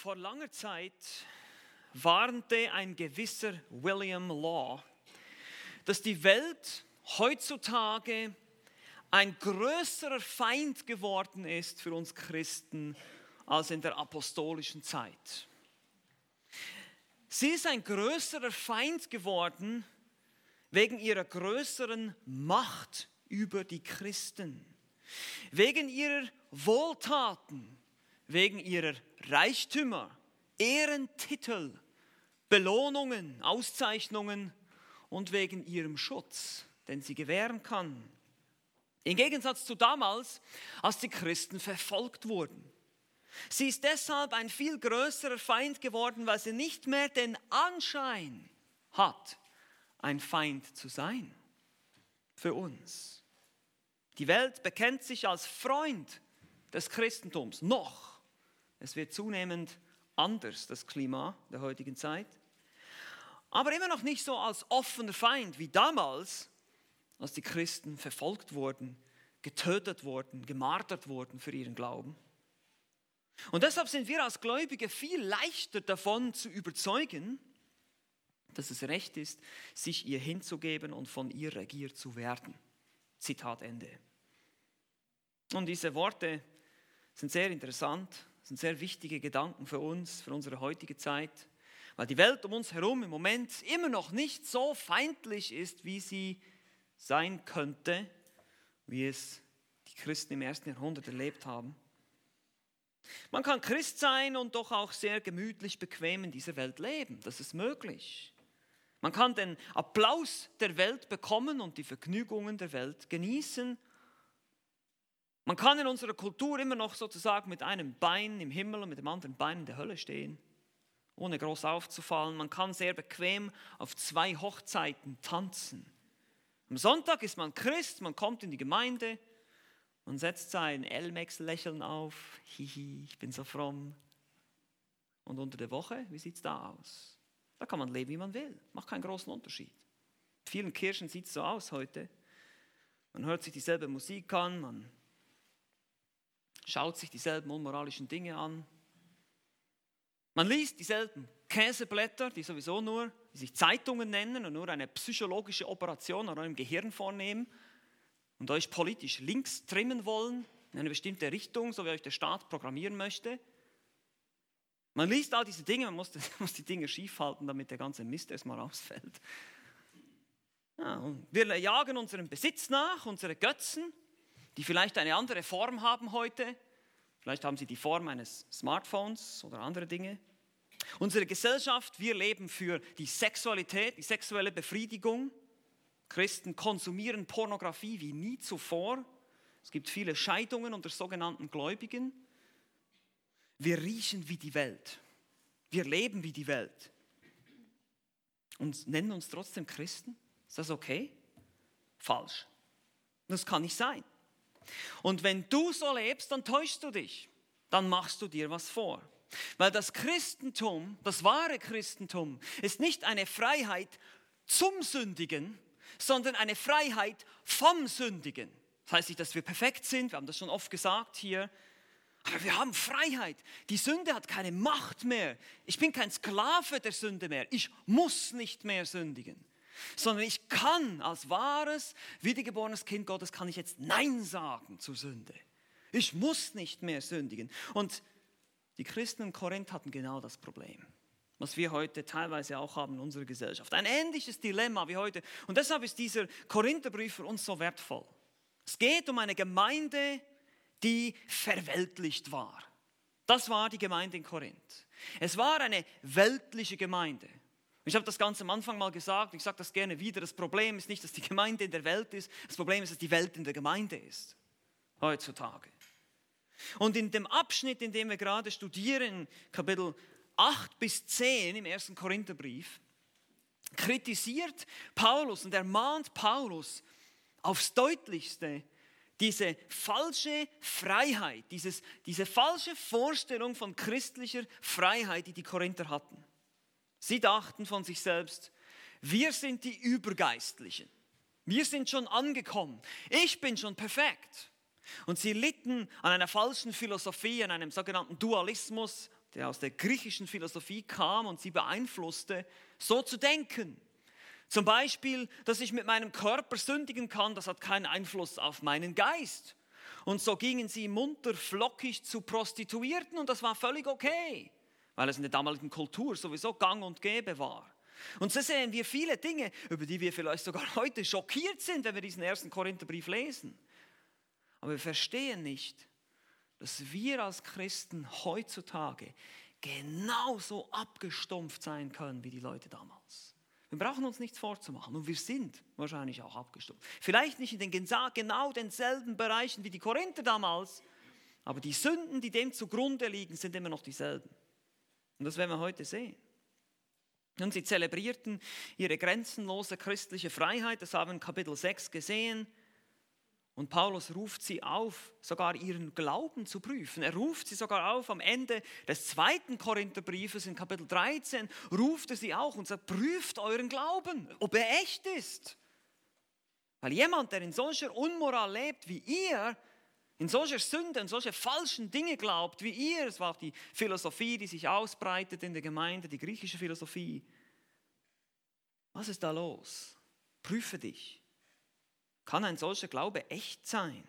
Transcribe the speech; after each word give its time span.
Vor 0.00 0.14
langer 0.14 0.48
Zeit 0.52 0.94
warnte 1.92 2.70
ein 2.70 2.94
gewisser 2.94 3.54
William 3.68 4.28
Law, 4.28 4.80
dass 5.84 6.00
die 6.00 6.22
Welt 6.22 6.84
heutzutage 7.18 8.32
ein 9.10 9.36
größerer 9.40 10.20
Feind 10.20 10.86
geworden 10.86 11.44
ist 11.44 11.82
für 11.82 11.92
uns 11.92 12.14
Christen 12.14 12.94
als 13.44 13.72
in 13.72 13.80
der 13.80 13.98
apostolischen 13.98 14.84
Zeit. 14.84 15.48
Sie 17.28 17.48
ist 17.48 17.66
ein 17.66 17.82
größerer 17.82 18.52
Feind 18.52 19.10
geworden 19.10 19.84
wegen 20.70 21.00
ihrer 21.00 21.24
größeren 21.24 22.14
Macht 22.24 23.08
über 23.28 23.64
die 23.64 23.82
Christen, 23.82 24.64
wegen 25.50 25.88
ihrer 25.88 26.28
Wohltaten, 26.52 27.76
wegen 28.28 28.60
ihrer 28.60 28.94
Reichtümer, 29.26 30.10
Ehrentitel, 30.58 31.78
Belohnungen, 32.48 33.42
Auszeichnungen 33.42 34.52
und 35.10 35.32
wegen 35.32 35.66
ihrem 35.66 35.96
Schutz, 35.96 36.64
den 36.86 37.02
sie 37.02 37.14
gewähren 37.14 37.62
kann. 37.62 38.02
Im 39.04 39.16
Gegensatz 39.16 39.64
zu 39.64 39.74
damals, 39.74 40.40
als 40.82 40.98
die 40.98 41.08
Christen 41.08 41.60
verfolgt 41.60 42.28
wurden. 42.28 42.62
Sie 43.48 43.68
ist 43.68 43.84
deshalb 43.84 44.32
ein 44.32 44.48
viel 44.48 44.78
größerer 44.78 45.38
Feind 45.38 45.80
geworden, 45.80 46.26
weil 46.26 46.38
sie 46.38 46.52
nicht 46.52 46.86
mehr 46.86 47.08
den 47.08 47.38
Anschein 47.50 48.48
hat, 48.92 49.38
ein 49.98 50.20
Feind 50.20 50.76
zu 50.76 50.88
sein 50.88 51.34
für 52.34 52.54
uns. 52.54 53.22
Die 54.18 54.28
Welt 54.28 54.62
bekennt 54.62 55.02
sich 55.02 55.28
als 55.28 55.46
Freund 55.46 56.20
des 56.72 56.90
Christentums 56.90 57.62
noch. 57.62 58.17
Es 58.80 58.96
wird 58.96 59.12
zunehmend 59.12 59.78
anders, 60.16 60.66
das 60.66 60.86
Klima 60.86 61.36
der 61.50 61.60
heutigen 61.60 61.96
Zeit. 61.96 62.26
Aber 63.50 63.74
immer 63.74 63.88
noch 63.88 64.02
nicht 64.02 64.24
so 64.24 64.36
als 64.36 64.66
offener 64.70 65.12
Feind 65.12 65.58
wie 65.58 65.68
damals, 65.68 66.50
als 67.18 67.32
die 67.32 67.42
Christen 67.42 67.96
verfolgt 67.96 68.52
wurden, 68.52 68.96
getötet 69.42 70.04
wurden, 70.04 70.44
gemartert 70.44 71.08
wurden 71.08 71.40
für 71.40 71.52
ihren 71.52 71.74
Glauben. 71.74 72.16
Und 73.52 73.62
deshalb 73.62 73.88
sind 73.88 74.08
wir 74.08 74.22
als 74.22 74.40
Gläubige 74.40 74.88
viel 74.88 75.22
leichter 75.22 75.80
davon 75.80 76.34
zu 76.34 76.48
überzeugen, 76.48 77.38
dass 78.48 78.70
es 78.70 78.82
recht 78.82 79.16
ist, 79.16 79.40
sich 79.74 80.06
ihr 80.06 80.18
hinzugeben 80.18 80.92
und 80.92 81.06
von 81.06 81.30
ihr 81.30 81.54
regiert 81.54 81.96
zu 81.96 82.16
werden. 82.16 82.54
Zitat 83.18 83.62
Ende. 83.62 83.88
Und 85.54 85.66
diese 85.66 85.94
Worte 85.94 86.42
sind 87.14 87.30
sehr 87.30 87.50
interessant, 87.50 88.08
sind 88.48 88.56
sehr 88.56 88.80
wichtige 88.80 89.20
Gedanken 89.20 89.66
für 89.66 89.78
uns, 89.78 90.22
für 90.22 90.32
unsere 90.32 90.58
heutige 90.58 90.96
Zeit, 90.96 91.30
weil 91.96 92.06
die 92.06 92.16
Welt 92.16 92.46
um 92.46 92.54
uns 92.54 92.72
herum 92.72 93.02
im 93.02 93.10
Moment 93.10 93.50
immer 93.74 93.90
noch 93.90 94.10
nicht 94.10 94.46
so 94.46 94.72
feindlich 94.74 95.52
ist, 95.52 95.84
wie 95.84 96.00
sie 96.00 96.40
sein 96.96 97.44
könnte, 97.44 98.08
wie 98.86 99.06
es 99.06 99.42
die 99.88 99.94
Christen 99.96 100.32
im 100.32 100.40
ersten 100.40 100.70
Jahrhundert 100.70 101.06
erlebt 101.08 101.44
haben. 101.44 101.76
Man 103.30 103.42
kann 103.42 103.60
Christ 103.60 103.98
sein 103.98 104.34
und 104.34 104.54
doch 104.54 104.72
auch 104.72 104.92
sehr 104.92 105.20
gemütlich, 105.20 105.78
bequem 105.78 106.24
in 106.24 106.30
dieser 106.30 106.56
Welt 106.56 106.78
leben. 106.78 107.20
Das 107.24 107.40
ist 107.40 107.52
möglich. 107.52 108.32
Man 109.02 109.12
kann 109.12 109.34
den 109.34 109.58
Applaus 109.74 110.48
der 110.60 110.78
Welt 110.78 111.10
bekommen 111.10 111.60
und 111.60 111.76
die 111.76 111.84
Vergnügungen 111.84 112.56
der 112.56 112.72
Welt 112.72 113.10
genießen. 113.10 113.76
Man 115.48 115.56
kann 115.56 115.78
in 115.78 115.86
unserer 115.86 116.12
Kultur 116.12 116.58
immer 116.58 116.74
noch 116.74 116.92
sozusagen 116.92 117.48
mit 117.48 117.62
einem 117.62 117.94
Bein 117.98 118.38
im 118.38 118.50
Himmel 118.50 118.82
und 118.82 118.90
mit 118.90 118.98
dem 118.98 119.08
anderen 119.08 119.34
Bein 119.34 119.60
in 119.60 119.64
der 119.64 119.78
Hölle 119.78 119.96
stehen, 119.96 120.36
ohne 121.16 121.38
groß 121.38 121.64
aufzufallen. 121.64 122.36
Man 122.36 122.50
kann 122.50 122.74
sehr 122.74 122.92
bequem 122.92 123.50
auf 123.78 123.96
zwei 123.96 124.36
Hochzeiten 124.36 125.16
tanzen. 125.22 125.90
Am 126.68 126.76
Sonntag 126.76 127.22
ist 127.22 127.38
man 127.38 127.54
Christ, 127.54 128.02
man 128.02 128.14
kommt 128.14 128.42
in 128.42 128.50
die 128.50 128.58
Gemeinde, 128.58 129.18
man 130.04 130.18
setzt 130.18 130.50
sein 130.50 130.84
Elmex-Lächeln 130.84 131.80
auf. 131.80 132.42
Hihi, 132.44 133.04
ich 133.04 133.18
bin 133.18 133.32
so 133.32 133.42
fromm. 133.42 133.94
Und 135.24 135.38
unter 135.38 135.56
der 135.56 135.70
Woche, 135.70 136.04
wie 136.10 136.18
sieht 136.18 136.34
es 136.34 136.42
da 136.42 136.72
aus? 136.72 137.18
Da 137.58 137.64
kann 137.64 137.78
man 137.78 137.88
leben, 137.88 138.10
wie 138.10 138.18
man 138.18 138.34
will. 138.34 138.60
Macht 138.74 138.88
keinen 138.88 139.00
großen 139.00 139.32
Unterschied. 139.32 139.70
In 140.44 140.50
vielen 140.50 140.72
Kirchen 140.74 141.08
sieht 141.08 141.24
es 141.24 141.32
so 141.32 141.40
aus 141.40 141.72
heute. 141.72 142.10
Man 143.14 143.24
hört 143.24 143.42
sich 143.42 143.54
dieselbe 143.54 143.88
Musik 143.88 144.30
an, 144.34 144.60
man 144.60 144.90
schaut 146.68 146.96
sich 146.98 147.10
dieselben 147.10 147.50
unmoralischen 147.50 148.08
Dinge 148.08 148.36
an. 148.36 148.64
Man 150.34 150.46
liest 150.46 150.78
dieselben 150.78 151.28
Käseblätter, 151.48 152.30
die 152.30 152.42
sowieso 152.42 152.80
nur, 152.80 153.10
die 153.32 153.38
sich 153.38 153.54
Zeitungen 153.54 154.10
nennen 154.10 154.44
und 154.44 154.52
nur 154.52 154.68
eine 154.68 154.86
psychologische 154.86 155.66
Operation 155.66 156.28
an 156.28 156.38
eurem 156.38 156.54
Gehirn 156.54 156.92
vornehmen 156.92 157.46
und 158.38 158.50
euch 158.50 158.70
politisch 158.70 159.20
links 159.20 159.64
trimmen 159.64 160.04
wollen, 160.04 160.46
in 160.72 160.80
eine 160.80 160.90
bestimmte 160.90 161.32
Richtung, 161.32 161.72
so 161.72 161.84
wie 161.84 161.88
euch 161.88 162.02
der 162.02 162.10
Staat 162.10 162.50
programmieren 162.50 162.96
möchte. 162.96 163.40
Man 164.92 165.08
liest 165.08 165.32
all 165.32 165.44
diese 165.44 165.62
Dinge, 165.62 165.86
man 165.86 165.94
muss, 165.94 166.12
muss 166.38 166.52
die 166.52 166.64
Dinge 166.64 166.86
schief 166.86 167.18
halten, 167.18 167.46
damit 167.46 167.70
der 167.70 167.78
ganze 167.78 168.04
Mist 168.04 168.30
erstmal 168.30 168.58
rausfällt. 168.58 169.20
Ja, 170.76 171.02
wir 171.32 171.58
jagen 171.58 171.96
unserem 171.96 172.28
Besitz 172.28 172.68
nach, 172.68 173.06
unsere 173.06 173.34
Götzen, 173.34 173.92
die 174.58 174.64
vielleicht 174.64 174.98
eine 174.98 175.14
andere 175.14 175.44
Form 175.44 175.82
haben 175.82 176.10
heute. 176.10 176.56
Vielleicht 177.20 177.44
haben 177.44 177.56
sie 177.56 177.64
die 177.64 177.76
Form 177.76 178.08
eines 178.08 178.44
Smartphones 178.50 179.44
oder 179.44 179.60
andere 179.60 179.86
Dinge. 179.86 180.18
Unsere 180.98 181.26
Gesellschaft, 181.26 182.00
wir 182.00 182.12
leben 182.12 182.48
für 182.48 182.80
die 182.98 183.06
Sexualität, 183.06 183.96
die 183.96 184.02
sexuelle 184.02 184.50
Befriedigung. 184.50 185.30
Christen 186.08 186.56
konsumieren 186.56 187.24
Pornografie 187.24 188.00
wie 188.00 188.12
nie 188.12 188.40
zuvor. 188.40 189.04
Es 189.62 189.70
gibt 189.70 189.88
viele 189.88 190.16
Scheidungen 190.16 190.74
unter 190.74 190.88
sogenannten 190.88 191.52
Gläubigen. 191.52 192.12
Wir 193.58 193.80
riechen 193.80 194.28
wie 194.28 194.38
die 194.38 194.54
Welt. 194.54 194.98
Wir 195.70 195.84
leben 195.84 196.24
wie 196.24 196.32
die 196.32 196.48
Welt. 196.48 196.90
Und 198.58 198.88
nennen 198.88 199.12
uns 199.12 199.28
trotzdem 199.28 199.66
Christen? 199.66 200.16
Ist 200.48 200.58
das 200.58 200.70
okay? 200.70 201.12
Falsch. 201.98 202.48
Das 203.28 203.46
kann 203.46 203.62
nicht 203.62 203.76
sein. 203.76 204.02
Und 205.02 205.22
wenn 205.22 205.48
du 205.48 205.72
so 205.72 205.94
lebst, 205.94 206.30
dann 206.32 206.44
täuschst 206.44 206.82
du 206.82 206.90
dich. 206.90 207.28
Dann 207.70 207.88
machst 207.88 208.22
du 208.22 208.28
dir 208.28 208.50
was 208.50 208.68
vor. 208.68 209.02
Weil 209.58 209.70
das 209.70 209.92
Christentum, 209.92 210.98
das 211.04 211.22
wahre 211.22 211.58
Christentum, 211.58 212.40
ist 212.62 212.80
nicht 212.80 213.04
eine 213.04 213.26
Freiheit 213.26 213.98
zum 214.46 214.82
Sündigen, 214.82 215.58
sondern 215.98 216.34
eine 216.34 216.56
Freiheit 216.56 217.26
vom 217.44 217.86
Sündigen. 217.86 218.50
Das 218.86 218.94
heißt 218.94 219.08
nicht, 219.10 219.20
dass 219.20 219.34
wir 219.34 219.42
perfekt 219.42 219.84
sind, 219.84 220.12
wir 220.12 220.16
haben 220.16 220.26
das 220.26 220.38
schon 220.38 220.48
oft 220.48 220.70
gesagt 220.70 221.16
hier, 221.16 221.50
aber 222.24 222.42
wir 222.42 222.58
haben 222.58 222.74
Freiheit. 222.74 223.36
Die 223.70 223.76
Sünde 223.76 224.14
hat 224.14 224.28
keine 224.28 224.52
Macht 224.52 225.04
mehr. 225.04 225.36
Ich 225.66 225.78
bin 225.78 225.92
kein 225.92 226.10
Sklave 226.10 226.80
der 226.80 226.92
Sünde 226.92 227.28
mehr. 227.28 227.46
Ich 227.50 227.70
muss 227.86 228.32
nicht 228.32 228.64
mehr 228.64 228.86
sündigen, 228.86 229.42
sondern 229.96 230.24
ich 230.24 230.48
kann 230.48 231.00
als 231.02 231.28
wahres, 231.28 231.94
wiedergeborenes 232.20 232.84
Kind 232.84 233.06
Gottes, 233.06 233.32
kann 233.32 233.48
ich 233.48 233.56
jetzt 233.56 233.80
Nein 233.80 234.22
sagen 234.22 234.78
zur 234.78 234.96
Sünde. 234.96 235.34
Ich 235.92 236.14
muss 236.14 236.54
nicht 236.54 236.82
mehr 236.82 237.00
sündigen. 237.00 237.50
Und 237.74 238.02
die 238.76 238.84
Christen 238.84 239.22
in 239.22 239.32
Korinth 239.32 239.72
hatten 239.72 239.90
genau 239.90 240.20
das 240.20 240.36
Problem 240.36 240.86
was 241.38 241.56
wir 241.56 241.70
heute 241.70 242.04
teilweise 242.04 242.58
auch 242.58 242.76
haben 242.76 242.94
in 242.94 243.00
unserer 243.00 243.24
Gesellschaft. 243.24 243.72
Ein 243.72 243.86
ähnliches 243.86 244.40
Dilemma 244.40 244.88
wie 244.88 244.96
heute. 244.96 245.22
Und 245.46 245.56
deshalb 245.56 245.82
ist 245.84 245.98
dieser 245.98 246.26
Korintherbrief 246.48 247.14
für 247.14 247.24
uns 247.24 247.44
so 247.44 247.58
wertvoll. 247.58 248.04
Es 248.66 248.78
geht 248.78 249.08
um 249.08 249.18
eine 249.18 249.34
Gemeinde, 249.34 250.20
die 250.82 251.14
verweltlicht 251.26 252.30
war. 252.32 252.62
Das 253.26 253.48
war 253.48 253.68
die 253.68 253.78
Gemeinde 253.78 254.16
in 254.16 254.22
Korinth. 254.22 254.86
Es 255.20 255.36
war 255.36 255.60
eine 255.60 255.84
weltliche 256.02 256.76
Gemeinde. 256.76 257.28
Ich 257.88 257.94
habe 257.94 258.04
das 258.04 258.18
ganz 258.18 258.38
am 258.42 258.50
Anfang 258.50 258.76
mal 258.76 258.92
gesagt, 258.92 259.32
ich 259.32 259.42
sage 259.42 259.56
das 259.56 259.72
gerne 259.72 259.98
wieder, 259.98 260.20
das 260.20 260.34
Problem 260.34 260.76
ist 260.76 260.90
nicht, 260.90 261.02
dass 261.02 261.10
die 261.10 261.22
Gemeinde 261.22 261.64
in 261.64 261.70
der 261.70 261.84
Welt 261.84 262.12
ist, 262.12 262.30
das 262.46 262.54
Problem 262.54 262.82
ist, 262.82 262.90
dass 262.90 262.98
die 262.98 263.10
Welt 263.10 263.34
in 263.38 263.44
der 263.44 263.54
Gemeinde 263.54 263.96
ist, 263.96 264.36
heutzutage. 265.00 265.70
Und 266.78 266.98
in 266.98 267.10
dem 267.10 267.26
Abschnitt, 267.26 267.80
in 267.80 267.90
dem 267.90 268.10
wir 268.10 268.18
gerade 268.18 268.50
studieren, 268.50 269.26
Kapitel 269.52 269.94
8 270.36 270.78
bis 270.78 271.06
10 271.06 271.56
im 271.56 271.64
ersten 271.64 271.94
Korintherbrief, 271.94 272.78
kritisiert 273.74 274.66
Paulus 274.94 275.46
und 275.46 275.54
ermahnt 275.54 276.12
Paulus 276.12 276.82
aufs 277.40 277.72
deutlichste 277.72 278.64
diese 279.18 279.56
falsche 279.68 280.46
Freiheit, 280.60 281.46
dieses, 281.50 281.80
diese 282.04 282.26
falsche 282.26 282.76
Vorstellung 282.76 283.54
von 283.54 283.74
christlicher 283.74 284.42
Freiheit, 284.60 285.26
die 285.26 285.32
die 285.32 285.42
Korinther 285.42 285.88
hatten. 285.88 286.27
Sie 286.98 287.20
dachten 287.20 287.66
von 287.66 287.84
sich 287.84 288.00
selbst, 288.00 288.52
wir 289.00 289.32
sind 289.32 289.64
die 289.64 289.76
Übergeistlichen. 289.76 290.88
Wir 291.44 291.64
sind 291.64 291.88
schon 291.88 292.06
angekommen. 292.08 292.80
Ich 293.08 293.40
bin 293.40 293.56
schon 293.56 293.74
perfekt. 293.74 294.50
Und 295.06 295.18
sie 295.18 295.32
litten 295.32 295.88
an 296.02 296.12
einer 296.12 296.28
falschen 296.28 296.72
Philosophie, 296.72 297.44
an 297.44 297.50
einem 297.50 297.70
sogenannten 297.70 298.18
Dualismus, 298.18 299.10
der 299.34 299.48
aus 299.48 299.58
der 299.58 299.70
griechischen 299.70 300.26
Philosophie 300.26 300.82
kam 300.82 301.26
und 301.26 301.40
sie 301.40 301.50
beeinflusste, 301.50 302.46
so 302.78 303.02
zu 303.02 303.16
denken. 303.16 303.80
Zum 304.48 304.64
Beispiel, 304.64 305.28
dass 305.44 305.60
ich 305.60 305.72
mit 305.72 305.86
meinem 305.86 306.10
Körper 306.10 306.56
sündigen 306.56 307.08
kann, 307.08 307.34
das 307.34 307.46
hat 307.46 307.60
keinen 307.60 307.86
Einfluss 307.86 308.38
auf 308.38 308.62
meinen 308.62 308.94
Geist. 308.94 309.54
Und 310.04 310.22
so 310.22 310.36
gingen 310.36 310.68
sie 310.68 310.88
munter, 310.88 311.34
flockig 311.34 312.02
zu 312.04 312.22
Prostituierten 312.22 313.18
und 313.18 313.28
das 313.28 313.42
war 313.42 313.54
völlig 313.54 313.86
okay, 313.86 314.50
weil 314.98 315.10
es 315.10 315.16
in 315.16 315.22
der 315.22 315.30
damaligen 315.30 315.70
Kultur 315.70 316.16
sowieso 316.16 316.52
gang 316.52 316.82
und 316.82 317.00
gäbe 317.00 317.38
war. 317.38 317.72
Und 318.18 318.32
so 318.32 318.40
sehen 318.40 318.72
wir 318.72 318.84
viele 318.84 319.16
Dinge, 319.16 319.52
über 319.70 319.86
die 319.86 320.00
wir 320.00 320.12
vielleicht 320.12 320.42
sogar 320.42 320.74
heute 320.74 321.04
schockiert 321.04 321.60
sind, 321.60 321.84
wenn 321.84 321.94
wir 321.94 322.02
diesen 322.02 322.24
ersten 322.24 322.50
Korintherbrief 322.50 323.06
lesen. 323.06 323.56
Aber 324.60 324.72
wir 324.72 324.78
verstehen 324.80 325.44
nicht, 325.44 325.86
dass 326.58 326.90
wir 326.90 327.22
als 327.22 327.44
Christen 327.44 328.08
heutzutage 328.24 329.14
genauso 329.60 330.68
abgestumpft 330.72 331.62
sein 331.62 331.92
können 331.92 332.24
wie 332.24 332.30
die 332.30 332.40
Leute 332.40 332.68
damals. 332.68 333.36
Wir 333.70 333.78
brauchen 333.78 334.04
uns 334.04 334.18
nichts 334.18 334.40
vorzumachen 334.40 334.96
und 334.96 335.06
wir 335.06 335.14
sind 335.14 335.62
wahrscheinlich 335.76 336.22
auch 336.22 336.34
abgestumpft. 336.34 336.84
Vielleicht 337.00 337.38
nicht 337.38 337.52
in 337.52 337.60
den 337.60 337.70
genau 337.70 338.52
denselben 338.52 339.16
Bereichen 339.16 339.62
wie 339.62 339.70
die 339.70 339.78
Korinther 339.78 340.24
damals, 340.24 340.82
aber 341.44 341.60
die 341.60 341.72
Sünden, 341.72 342.20
die 342.20 342.32
dem 342.32 342.52
zugrunde 342.52 343.06
liegen, 343.06 343.36
sind 343.36 343.54
immer 343.54 343.68
noch 343.68 343.82
dieselben. 343.82 344.28
Und 345.18 345.24
das 345.24 345.36
werden 345.36 345.50
wir 345.50 345.58
heute 345.58 345.84
sehen. 345.84 346.16
Und 347.40 347.52
sie 347.52 347.62
zelebrierten 347.62 348.40
ihre 348.76 348.98
grenzenlose 348.98 349.76
christliche 349.76 350.30
Freiheit, 350.30 350.82
das 350.82 350.94
haben 350.94 351.10
wir 351.10 351.14
in 351.14 351.20
Kapitel 351.20 351.54
6 351.54 351.90
gesehen. 351.90 352.46
Und 353.54 353.70
Paulus 353.70 354.14
ruft 354.14 354.42
sie 354.42 354.62
auf, 354.62 355.12
sogar 355.20 355.56
ihren 355.56 355.92
Glauben 355.92 356.46
zu 356.46 356.60
prüfen. 356.60 357.02
Er 357.02 357.12
ruft 357.12 357.48
sie 357.48 357.56
sogar 357.56 357.92
auf 357.92 358.08
am 358.08 358.20
Ende 358.20 358.62
des 358.86 359.08
zweiten 359.08 359.58
Korintherbriefes 359.58 360.46
in 360.46 360.54
Kapitel 360.54 360.86
13, 360.86 361.48
ruft 361.72 362.10
er 362.10 362.16
sie 362.16 362.34
auch 362.34 362.54
und 362.54 362.68
sagt, 362.68 362.86
prüft 362.86 363.40
euren 363.40 363.68
Glauben, 363.68 364.28
ob 364.38 364.54
er 364.54 364.80
echt 364.80 365.04
ist. 365.06 365.58
Weil 366.80 366.92
jemand, 366.92 367.32
der 367.32 367.42
in 367.42 367.52
solcher 367.52 367.92
Unmoral 367.96 368.52
lebt 368.52 368.86
wie 368.86 368.98
ihr, 368.98 369.56
in 370.18 370.28
solcher 370.28 370.58
Sünde, 370.58 371.00
in 371.00 371.08
solche 371.08 371.32
falschen 371.32 371.90
Dinge 371.90 372.16
glaubt 372.16 372.62
wie 372.62 372.70
ihr, 372.70 373.06
es 373.06 373.20
war 373.20 373.30
auch 373.30 373.36
die 373.36 373.52
Philosophie, 373.72 374.36
die 374.36 374.48
sich 374.48 374.66
ausbreitet 374.66 375.42
in 375.44 375.52
der 375.52 375.62
Gemeinde, 375.62 376.08
die 376.08 376.18
griechische 376.18 376.58
Philosophie. 376.58 377.22
Was 378.92 379.08
ist 379.08 379.22
da 379.22 379.30
los? 379.30 379.96
Prüfe 380.42 380.78
dich. 380.78 381.22
Kann 382.24 382.44
ein 382.44 382.56
solcher 382.56 382.88
Glaube 382.88 383.30
echt 383.30 383.64
sein? 383.66 384.04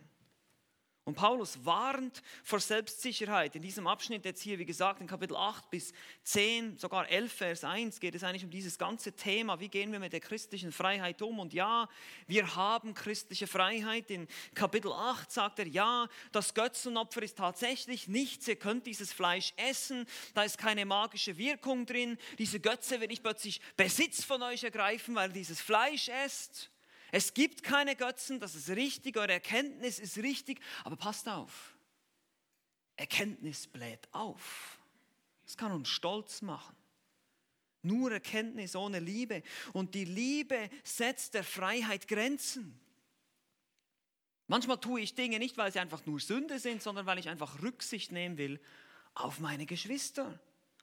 Und 1.09 1.15
Paulus 1.15 1.65
warnt 1.65 2.21
vor 2.43 2.59
Selbstsicherheit. 2.59 3.55
In 3.55 3.63
diesem 3.63 3.87
Abschnitt 3.87 4.25
jetzt 4.25 4.43
hier, 4.43 4.59
wie 4.59 4.65
gesagt, 4.65 5.01
in 5.01 5.07
Kapitel 5.07 5.35
8 5.35 5.67
bis 5.71 5.91
10, 6.21 6.77
sogar 6.77 7.09
11, 7.09 7.33
Vers 7.33 7.63
1 7.63 7.99
geht 7.99 8.13
es 8.13 8.23
eigentlich 8.23 8.43
um 8.43 8.51
dieses 8.51 8.77
ganze 8.77 9.13
Thema. 9.13 9.59
Wie 9.59 9.69
gehen 9.69 9.91
wir 9.91 9.97
mit 9.97 10.13
der 10.13 10.19
christlichen 10.19 10.71
Freiheit 10.71 11.23
um? 11.23 11.39
Und 11.39 11.51
ja, 11.51 11.89
wir 12.27 12.55
haben 12.55 12.93
christliche 12.93 13.47
Freiheit. 13.47 14.11
In 14.11 14.27
Kapitel 14.53 14.91
8 14.91 15.31
sagt 15.31 15.57
er, 15.57 15.67
ja, 15.67 16.07
das 16.31 16.53
Götzenopfer 16.53 17.23
ist 17.23 17.39
tatsächlich 17.39 18.07
nichts. 18.07 18.47
Ihr 18.47 18.57
könnt 18.57 18.85
dieses 18.85 19.11
Fleisch 19.11 19.51
essen. 19.57 20.05
Da 20.35 20.43
ist 20.43 20.59
keine 20.59 20.85
magische 20.85 21.39
Wirkung 21.39 21.87
drin. 21.87 22.19
Diese 22.37 22.59
Götze 22.59 22.99
wird 22.99 23.09
nicht 23.09 23.23
plötzlich 23.23 23.61
Besitz 23.75 24.23
von 24.23 24.43
euch 24.43 24.63
ergreifen, 24.63 25.15
weil 25.15 25.31
ihr 25.31 25.33
dieses 25.33 25.59
Fleisch 25.59 26.07
esst. 26.07 26.69
Es 27.11 27.33
gibt 27.33 27.63
keine 27.63 27.95
Götzen, 27.95 28.39
das 28.39 28.55
ist 28.55 28.69
richtig, 28.69 29.17
eure 29.17 29.33
Erkenntnis 29.33 29.99
ist 29.99 30.17
richtig, 30.17 30.59
aber 30.83 30.95
passt 30.95 31.27
auf. 31.27 31.77
Erkenntnis 32.95 33.67
bläht 33.67 34.07
auf. 34.11 34.79
Das 35.43 35.57
kann 35.57 35.71
uns 35.71 35.89
stolz 35.89 36.41
machen. 36.41 36.75
Nur 37.81 38.11
Erkenntnis 38.11 38.75
ohne 38.75 38.99
Liebe. 38.99 39.41
Und 39.73 39.95
die 39.95 40.05
Liebe 40.05 40.69
setzt 40.83 41.33
der 41.33 41.43
Freiheit 41.43 42.07
Grenzen. 42.07 42.79
Manchmal 44.47 44.79
tue 44.79 45.01
ich 45.01 45.15
Dinge 45.15 45.39
nicht, 45.39 45.57
weil 45.57 45.71
sie 45.71 45.79
einfach 45.79 46.05
nur 46.05 46.19
Sünde 46.19 46.59
sind, 46.59 46.81
sondern 46.81 47.05
weil 47.05 47.19
ich 47.19 47.29
einfach 47.29 47.61
Rücksicht 47.61 48.11
nehmen 48.11 48.37
will 48.37 48.59
auf 49.13 49.39
meine 49.39 49.65
Geschwister. 49.65 50.39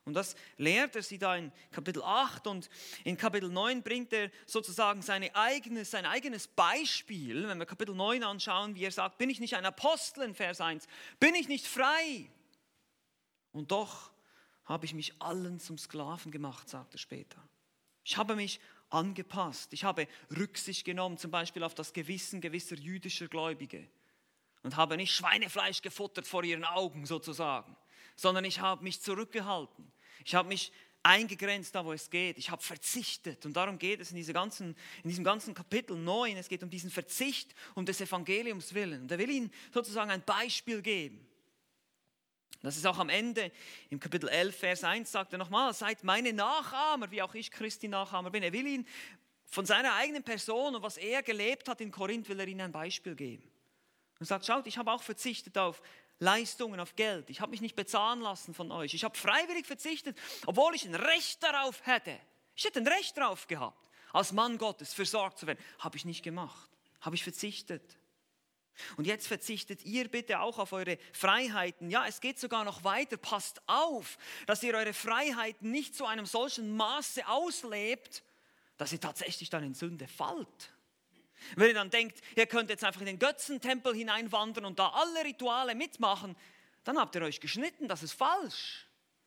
Und 0.06 0.14
das 0.14 0.36
lehrt 0.56 0.94
er 0.94 1.02
sie 1.02 1.18
da 1.18 1.34
in 1.34 1.52
Kapitel 1.72 2.00
8 2.00 2.46
und 2.46 2.70
in 3.02 3.16
Kapitel 3.16 3.50
9 3.50 3.82
bringt 3.82 4.12
er 4.12 4.30
sozusagen 4.46 5.02
seine 5.02 5.34
eigenes, 5.34 5.90
sein 5.90 6.06
eigenes 6.06 6.46
Beispiel. 6.46 7.48
Wenn 7.48 7.58
wir 7.58 7.66
Kapitel 7.66 7.94
9 7.94 8.22
anschauen, 8.22 8.76
wie 8.76 8.84
er 8.84 8.92
sagt, 8.92 9.18
bin 9.18 9.30
ich 9.30 9.40
nicht 9.40 9.56
ein 9.56 9.66
Apostel 9.66 10.22
in 10.22 10.34
Vers 10.34 10.60
1, 10.60 10.86
bin 11.18 11.34
ich 11.34 11.48
nicht 11.48 11.66
frei. 11.66 12.30
Und 13.50 13.72
doch 13.72 14.12
habe 14.64 14.84
ich 14.84 14.94
mich 14.94 15.20
allen 15.20 15.58
zum 15.58 15.76
Sklaven 15.76 16.30
gemacht, 16.30 16.68
sagt 16.68 16.94
er 16.94 16.98
später. 16.98 17.42
Ich 18.04 18.16
habe 18.16 18.36
mich 18.36 18.60
angepasst, 18.90 19.72
ich 19.72 19.82
habe 19.82 20.06
Rücksicht 20.36 20.84
genommen, 20.84 21.18
zum 21.18 21.32
Beispiel 21.32 21.64
auf 21.64 21.74
das 21.74 21.92
Gewissen 21.92 22.40
gewisser 22.40 22.76
jüdischer 22.76 23.26
Gläubige 23.26 23.88
und 24.62 24.76
habe 24.76 24.96
nicht 24.96 25.12
Schweinefleisch 25.12 25.82
gefuttert 25.82 26.28
vor 26.28 26.44
ihren 26.44 26.64
Augen 26.64 27.06
sozusagen, 27.06 27.76
sondern 28.14 28.44
ich 28.44 28.60
habe 28.60 28.84
mich 28.84 29.00
zurückgehalten. 29.00 29.90
Ich 30.24 30.34
habe 30.34 30.48
mich 30.48 30.72
eingegrenzt 31.02 31.74
da, 31.74 31.84
wo 31.84 31.92
es 31.92 32.10
geht. 32.10 32.36
Ich 32.36 32.50
habe 32.50 32.62
verzichtet. 32.62 33.46
Und 33.46 33.56
darum 33.56 33.78
geht 33.78 34.00
es 34.00 34.10
in, 34.10 34.16
diese 34.16 34.32
ganzen, 34.32 34.76
in 35.02 35.08
diesem 35.08 35.24
ganzen 35.24 35.54
Kapitel 35.54 35.96
9. 35.96 36.36
Es 36.36 36.48
geht 36.48 36.62
um 36.62 36.70
diesen 36.70 36.90
Verzicht, 36.90 37.54
um 37.74 37.86
des 37.86 38.00
Evangeliums 38.00 38.74
willen. 38.74 39.02
Und 39.02 39.12
er 39.12 39.18
will 39.18 39.30
ihnen 39.30 39.52
sozusagen 39.72 40.10
ein 40.10 40.22
Beispiel 40.22 40.82
geben. 40.82 41.26
Das 42.62 42.76
ist 42.76 42.86
auch 42.86 42.98
am 42.98 43.08
Ende, 43.08 43.52
im 43.90 44.00
Kapitel 44.00 44.28
11, 44.28 44.56
Vers 44.56 44.82
1, 44.82 45.12
sagt 45.12 45.32
er 45.32 45.38
nochmal, 45.38 45.72
seid 45.72 46.02
meine 46.02 46.32
Nachahmer, 46.32 47.10
wie 47.12 47.22
auch 47.22 47.34
ich 47.34 47.52
Christi 47.52 47.86
Nachahmer 47.86 48.30
bin. 48.30 48.42
Er 48.42 48.52
will 48.52 48.66
ihnen 48.66 48.88
von 49.44 49.64
seiner 49.64 49.94
eigenen 49.94 50.24
Person 50.24 50.74
und 50.74 50.82
was 50.82 50.96
er 50.96 51.22
gelebt 51.22 51.68
hat 51.68 51.80
in 51.80 51.92
Korinth, 51.92 52.28
will 52.28 52.40
er 52.40 52.48
ihnen 52.48 52.62
ein 52.62 52.72
Beispiel 52.72 53.14
geben. 53.14 53.48
Und 54.18 54.26
sagt, 54.26 54.46
schaut, 54.46 54.66
ich 54.66 54.78
habe 54.78 54.90
auch 54.90 55.02
verzichtet 55.02 55.56
auf 55.58 55.80
Leistungen, 56.18 56.80
auf 56.80 56.96
Geld. 56.96 57.28
Ich 57.30 57.40
habe 57.40 57.50
mich 57.50 57.60
nicht 57.60 57.76
bezahlen 57.76 58.20
lassen 58.20 58.54
von 58.54 58.72
euch. 58.72 58.94
Ich 58.94 59.04
habe 59.04 59.16
freiwillig 59.16 59.66
verzichtet, 59.66 60.16
obwohl 60.46 60.74
ich 60.74 60.84
ein 60.84 60.94
Recht 60.94 61.42
darauf 61.42 61.86
hätte. 61.86 62.18
Ich 62.54 62.64
hätte 62.64 62.80
ein 62.80 62.88
Recht 62.88 63.16
darauf 63.16 63.46
gehabt, 63.46 63.90
als 64.12 64.32
Mann 64.32 64.56
Gottes 64.56 64.94
versorgt 64.94 65.38
zu 65.38 65.46
werden. 65.46 65.62
Habe 65.78 65.96
ich 65.96 66.04
nicht 66.04 66.22
gemacht. 66.22 66.70
Habe 67.00 67.16
ich 67.16 67.22
verzichtet. 67.22 67.98
Und 68.96 69.06
jetzt 69.06 69.26
verzichtet 69.26 69.84
ihr 69.84 70.08
bitte 70.08 70.40
auch 70.40 70.58
auf 70.58 70.72
eure 70.72 70.98
Freiheiten. 71.12 71.90
Ja, 71.90 72.06
es 72.06 72.20
geht 72.20 72.38
sogar 72.38 72.64
noch 72.64 72.84
weiter. 72.84 73.16
Passt 73.16 73.60
auf, 73.66 74.18
dass 74.46 74.62
ihr 74.62 74.74
eure 74.74 74.92
Freiheiten 74.92 75.70
nicht 75.70 75.94
zu 75.94 76.06
einem 76.06 76.26
solchen 76.26 76.76
Maße 76.76 77.26
auslebt, 77.26 78.22
dass 78.76 78.92
ihr 78.92 79.00
tatsächlich 79.00 79.50
dann 79.50 79.64
in 79.64 79.74
Sünde 79.74 80.06
fallt. 80.08 80.72
Wenn 81.54 81.68
ihr 81.68 81.74
dann 81.74 81.90
denkt, 81.90 82.20
ihr 82.34 82.46
könnt 82.46 82.70
jetzt 82.70 82.84
einfach 82.84 83.00
in 83.00 83.06
den 83.06 83.18
Götzentempel 83.18 83.94
hineinwandern 83.94 84.64
und 84.64 84.78
da 84.78 84.88
alle 84.88 85.24
Rituale 85.24 85.74
mitmachen, 85.74 86.36
dann 86.84 86.98
habt 86.98 87.14
ihr 87.14 87.22
euch 87.22 87.40
geschnitten, 87.40 87.88
das 87.88 88.02
ist 88.02 88.12
falsch. 88.12 88.86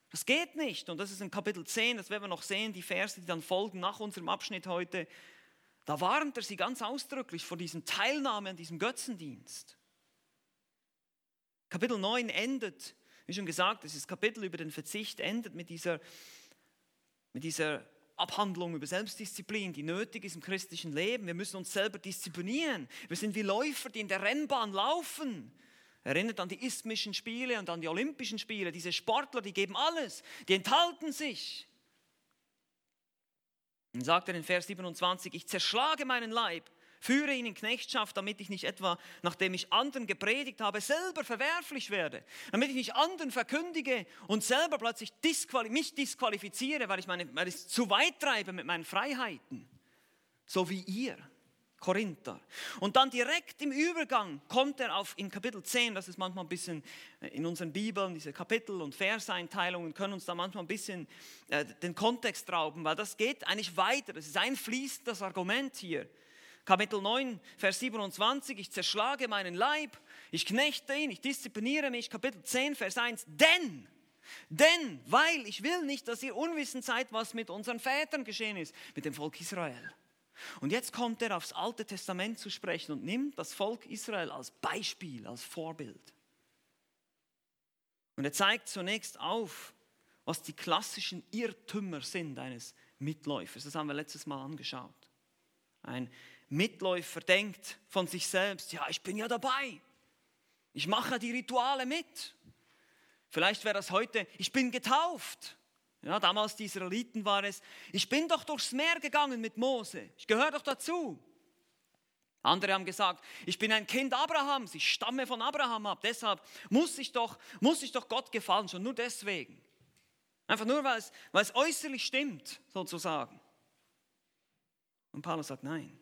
Das 0.09 0.25
geht 0.25 0.55
nicht. 0.55 0.89
Und 0.89 0.97
das 0.97 1.11
ist 1.11 1.21
in 1.21 1.29
Kapitel 1.29 1.65
10, 1.65 1.97
das 1.97 2.09
werden 2.09 2.23
wir 2.23 2.27
noch 2.27 2.41
sehen, 2.41 2.73
die 2.73 2.81
Verse, 2.81 3.19
die 3.19 3.25
dann 3.25 3.41
folgen 3.41 3.79
nach 3.79 3.99
unserem 3.99 4.29
Abschnitt 4.29 4.65
heute. 4.65 5.07
Da 5.85 6.01
warnt 6.01 6.37
er 6.37 6.43
sie 6.43 6.55
ganz 6.55 6.81
ausdrücklich 6.81 7.45
vor 7.45 7.57
diesem 7.57 7.85
Teilnahme 7.85 8.51
an 8.51 8.55
diesem 8.55 8.79
Götzendienst. 8.79 9.77
Kapitel 11.69 11.99
9 11.99 12.29
endet, 12.29 12.95
wie 13.27 13.33
schon 13.33 13.45
gesagt, 13.45 13.83
das 13.83 13.93
ist 13.93 14.07
Kapitel 14.07 14.43
über 14.43 14.57
den 14.57 14.71
Verzicht, 14.71 15.19
endet 15.19 15.53
mit 15.53 15.69
dieser, 15.69 15.99
mit 17.33 17.43
dieser 17.43 17.85
Abhandlung 18.19 18.75
über 18.75 18.85
Selbstdisziplin, 18.85 19.73
die 19.73 19.83
nötig 19.83 20.25
ist 20.25 20.35
im 20.35 20.41
christlichen 20.41 20.93
Leben. 20.93 21.27
Wir 21.27 21.33
müssen 21.33 21.57
uns 21.57 21.71
selber 21.71 21.99
disziplinieren. 21.99 22.87
Wir 23.07 23.17
sind 23.17 23.35
wie 23.35 23.41
Läufer, 23.41 23.89
die 23.89 24.01
in 24.01 24.07
der 24.07 24.21
Rennbahn 24.21 24.73
laufen. 24.73 25.51
Erinnert 26.03 26.39
an 26.39 26.49
die 26.49 26.63
isthmischen 26.65 27.13
Spiele 27.13 27.59
und 27.59 27.69
an 27.69 27.81
die 27.81 27.87
Olympischen 27.87 28.39
Spiele. 28.39 28.71
Diese 28.71 28.93
Sportler, 28.93 29.41
die 29.41 29.53
geben 29.53 29.75
alles, 29.75 30.23
die 30.47 30.55
enthalten 30.55 31.11
sich. 31.11 31.67
Dann 33.93 34.03
sagt 34.03 34.29
er 34.29 34.35
in 34.35 34.43
Vers 34.43 34.67
27, 34.67 35.33
ich 35.33 35.47
zerschlage 35.47 36.05
meinen 36.05 36.31
Leib 36.31 36.69
Führe 36.99 37.33
ihn 37.33 37.45
in 37.45 37.53
Knechtschaft, 37.53 38.17
damit 38.17 38.41
ich 38.41 38.49
nicht 38.49 38.65
etwa, 38.65 38.97
nachdem 39.21 39.53
ich 39.53 39.71
anderen 39.71 40.05
gepredigt 40.05 40.61
habe, 40.61 40.81
selber 40.81 41.23
verwerflich 41.23 41.89
werde. 41.89 42.23
Damit 42.51 42.69
ich 42.69 42.75
nicht 42.75 42.95
anderen 42.95 43.31
verkündige 43.31 44.05
und 44.27 44.43
selber 44.43 44.77
plötzlich 44.77 45.11
disquali 45.23 45.69
mich 45.69 45.95
disqualifiziere, 45.95 46.89
weil 46.89 46.99
ich, 46.99 47.07
meine, 47.07 47.33
weil 47.35 47.47
ich 47.47 47.67
zu 47.67 47.89
weit 47.89 48.19
treibe 48.19 48.51
mit 48.51 48.65
meinen 48.65 48.83
Freiheiten. 48.83 49.67
So 50.45 50.69
wie 50.69 50.81
ihr. 50.81 51.17
Korinther. 51.79 52.39
Und 52.79 52.95
dann 52.95 53.09
direkt 53.09 53.61
im 53.61 53.71
Übergang 53.71 54.41
kommt 54.47 54.79
er 54.79 54.95
auf 54.95 55.13
in 55.17 55.29
Kapitel 55.29 55.63
10, 55.63 55.95
das 55.95 56.07
ist 56.07 56.17
manchmal 56.17 56.45
ein 56.45 56.49
bisschen 56.49 56.83
äh, 57.21 57.27
in 57.29 57.45
unseren 57.45 57.71
Bibeln, 57.71 58.13
diese 58.13 58.33
Kapitel- 58.33 58.81
und 58.81 58.93
Verseinteilungen 58.93 59.93
können 59.93 60.13
uns 60.13 60.25
da 60.25 60.35
manchmal 60.35 60.63
ein 60.63 60.67
bisschen 60.67 61.07
äh, 61.47 61.65
den 61.81 61.95
Kontext 61.95 62.51
rauben, 62.51 62.83
weil 62.83 62.95
das 62.95 63.15
geht 63.15 63.47
eigentlich 63.47 63.75
weiter. 63.77 64.13
Das 64.13 64.27
ist 64.27 64.37
ein 64.37 64.55
fließendes 64.55 65.21
Argument 65.21 65.75
hier. 65.75 66.07
Kapitel 66.69 67.01
9, 67.01 67.39
Vers 67.57 67.79
27, 67.79 68.59
ich 68.59 68.69
zerschlage 68.69 69.27
meinen 69.27 69.55
Leib, 69.55 69.97
ich 70.29 70.45
knechte 70.45 70.93
ihn, 70.93 71.09
ich 71.09 71.19
diszipliniere 71.19 71.89
mich. 71.89 72.11
Kapitel 72.11 72.43
10, 72.43 72.75
Vers 72.75 72.95
1, 72.95 73.25
denn 73.25 73.87
Denn, 74.49 74.99
weil 75.07 75.47
ich 75.47 75.63
will 75.63 75.83
nicht, 75.83 76.07
dass 76.07 76.21
ihr 76.21 76.35
unwissend 76.35 76.85
seid, 76.85 77.11
was 77.11 77.33
mit 77.33 77.49
unseren 77.49 77.79
Vätern 77.79 78.23
geschehen 78.23 78.55
ist, 78.55 78.75
mit 78.95 79.03
dem 79.03 79.15
Volk 79.15 79.41
Israel. 79.41 79.95
Und 80.61 80.71
jetzt 80.71 80.93
kommt 80.93 81.23
er 81.23 81.35
aufs 81.35 81.53
Alte 81.53 81.85
Testament 81.85 82.37
zu 82.37 82.51
sprechen 82.51 82.91
und 82.91 83.03
nimmt 83.03 83.39
das 83.39 83.51
Volk 83.51 83.87
Israel 83.87 84.29
als 84.29 84.51
Beispiel, 84.51 85.25
als 85.25 85.43
Vorbild. 85.43 86.13
Und 88.15 88.25
er 88.25 88.31
zeigt 88.31 88.67
zunächst 88.69 89.19
auf, 89.19 89.73
was 90.23 90.43
die 90.43 90.53
klassischen 90.53 91.23
Irrtümer 91.31 92.01
sind 92.01 92.37
eines 92.37 92.75
Mitläufers. 92.99 93.63
Das 93.63 93.73
haben 93.73 93.87
wir 93.87 93.95
letztes 93.95 94.27
Mal 94.27 94.45
angeschaut. 94.45 94.93
Ein 95.81 96.11
Mitläufer 96.49 97.21
denkt 97.21 97.77
von 97.87 98.07
sich 98.07 98.27
selbst, 98.27 98.73
ja, 98.73 98.85
ich 98.89 99.01
bin 99.01 99.17
ja 99.17 99.27
dabei. 99.27 99.79
Ich 100.73 100.87
mache 100.87 101.19
die 101.19 101.31
Rituale 101.31 101.85
mit. 101.85 102.35
Vielleicht 103.29 103.63
wäre 103.63 103.75
das 103.75 103.91
heute, 103.91 104.27
ich 104.37 104.51
bin 104.51 104.71
getauft. 104.71 105.57
Ja, 106.01 106.19
damals 106.19 106.55
die 106.55 106.65
Israeliten 106.65 107.25
war 107.25 107.43
es, 107.43 107.61
ich 107.91 108.07
bin 108.07 108.27
doch 108.27 108.43
durchs 108.43 108.71
Meer 108.71 108.99
gegangen 108.99 109.41
mit 109.41 109.57
Mose. 109.57 110.09
Ich 110.17 110.25
gehöre 110.25 110.51
doch 110.51 110.61
dazu. 110.61 111.19
Andere 112.41 112.73
haben 112.73 112.85
gesagt, 112.85 113.23
ich 113.45 113.59
bin 113.59 113.71
ein 113.71 113.85
Kind 113.85 114.13
Abrahams, 114.13 114.73
ich 114.73 114.89
stamme 114.89 115.27
von 115.27 115.41
Abraham 115.41 115.85
ab, 115.87 115.99
deshalb 116.01 116.41
muss 116.69 116.97
ich 116.97 117.11
doch, 117.11 117.37
muss 117.59 117.83
ich 117.83 117.91
doch 117.91 118.07
Gott 118.07 118.31
gefallen, 118.31 118.69
schon 118.69 118.81
nur 118.81 118.93
deswegen. 118.93 119.61
Einfach 120.47 120.65
nur, 120.65 120.83
weil 120.83 120.99
es, 120.99 121.11
weil 121.33 121.43
es 121.43 121.53
äußerlich 121.53 122.05
stimmt, 122.05 122.61
sozusagen. 122.69 123.39
Und 125.11 125.21
Paulus 125.21 125.47
sagt, 125.47 125.63
nein, 125.63 125.98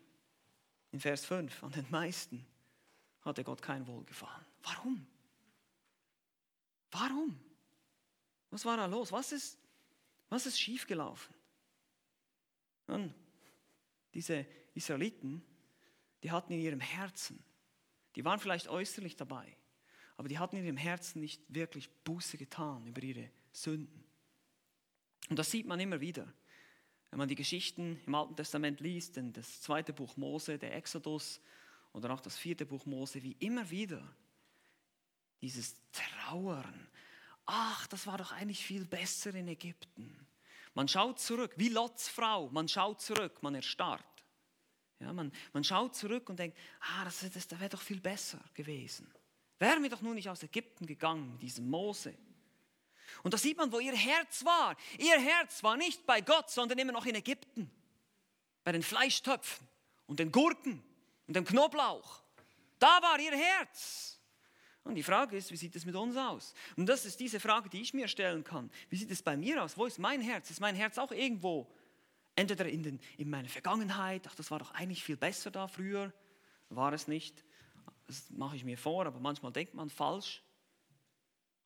in 0.92 1.00
Vers 1.00 1.24
5, 1.24 1.62
an 1.62 1.72
den 1.72 1.86
meisten 1.90 2.46
hatte 3.22 3.44
Gott 3.44 3.60
kein 3.62 3.86
Wohlgefallen. 3.86 4.46
Warum? 4.62 5.06
Warum? 6.90 7.38
Was 8.50 8.64
war 8.64 8.76
da 8.76 8.86
los? 8.86 9.12
Was 9.12 9.32
ist, 9.32 9.58
was 10.28 10.46
ist 10.46 10.58
schiefgelaufen? 10.58 11.34
Nun, 12.86 13.14
diese 14.14 14.46
Israeliten, 14.74 15.42
die 16.22 16.30
hatten 16.30 16.52
in 16.52 16.60
ihrem 16.60 16.80
Herzen, 16.80 17.42
die 18.16 18.24
waren 18.24 18.40
vielleicht 18.40 18.68
äußerlich 18.68 19.16
dabei, 19.16 19.56
aber 20.16 20.28
die 20.28 20.38
hatten 20.38 20.56
in 20.56 20.64
ihrem 20.64 20.76
Herzen 20.78 21.20
nicht 21.20 21.42
wirklich 21.48 21.90
Buße 22.04 22.38
getan 22.38 22.86
über 22.86 23.02
ihre 23.02 23.30
Sünden. 23.52 24.04
Und 25.28 25.38
das 25.38 25.50
sieht 25.50 25.66
man 25.66 25.78
immer 25.78 26.00
wieder. 26.00 26.32
Wenn 27.10 27.18
man 27.18 27.28
die 27.28 27.34
Geschichten 27.34 28.00
im 28.06 28.14
Alten 28.14 28.36
Testament 28.36 28.80
liest, 28.80 29.16
denn 29.16 29.32
das 29.32 29.62
zweite 29.62 29.92
Buch 29.92 30.16
Mose, 30.16 30.58
der 30.58 30.74
Exodus 30.74 31.40
oder 31.92 32.10
auch 32.10 32.20
das 32.20 32.36
vierte 32.36 32.66
Buch 32.66 32.84
Mose, 32.86 33.22
wie 33.22 33.36
immer 33.40 33.70
wieder 33.70 34.02
dieses 35.40 35.76
Trauern. 35.92 36.88
Ach, 37.46 37.86
das 37.86 38.06
war 38.06 38.18
doch 38.18 38.32
eigentlich 38.32 38.64
viel 38.64 38.84
besser 38.84 39.34
in 39.34 39.48
Ägypten. 39.48 40.26
Man 40.74 40.86
schaut 40.86 41.18
zurück, 41.18 41.54
wie 41.56 41.70
Lots 41.70 42.08
Frau, 42.08 42.50
man 42.50 42.68
schaut 42.68 43.00
zurück, 43.00 43.42
man 43.42 43.54
erstarrt. 43.54 44.04
Ja, 45.00 45.12
man, 45.12 45.32
man 45.52 45.64
schaut 45.64 45.94
zurück 45.94 46.28
und 46.28 46.38
denkt, 46.38 46.58
ah, 46.80 47.04
das, 47.04 47.20
das, 47.20 47.48
das 47.48 47.60
wäre 47.60 47.70
doch 47.70 47.80
viel 47.80 48.00
besser 48.00 48.40
gewesen. 48.52 49.10
Wären 49.58 49.82
wir 49.82 49.90
doch 49.90 50.02
nur 50.02 50.14
nicht 50.14 50.28
aus 50.28 50.42
Ägypten 50.42 50.86
gegangen 50.86 51.32
mit 51.32 51.42
diesem 51.42 51.68
Mose. 51.68 52.14
Und 53.22 53.34
da 53.34 53.38
sieht 53.38 53.56
man, 53.56 53.72
wo 53.72 53.80
ihr 53.80 53.94
Herz 53.94 54.44
war. 54.44 54.76
Ihr 54.98 55.18
Herz 55.18 55.62
war 55.62 55.76
nicht 55.76 56.06
bei 56.06 56.20
Gott, 56.20 56.50
sondern 56.50 56.78
immer 56.78 56.92
noch 56.92 57.06
in 57.06 57.14
Ägypten. 57.14 57.70
Bei 58.64 58.72
den 58.72 58.82
Fleischtöpfen 58.82 59.66
und 60.06 60.18
den 60.18 60.32
Gurken 60.32 60.82
und 61.26 61.34
dem 61.34 61.44
Knoblauch. 61.44 62.22
Da 62.78 63.00
war 63.02 63.18
ihr 63.18 63.36
Herz. 63.36 64.18
Und 64.84 64.94
die 64.94 65.02
Frage 65.02 65.36
ist, 65.36 65.50
wie 65.50 65.56
sieht 65.56 65.76
es 65.76 65.84
mit 65.84 65.94
uns 65.94 66.16
aus? 66.16 66.54
Und 66.76 66.86
das 66.86 67.04
ist 67.04 67.20
diese 67.20 67.40
Frage, 67.40 67.68
die 67.68 67.82
ich 67.82 67.92
mir 67.92 68.08
stellen 68.08 68.42
kann. 68.42 68.70
Wie 68.88 68.96
sieht 68.96 69.10
es 69.10 69.22
bei 69.22 69.36
mir 69.36 69.62
aus? 69.62 69.76
Wo 69.76 69.84
ist 69.84 69.98
mein 69.98 70.22
Herz? 70.22 70.50
Ist 70.50 70.60
mein 70.60 70.74
Herz 70.74 70.96
auch 70.96 71.12
irgendwo? 71.12 71.70
Entweder 72.36 72.66
in, 72.66 72.82
den, 72.82 73.00
in 73.18 73.28
meiner 73.28 73.48
Vergangenheit, 73.48 74.22
ach, 74.28 74.34
das 74.34 74.50
war 74.50 74.60
doch 74.60 74.70
eigentlich 74.70 75.04
viel 75.04 75.16
besser 75.16 75.50
da 75.50 75.68
früher, 75.68 76.12
war 76.70 76.92
es 76.92 77.08
nicht. 77.08 77.44
Das 78.06 78.30
mache 78.30 78.56
ich 78.56 78.64
mir 78.64 78.78
vor, 78.78 79.04
aber 79.04 79.20
manchmal 79.20 79.52
denkt 79.52 79.74
man 79.74 79.90
falsch. 79.90 80.42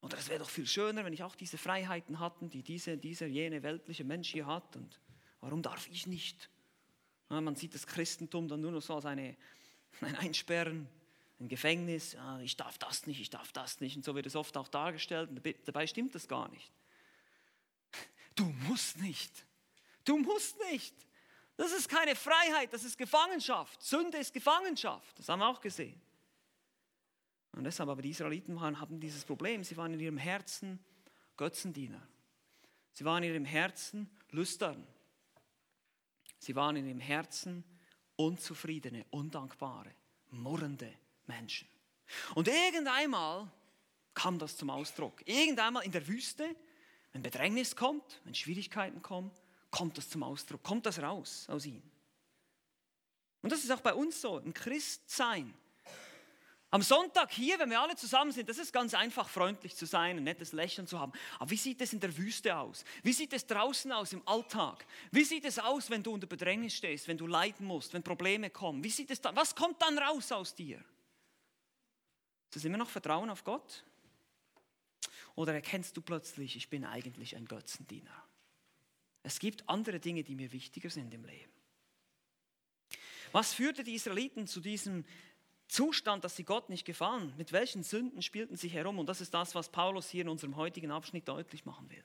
Oder 0.03 0.19
es 0.19 0.29
wäre 0.29 0.41
doch 0.41 0.51
viel 0.51 0.67
schöner, 0.67 1.05
wenn 1.05 1.13
ich 1.13 1.23
auch 1.23 1.37
diese 1.37 1.57
Freiheiten 1.57 2.19
hatte, 2.19 2.49
die 2.49 2.63
diese, 2.63 2.99
dieser, 2.99 3.27
jene 3.27 3.63
weltliche 3.63 4.03
Mensch 4.03 4.31
hier 4.31 4.47
hat. 4.47 4.77
Und 4.77 5.01
warum 5.41 5.63
darf 5.63 5.89
ich 5.89 6.09
nicht? 6.09 6.51
Ja, 7.31 7.41
man 7.41 7.55
sieht 7.55 7.75
das 7.75 7.87
Christentum 7.87 8.49
dann 8.49 8.61
nur 8.61 8.73
noch 8.73 8.83
so 8.83 8.97
als 8.97 9.07
eine, 9.07 9.37
ein 10.01 10.17
Einsperren, 10.17 10.89
ein 11.39 11.49
Gefängnis. 11.49 12.15
Ja, 12.15 12.41
ich 12.41 12.57
darf 12.57 12.79
das 12.79 13.07
nicht, 13.07 13.21
ich 13.21 13.31
darf 13.31 13.53
das 13.53 13.81
nicht. 13.81 13.97
Und 13.97 14.05
so 14.05 14.17
wird 14.17 14.27
es 14.27 14.35
oft 14.35 14.57
auch 14.57 14.69
dargestellt. 14.69 15.31
Und 15.31 15.41
dabei 15.67 15.87
stimmt 15.87 16.15
das 16.15 16.29
gar 16.29 16.49
nicht. 16.51 16.73
Du 18.35 18.47
musst 18.67 18.97
nicht. 18.97 19.31
Du 20.07 20.17
musst 20.17 20.57
nicht. 20.71 20.95
Das 21.59 21.71
ist 21.71 21.87
keine 21.87 22.17
Freiheit, 22.17 22.73
das 22.73 22.83
ist 22.83 22.97
Gefangenschaft. 22.97 23.83
Sünde 23.83 24.17
ist 24.17 24.33
Gefangenschaft. 24.33 25.19
Das 25.19 25.29
haben 25.29 25.41
wir 25.41 25.49
auch 25.49 25.61
gesehen. 25.61 26.01
Und 27.53 27.65
deshalb 27.65 27.89
aber 27.89 28.03
die 28.03 28.11
Israeliten 28.11 28.57
waren, 28.57 28.81
hatten 28.81 28.99
dieses 28.99 29.25
Problem. 29.25 29.63
Sie 29.63 29.77
waren 29.77 29.93
in 29.93 30.01
ihrem 30.01 30.17
Herzen 30.17 30.79
Götzendiener. 31.37 32.01
Sie 32.93 33.05
waren 33.05 33.23
in 33.23 33.31
ihrem 33.31 33.45
Herzen 33.45 34.09
Lüstern. 34.31 34.87
Sie 36.39 36.55
waren 36.57 36.77
in 36.77 36.87
ihrem 36.87 37.01
Herzen 37.01 37.65
unzufriedene, 38.17 39.07
undankbare, 39.11 39.95
murrende 40.31 40.93
Menschen. 41.27 41.69
Und 42.35 42.49
irgendeinmal 42.49 43.51
kam 44.15 44.39
das 44.39 44.57
zum 44.57 44.71
Ausdruck. 44.71 45.27
Irgendeinmal 45.27 45.85
in 45.85 45.93
der 45.93 46.07
Wüste, 46.07 46.57
wenn 47.13 47.23
Bedrängnis 47.23 47.77
kommt, 47.77 48.21
wenn 48.25 48.35
Schwierigkeiten 48.35 49.03
kommen, 49.03 49.31
kommt 49.71 49.97
das 49.99 50.09
zum 50.09 50.23
Ausdruck, 50.23 50.63
kommt 50.63 50.87
das 50.87 51.01
raus 51.01 51.47
aus 51.49 51.67
ihnen. 51.67 51.91
Und 53.41 53.51
das 53.51 53.65
ist 53.65 53.71
auch 53.71 53.81
bei 53.81 53.95
uns 53.95 54.21
so, 54.21 54.39
im 54.39 54.55
Christsein. 54.55 55.53
Am 56.73 56.81
Sonntag 56.81 57.31
hier, 57.31 57.59
wenn 57.59 57.69
wir 57.69 57.83
alle 57.83 57.97
zusammen 57.97 58.33
sind, 58.33 58.49
das 58.49 58.57
ist 58.57 58.73
ganz 58.73 58.95
einfach, 58.95 59.29
freundlich 59.29 59.77
zu 59.77 59.85
sein, 59.85 60.17
ein 60.17 60.25
nettes 60.25 60.53
Lächeln 60.53 60.87
zu 60.87 60.99
haben. 60.99 61.13
Aber 61.39 61.51
wie 61.51 61.59
sieht 61.59 61.79
es 61.83 61.93
in 61.93 62.01
der 62.01 62.17
Wüste 62.17 62.57
aus? 62.57 62.87
Wie 63.03 63.13
sieht 63.13 63.35
es 63.35 63.47
draußen 63.47 63.93
aus 63.93 64.15
im 64.15 64.27
Alltag? 64.27 64.87
Wie 65.11 65.23
sieht 65.23 65.45
es 65.45 65.59
aus, 65.59 65.91
wenn 65.91 66.03
du 66.03 66.15
unter 66.15 66.27
Bedrängnis 66.27 66.75
stehst, 66.75 67.09
wenn 67.09 67.19
du 67.19 67.27
leiden 67.27 67.67
musst, 67.67 67.93
wenn 67.93 68.03
Probleme 68.03 68.49
kommen? 68.49 68.83
Wie 68.83 68.89
sieht 68.89 69.11
es 69.11 69.21
dann? 69.21 69.37
Was 69.37 69.55
kommt 69.55 69.83
dann 69.83 69.99
raus 69.99 70.33
aus 70.33 70.55
dir? 70.55 70.79
Ist 72.49 72.57
das 72.57 72.65
immer 72.65 72.79
noch 72.79 72.89
Vertrauen 72.89 73.29
auf 73.29 73.45
Gott? 73.45 73.85
Oder 75.35 75.53
erkennst 75.53 75.95
du 75.95 76.01
plötzlich, 76.01 76.57
ich 76.57 76.71
bin 76.71 76.87
eigentlich 76.87 77.37
ein 77.37 77.45
Götzendiener? 77.45 78.25
Es 79.23 79.39
gibt 79.39 79.69
andere 79.69 80.01
Dinge, 80.01 80.25
die 80.25 80.35
mir 80.35 80.51
wichtiger 80.53 80.89
sind 80.89 81.13
im 81.13 81.27
Leben. 81.27 81.53
Was 83.31 83.53
führte 83.53 83.85
die 83.85 83.95
Israeliten 83.95 84.47
zu 84.47 84.61
diesem 84.61 85.05
Zustand, 85.73 86.23
dass 86.23 86.37
sie 86.37 86.45
Gott 86.45 86.69
nicht 86.69 86.85
gefallen. 86.85 87.33
Mit 87.39 87.51
welchen 87.51 87.83
Sünden 87.83 88.21
spielten 88.21 88.57
sie 88.57 88.69
herum? 88.69 88.99
Und 88.99 89.09
das 89.09 89.23
ist 89.23 89.33
das, 89.33 89.55
was 89.55 89.71
Paulus 89.71 90.11
hier 90.11 90.21
in 90.21 90.29
unserem 90.29 90.57
heutigen 90.57 90.91
Abschnitt 90.91 91.27
deutlich 91.27 91.65
machen 91.65 91.89
will. 91.89 92.05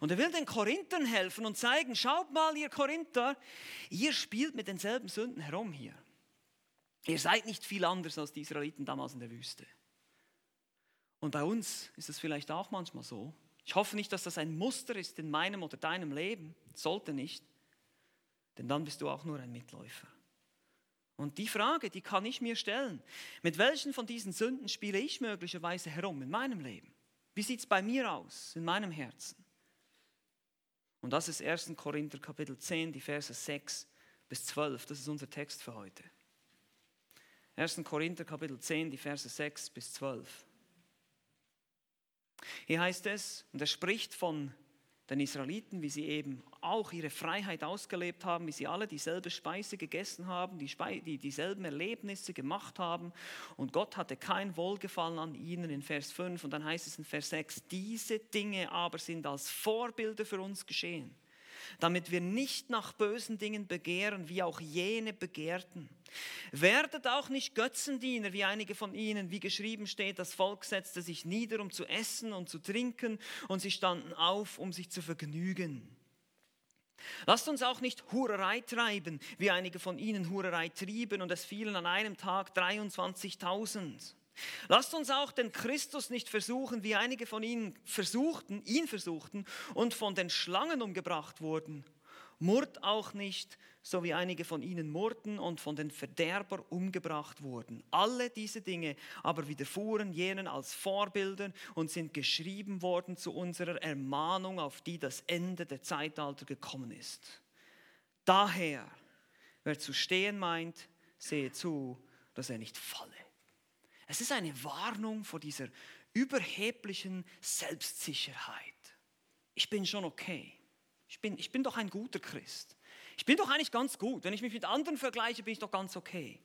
Und 0.00 0.12
er 0.12 0.18
will 0.18 0.30
den 0.30 0.46
Korinthern 0.46 1.04
helfen 1.04 1.44
und 1.46 1.56
zeigen, 1.56 1.96
schaut 1.96 2.30
mal, 2.30 2.56
ihr 2.56 2.70
Korinther, 2.70 3.36
ihr 3.90 4.12
spielt 4.12 4.54
mit 4.54 4.68
denselben 4.68 5.08
Sünden 5.08 5.42
herum 5.42 5.72
hier. 5.72 5.94
Ihr 7.06 7.18
seid 7.18 7.44
nicht 7.44 7.64
viel 7.64 7.84
anders 7.84 8.18
als 8.18 8.32
die 8.32 8.42
Israeliten 8.42 8.84
damals 8.84 9.14
in 9.14 9.20
der 9.20 9.30
Wüste. 9.30 9.66
Und 11.18 11.32
bei 11.32 11.42
uns 11.42 11.90
ist 11.96 12.08
es 12.08 12.20
vielleicht 12.20 12.52
auch 12.52 12.70
manchmal 12.70 13.02
so. 13.02 13.34
Ich 13.64 13.74
hoffe 13.74 13.96
nicht, 13.96 14.12
dass 14.12 14.22
das 14.22 14.38
ein 14.38 14.56
Muster 14.56 14.94
ist 14.94 15.18
in 15.18 15.28
meinem 15.28 15.64
oder 15.64 15.76
deinem 15.76 16.12
Leben. 16.12 16.54
Sollte 16.74 17.12
nicht. 17.12 17.44
Denn 18.58 18.68
dann 18.68 18.84
bist 18.84 19.02
du 19.02 19.08
auch 19.08 19.24
nur 19.24 19.40
ein 19.40 19.50
Mitläufer. 19.50 20.06
Und 21.16 21.38
die 21.38 21.48
Frage, 21.48 21.88
die 21.88 22.02
kann 22.02 22.26
ich 22.26 22.40
mir 22.40 22.56
stellen. 22.56 23.02
Mit 23.42 23.56
welchen 23.58 23.94
von 23.94 24.06
diesen 24.06 24.32
Sünden 24.32 24.68
spiele 24.68 24.98
ich 24.98 25.20
möglicherweise 25.20 25.88
herum 25.88 26.20
in 26.22 26.30
meinem 26.30 26.60
Leben? 26.60 26.92
Wie 27.34 27.42
sieht 27.42 27.60
es 27.60 27.66
bei 27.66 27.82
mir 27.82 28.10
aus, 28.10 28.54
in 28.54 28.64
meinem 28.64 28.90
Herzen? 28.90 29.42
Und 31.00 31.10
das 31.10 31.28
ist 31.28 31.42
1. 31.42 31.72
Korinther 31.76 32.18
Kapitel 32.18 32.58
10, 32.58 32.92
die 32.92 33.00
Verse 33.00 33.32
6 33.32 33.86
bis 34.28 34.44
12. 34.46 34.86
Das 34.86 34.98
ist 34.98 35.08
unser 35.08 35.28
Text 35.30 35.62
für 35.62 35.74
heute. 35.74 36.02
1. 37.56 37.82
Korinther 37.84 38.24
Kapitel 38.24 38.58
10, 38.58 38.90
die 38.90 38.98
Verse 38.98 39.28
6 39.28 39.70
bis 39.70 39.94
12. 39.94 40.44
Hier 42.66 42.80
heißt 42.80 43.06
es, 43.06 43.44
und 43.52 43.60
er 43.60 43.66
spricht 43.66 44.12
von 44.14 44.52
den 45.08 45.20
Israeliten, 45.20 45.82
wie 45.82 45.88
sie 45.88 46.06
eben 46.06 46.42
auch 46.60 46.92
ihre 46.92 47.10
Freiheit 47.10 47.62
ausgelebt 47.62 48.24
haben, 48.24 48.46
wie 48.46 48.52
sie 48.52 48.66
alle 48.66 48.86
dieselbe 48.86 49.30
Speise 49.30 49.76
gegessen 49.76 50.26
haben, 50.26 50.58
die, 50.58 50.68
Spe 50.68 51.00
die 51.00 51.18
dieselben 51.18 51.64
Erlebnisse 51.64 52.32
gemacht 52.32 52.78
haben. 52.78 53.12
Und 53.56 53.72
Gott 53.72 53.96
hatte 53.96 54.16
kein 54.16 54.56
Wohlgefallen 54.56 55.18
an 55.18 55.34
ihnen 55.34 55.70
in 55.70 55.82
Vers 55.82 56.10
5 56.12 56.42
und 56.44 56.50
dann 56.50 56.64
heißt 56.64 56.86
es 56.86 56.98
in 56.98 57.04
Vers 57.04 57.30
6, 57.30 57.68
diese 57.68 58.18
Dinge 58.18 58.70
aber 58.72 58.98
sind 58.98 59.26
als 59.26 59.48
Vorbilder 59.48 60.24
für 60.24 60.40
uns 60.40 60.66
geschehen, 60.66 61.14
damit 61.80 62.10
wir 62.10 62.20
nicht 62.20 62.70
nach 62.70 62.92
bösen 62.92 63.38
Dingen 63.38 63.66
begehren, 63.66 64.28
wie 64.28 64.42
auch 64.42 64.60
jene 64.60 65.12
begehrten. 65.12 65.88
Werdet 66.52 67.06
auch 67.06 67.28
nicht 67.28 67.54
Götzendiener, 67.54 68.32
wie 68.32 68.44
einige 68.44 68.74
von 68.74 68.94
ihnen, 68.94 69.30
wie 69.30 69.40
geschrieben 69.40 69.86
steht, 69.86 70.18
das 70.18 70.34
Volk 70.34 70.64
setzte 70.64 71.02
sich 71.02 71.24
nieder, 71.24 71.60
um 71.60 71.70
zu 71.70 71.84
essen 71.86 72.32
und 72.32 72.48
zu 72.48 72.58
trinken, 72.58 73.18
und 73.48 73.60
sie 73.60 73.70
standen 73.70 74.12
auf, 74.14 74.58
um 74.58 74.72
sich 74.72 74.90
zu 74.90 75.02
vergnügen. 75.02 75.88
Lasst 77.26 77.48
uns 77.48 77.62
auch 77.62 77.80
nicht 77.80 78.04
Hurerei 78.12 78.60
treiben, 78.60 79.20
wie 79.38 79.50
einige 79.50 79.78
von 79.78 79.98
ihnen 79.98 80.30
Hurerei 80.30 80.68
trieben, 80.68 81.22
und 81.22 81.30
es 81.30 81.44
fielen 81.44 81.76
an 81.76 81.86
einem 81.86 82.16
Tag 82.16 82.56
23.000. 82.56 84.14
Lasst 84.68 84.94
uns 84.94 85.10
auch 85.10 85.32
den 85.32 85.52
Christus 85.52 86.10
nicht 86.10 86.28
versuchen, 86.28 86.82
wie 86.82 86.94
einige 86.94 87.26
von 87.26 87.42
ihnen 87.42 87.78
versuchten, 87.84 88.62
ihn 88.64 88.86
versuchten 88.88 89.44
und 89.74 89.94
von 89.94 90.14
den 90.14 90.30
Schlangen 90.30 90.82
umgebracht 90.82 91.40
wurden. 91.40 91.84
Murrt 92.38 92.82
auch 92.82 93.14
nicht, 93.14 93.58
so 93.82 94.02
wie 94.02 94.12
einige 94.12 94.44
von 94.44 94.62
ihnen 94.62 94.90
murrten 94.90 95.38
und 95.38 95.60
von 95.60 95.76
den 95.76 95.90
Verderbern 95.90 96.60
umgebracht 96.70 97.42
wurden. 97.42 97.84
Alle 97.90 98.30
diese 98.30 98.60
Dinge 98.60 98.96
aber 99.22 99.46
widerfuhren 99.48 100.12
jenen 100.12 100.48
als 100.48 100.74
Vorbilder 100.74 101.52
und 101.74 101.90
sind 101.90 102.12
geschrieben 102.12 102.82
worden 102.82 103.16
zu 103.16 103.32
unserer 103.32 103.80
Ermahnung, 103.80 104.58
auf 104.58 104.80
die 104.82 104.98
das 104.98 105.22
Ende 105.28 105.66
der 105.66 105.82
Zeitalter 105.82 106.44
gekommen 106.44 106.90
ist. 106.90 107.40
Daher, 108.24 108.90
wer 109.62 109.78
zu 109.78 109.92
stehen 109.92 110.38
meint, 110.38 110.88
sehe 111.16 111.52
zu, 111.52 111.96
dass 112.34 112.50
er 112.50 112.58
nicht 112.58 112.76
falle. 112.76 113.25
Es 114.06 114.20
ist 114.20 114.32
eine 114.32 114.64
Warnung 114.64 115.24
vor 115.24 115.40
dieser 115.40 115.68
überheblichen 116.12 117.24
Selbstsicherheit. 117.40 118.74
Ich 119.54 119.68
bin 119.68 119.84
schon 119.84 120.04
okay. 120.04 120.52
Ich 121.08 121.20
bin, 121.20 121.38
ich 121.38 121.50
bin 121.50 121.62
doch 121.62 121.76
ein 121.76 121.90
guter 121.90 122.18
Christ. 122.18 122.76
Ich 123.16 123.24
bin 123.24 123.36
doch 123.36 123.48
eigentlich 123.50 123.70
ganz 123.70 123.98
gut. 123.98 124.24
Wenn 124.24 124.32
ich 124.32 124.42
mich 124.42 124.52
mit 124.52 124.64
anderen 124.64 124.98
vergleiche, 124.98 125.42
bin 125.42 125.52
ich 125.52 125.58
doch 125.58 125.70
ganz 125.70 125.96
okay. 125.96 126.40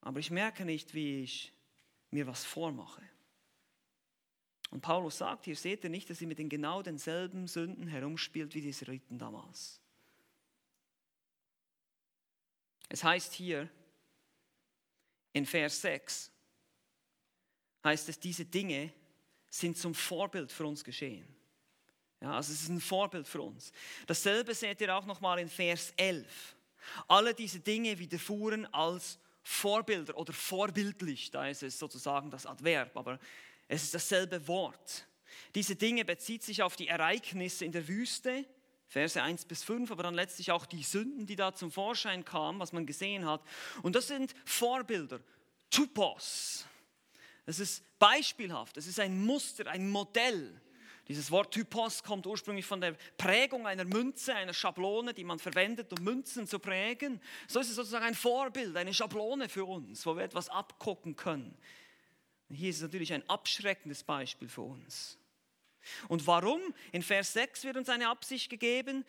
Aber 0.00 0.20
ich 0.20 0.30
merke 0.30 0.64
nicht, 0.64 0.94
wie 0.94 1.22
ich 1.22 1.52
mir 2.10 2.26
was 2.26 2.44
vormache. 2.44 3.02
Und 4.70 4.80
Paulus 4.80 5.18
sagt 5.18 5.44
hier, 5.44 5.56
seht 5.56 5.84
ihr 5.84 5.90
nicht, 5.90 6.08
dass 6.08 6.18
sie 6.18 6.26
mit 6.26 6.38
den 6.38 6.48
genau 6.48 6.82
denselben 6.82 7.46
Sünden 7.46 7.86
herumspielt 7.86 8.54
wie 8.54 8.62
die 8.62 8.70
Israeliten 8.70 9.18
damals. 9.18 9.80
Es 12.88 13.04
heißt 13.04 13.32
hier 13.32 13.68
in 15.32 15.46
Vers 15.46 15.82
6, 15.82 16.30
heißt 17.84 18.08
es, 18.08 18.18
diese 18.18 18.44
Dinge 18.44 18.92
sind 19.50 19.76
zum 19.76 19.94
Vorbild 19.94 20.50
für 20.50 20.66
uns 20.66 20.82
geschehen. 20.82 21.26
Ja, 22.20 22.36
also 22.36 22.52
es 22.52 22.62
ist 22.62 22.68
ein 22.68 22.80
Vorbild 22.80 23.26
für 23.26 23.42
uns. 23.42 23.72
Dasselbe 24.06 24.54
seht 24.54 24.80
ihr 24.80 24.94
auch 24.94 25.06
nochmal 25.06 25.40
in 25.40 25.48
Vers 25.48 25.92
11. 25.96 26.56
Alle 27.08 27.34
diese 27.34 27.60
Dinge 27.60 27.98
widerfuhren 27.98 28.72
als 28.72 29.18
Vorbilder 29.42 30.16
oder 30.16 30.32
vorbildlich, 30.32 31.30
da 31.30 31.48
ist 31.48 31.62
es 31.62 31.78
sozusagen 31.78 32.30
das 32.30 32.46
Adverb, 32.46 32.96
aber 32.96 33.18
es 33.66 33.82
ist 33.82 33.94
dasselbe 33.94 34.46
Wort. 34.46 35.06
Diese 35.54 35.74
Dinge 35.74 36.04
bezieht 36.04 36.42
sich 36.42 36.62
auf 36.62 36.76
die 36.76 36.88
Ereignisse 36.88 37.64
in 37.64 37.72
der 37.72 37.88
Wüste, 37.88 38.44
Verse 38.86 39.20
1 39.20 39.46
bis 39.46 39.64
5, 39.64 39.90
aber 39.90 40.02
dann 40.02 40.14
letztlich 40.14 40.52
auch 40.52 40.66
die 40.66 40.82
Sünden, 40.82 41.26
die 41.26 41.36
da 41.36 41.54
zum 41.54 41.72
Vorschein 41.72 42.24
kamen, 42.24 42.60
was 42.60 42.72
man 42.72 42.86
gesehen 42.86 43.26
hat. 43.26 43.42
Und 43.82 43.96
das 43.96 44.08
sind 44.08 44.34
Vorbilder, 44.44 45.20
Typos. 45.70 46.66
Es 47.46 47.58
ist 47.58 47.84
beispielhaft, 47.98 48.76
es 48.76 48.86
ist 48.86 49.00
ein 49.00 49.24
Muster, 49.24 49.66
ein 49.66 49.88
Modell. 49.88 50.60
Dieses 51.08 51.30
Wort 51.32 51.52
Typos 51.52 52.02
kommt 52.02 52.26
ursprünglich 52.26 52.64
von 52.64 52.80
der 52.80 52.92
Prägung 53.16 53.66
einer 53.66 53.84
Münze, 53.84 54.34
einer 54.34 54.54
Schablone, 54.54 55.12
die 55.12 55.24
man 55.24 55.40
verwendet, 55.40 55.92
um 55.92 56.04
Münzen 56.04 56.46
zu 56.46 56.60
prägen. 56.60 57.20
So 57.48 57.58
ist 57.58 57.70
es 57.70 57.74
sozusagen 57.74 58.04
ein 58.04 58.14
Vorbild, 58.14 58.76
eine 58.76 58.94
Schablone 58.94 59.48
für 59.48 59.64
uns, 59.64 60.06
wo 60.06 60.16
wir 60.16 60.22
etwas 60.22 60.48
abgucken 60.48 61.16
können. 61.16 61.58
hier 62.48 62.70
ist 62.70 62.76
es 62.76 62.82
natürlich 62.82 63.12
ein 63.12 63.28
abschreckendes 63.28 64.04
Beispiel 64.04 64.48
für 64.48 64.62
uns. 64.62 65.18
Und 66.06 66.26
warum? 66.28 66.60
In 66.92 67.02
Vers 67.02 67.32
6 67.32 67.64
wird 67.64 67.76
uns 67.76 67.88
eine 67.88 68.08
Absicht 68.08 68.48
gegeben, 68.48 69.04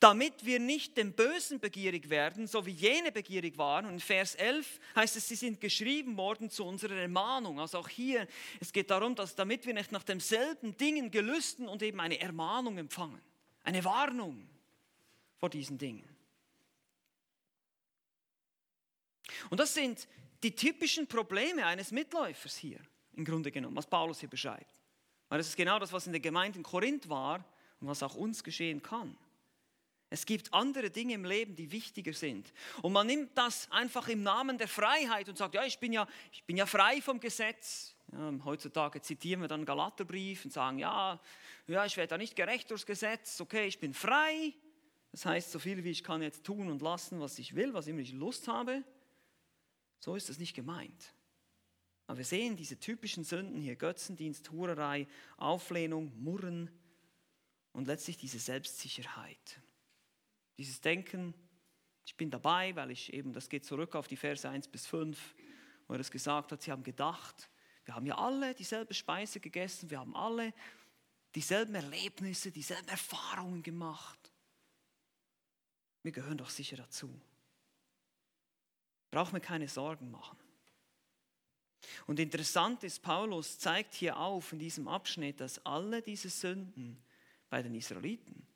damit 0.00 0.44
wir 0.44 0.60
nicht 0.60 0.96
dem 0.96 1.12
Bösen 1.12 1.58
begierig 1.58 2.10
werden, 2.10 2.46
so 2.46 2.66
wie 2.66 2.72
jene 2.72 3.12
begierig 3.12 3.56
waren. 3.56 3.86
Und 3.86 3.94
in 3.94 4.00
Vers 4.00 4.34
11 4.34 4.78
heißt 4.94 5.16
es, 5.16 5.28
sie 5.28 5.36
sind 5.36 5.60
geschrieben 5.60 6.16
worden 6.16 6.50
zu 6.50 6.64
unserer 6.64 6.96
Ermahnung. 6.96 7.58
Also 7.60 7.78
auch 7.78 7.88
hier, 7.88 8.26
es 8.60 8.72
geht 8.72 8.90
darum, 8.90 9.14
dass 9.14 9.34
damit 9.34 9.64
wir 9.64 9.72
nicht 9.72 9.92
nach 9.92 10.02
demselben 10.02 10.76
Dingen 10.76 11.10
gelüsten 11.10 11.66
und 11.66 11.82
eben 11.82 12.00
eine 12.00 12.20
Ermahnung 12.20 12.76
empfangen, 12.76 13.22
eine 13.62 13.82
Warnung 13.84 14.46
vor 15.38 15.48
diesen 15.48 15.78
Dingen. 15.78 16.08
Und 19.48 19.58
das 19.58 19.72
sind 19.72 20.06
die 20.42 20.54
typischen 20.54 21.06
Probleme 21.06 21.64
eines 21.64 21.90
Mitläufers 21.90 22.56
hier, 22.56 22.80
im 23.14 23.24
Grunde 23.24 23.50
genommen, 23.50 23.76
was 23.76 23.86
Paulus 23.86 24.20
hier 24.20 24.28
beschreibt. 24.28 24.74
Weil 25.28 25.38
das 25.38 25.48
ist 25.48 25.56
genau 25.56 25.78
das, 25.78 25.92
was 25.92 26.06
in 26.06 26.12
der 26.12 26.20
Gemeinde 26.20 26.58
in 26.58 26.62
Korinth 26.62 27.08
war 27.08 27.44
und 27.80 27.88
was 27.88 28.02
auch 28.02 28.14
uns 28.14 28.44
geschehen 28.44 28.82
kann. 28.82 29.16
Es 30.16 30.24
gibt 30.24 30.54
andere 30.54 30.88
Dinge 30.88 31.12
im 31.12 31.26
Leben, 31.26 31.54
die 31.56 31.70
wichtiger 31.70 32.14
sind. 32.14 32.50
Und 32.80 32.94
man 32.94 33.06
nimmt 33.06 33.36
das 33.36 33.70
einfach 33.70 34.08
im 34.08 34.22
Namen 34.22 34.56
der 34.56 34.66
Freiheit 34.66 35.28
und 35.28 35.36
sagt, 35.36 35.54
ja, 35.54 35.62
ich 35.66 35.78
bin 35.78 35.92
ja, 35.92 36.08
ich 36.32 36.42
bin 36.44 36.56
ja 36.56 36.64
frei 36.64 37.02
vom 37.02 37.20
Gesetz. 37.20 37.94
Ja, 38.12 38.32
heutzutage 38.46 39.02
zitieren 39.02 39.42
wir 39.42 39.48
dann 39.48 39.66
Galaterbrief 39.66 40.46
und 40.46 40.52
sagen, 40.52 40.78
ja, 40.78 41.20
ja, 41.66 41.84
ich 41.84 41.98
werde 41.98 42.08
da 42.08 42.16
nicht 42.16 42.34
gerecht 42.34 42.70
durchs 42.70 42.86
Gesetz, 42.86 43.42
okay, 43.42 43.66
ich 43.66 43.78
bin 43.78 43.92
frei. 43.92 44.54
Das 45.12 45.26
heißt, 45.26 45.52
so 45.52 45.58
viel 45.58 45.84
wie 45.84 45.90
ich 45.90 46.02
kann 46.02 46.22
jetzt 46.22 46.44
tun 46.44 46.70
und 46.70 46.80
lassen, 46.80 47.20
was 47.20 47.38
ich 47.38 47.54
will, 47.54 47.74
was 47.74 47.86
immer 47.86 48.00
ich 48.00 48.14
Lust 48.14 48.48
habe. 48.48 48.84
So 50.00 50.16
ist 50.16 50.30
das 50.30 50.38
nicht 50.38 50.54
gemeint. 50.54 51.12
Aber 52.06 52.16
wir 52.16 52.24
sehen 52.24 52.56
diese 52.56 52.80
typischen 52.80 53.22
Sünden 53.22 53.60
hier, 53.60 53.76
Götzendienst, 53.76 54.50
Hurerei, 54.50 55.08
Auflehnung, 55.36 56.10
Murren 56.16 56.70
und 57.72 57.86
letztlich 57.86 58.16
diese 58.16 58.38
Selbstsicherheit. 58.38 59.60
Dieses 60.58 60.80
Denken, 60.80 61.34
ich 62.04 62.16
bin 62.16 62.30
dabei, 62.30 62.74
weil 62.76 62.90
ich 62.90 63.12
eben, 63.12 63.32
das 63.32 63.48
geht 63.48 63.64
zurück 63.64 63.94
auf 63.94 64.08
die 64.08 64.16
Verse 64.16 64.48
1 64.48 64.68
bis 64.68 64.86
5, 64.86 65.34
wo 65.88 65.94
er 65.94 66.00
es 66.00 66.10
gesagt 66.10 66.52
hat, 66.52 66.62
sie 66.62 66.70
haben 66.70 66.82
gedacht, 66.82 67.50
wir 67.84 67.94
haben 67.94 68.06
ja 68.06 68.16
alle 68.18 68.54
dieselbe 68.54 68.94
Speise 68.94 69.40
gegessen, 69.40 69.90
wir 69.90 70.00
haben 70.00 70.14
alle 70.16 70.52
dieselben 71.34 71.74
Erlebnisse, 71.74 72.50
dieselben 72.50 72.88
Erfahrungen 72.88 73.62
gemacht. 73.62 74.32
Wir 76.02 76.12
gehören 76.12 76.38
doch 76.38 76.50
sicher 76.50 76.76
dazu. 76.76 77.20
Brauchen 79.10 79.34
wir 79.34 79.40
keine 79.40 79.68
Sorgen 79.68 80.10
machen. 80.10 80.38
Und 82.06 82.18
interessant 82.18 82.82
ist, 82.84 83.02
Paulus 83.02 83.58
zeigt 83.58 83.94
hier 83.94 84.16
auf 84.16 84.52
in 84.52 84.58
diesem 84.58 84.88
Abschnitt, 84.88 85.40
dass 85.40 85.64
alle 85.64 86.02
diese 86.02 86.28
Sünden 86.28 87.02
bei 87.48 87.62
den 87.62 87.74
Israeliten 87.74 88.46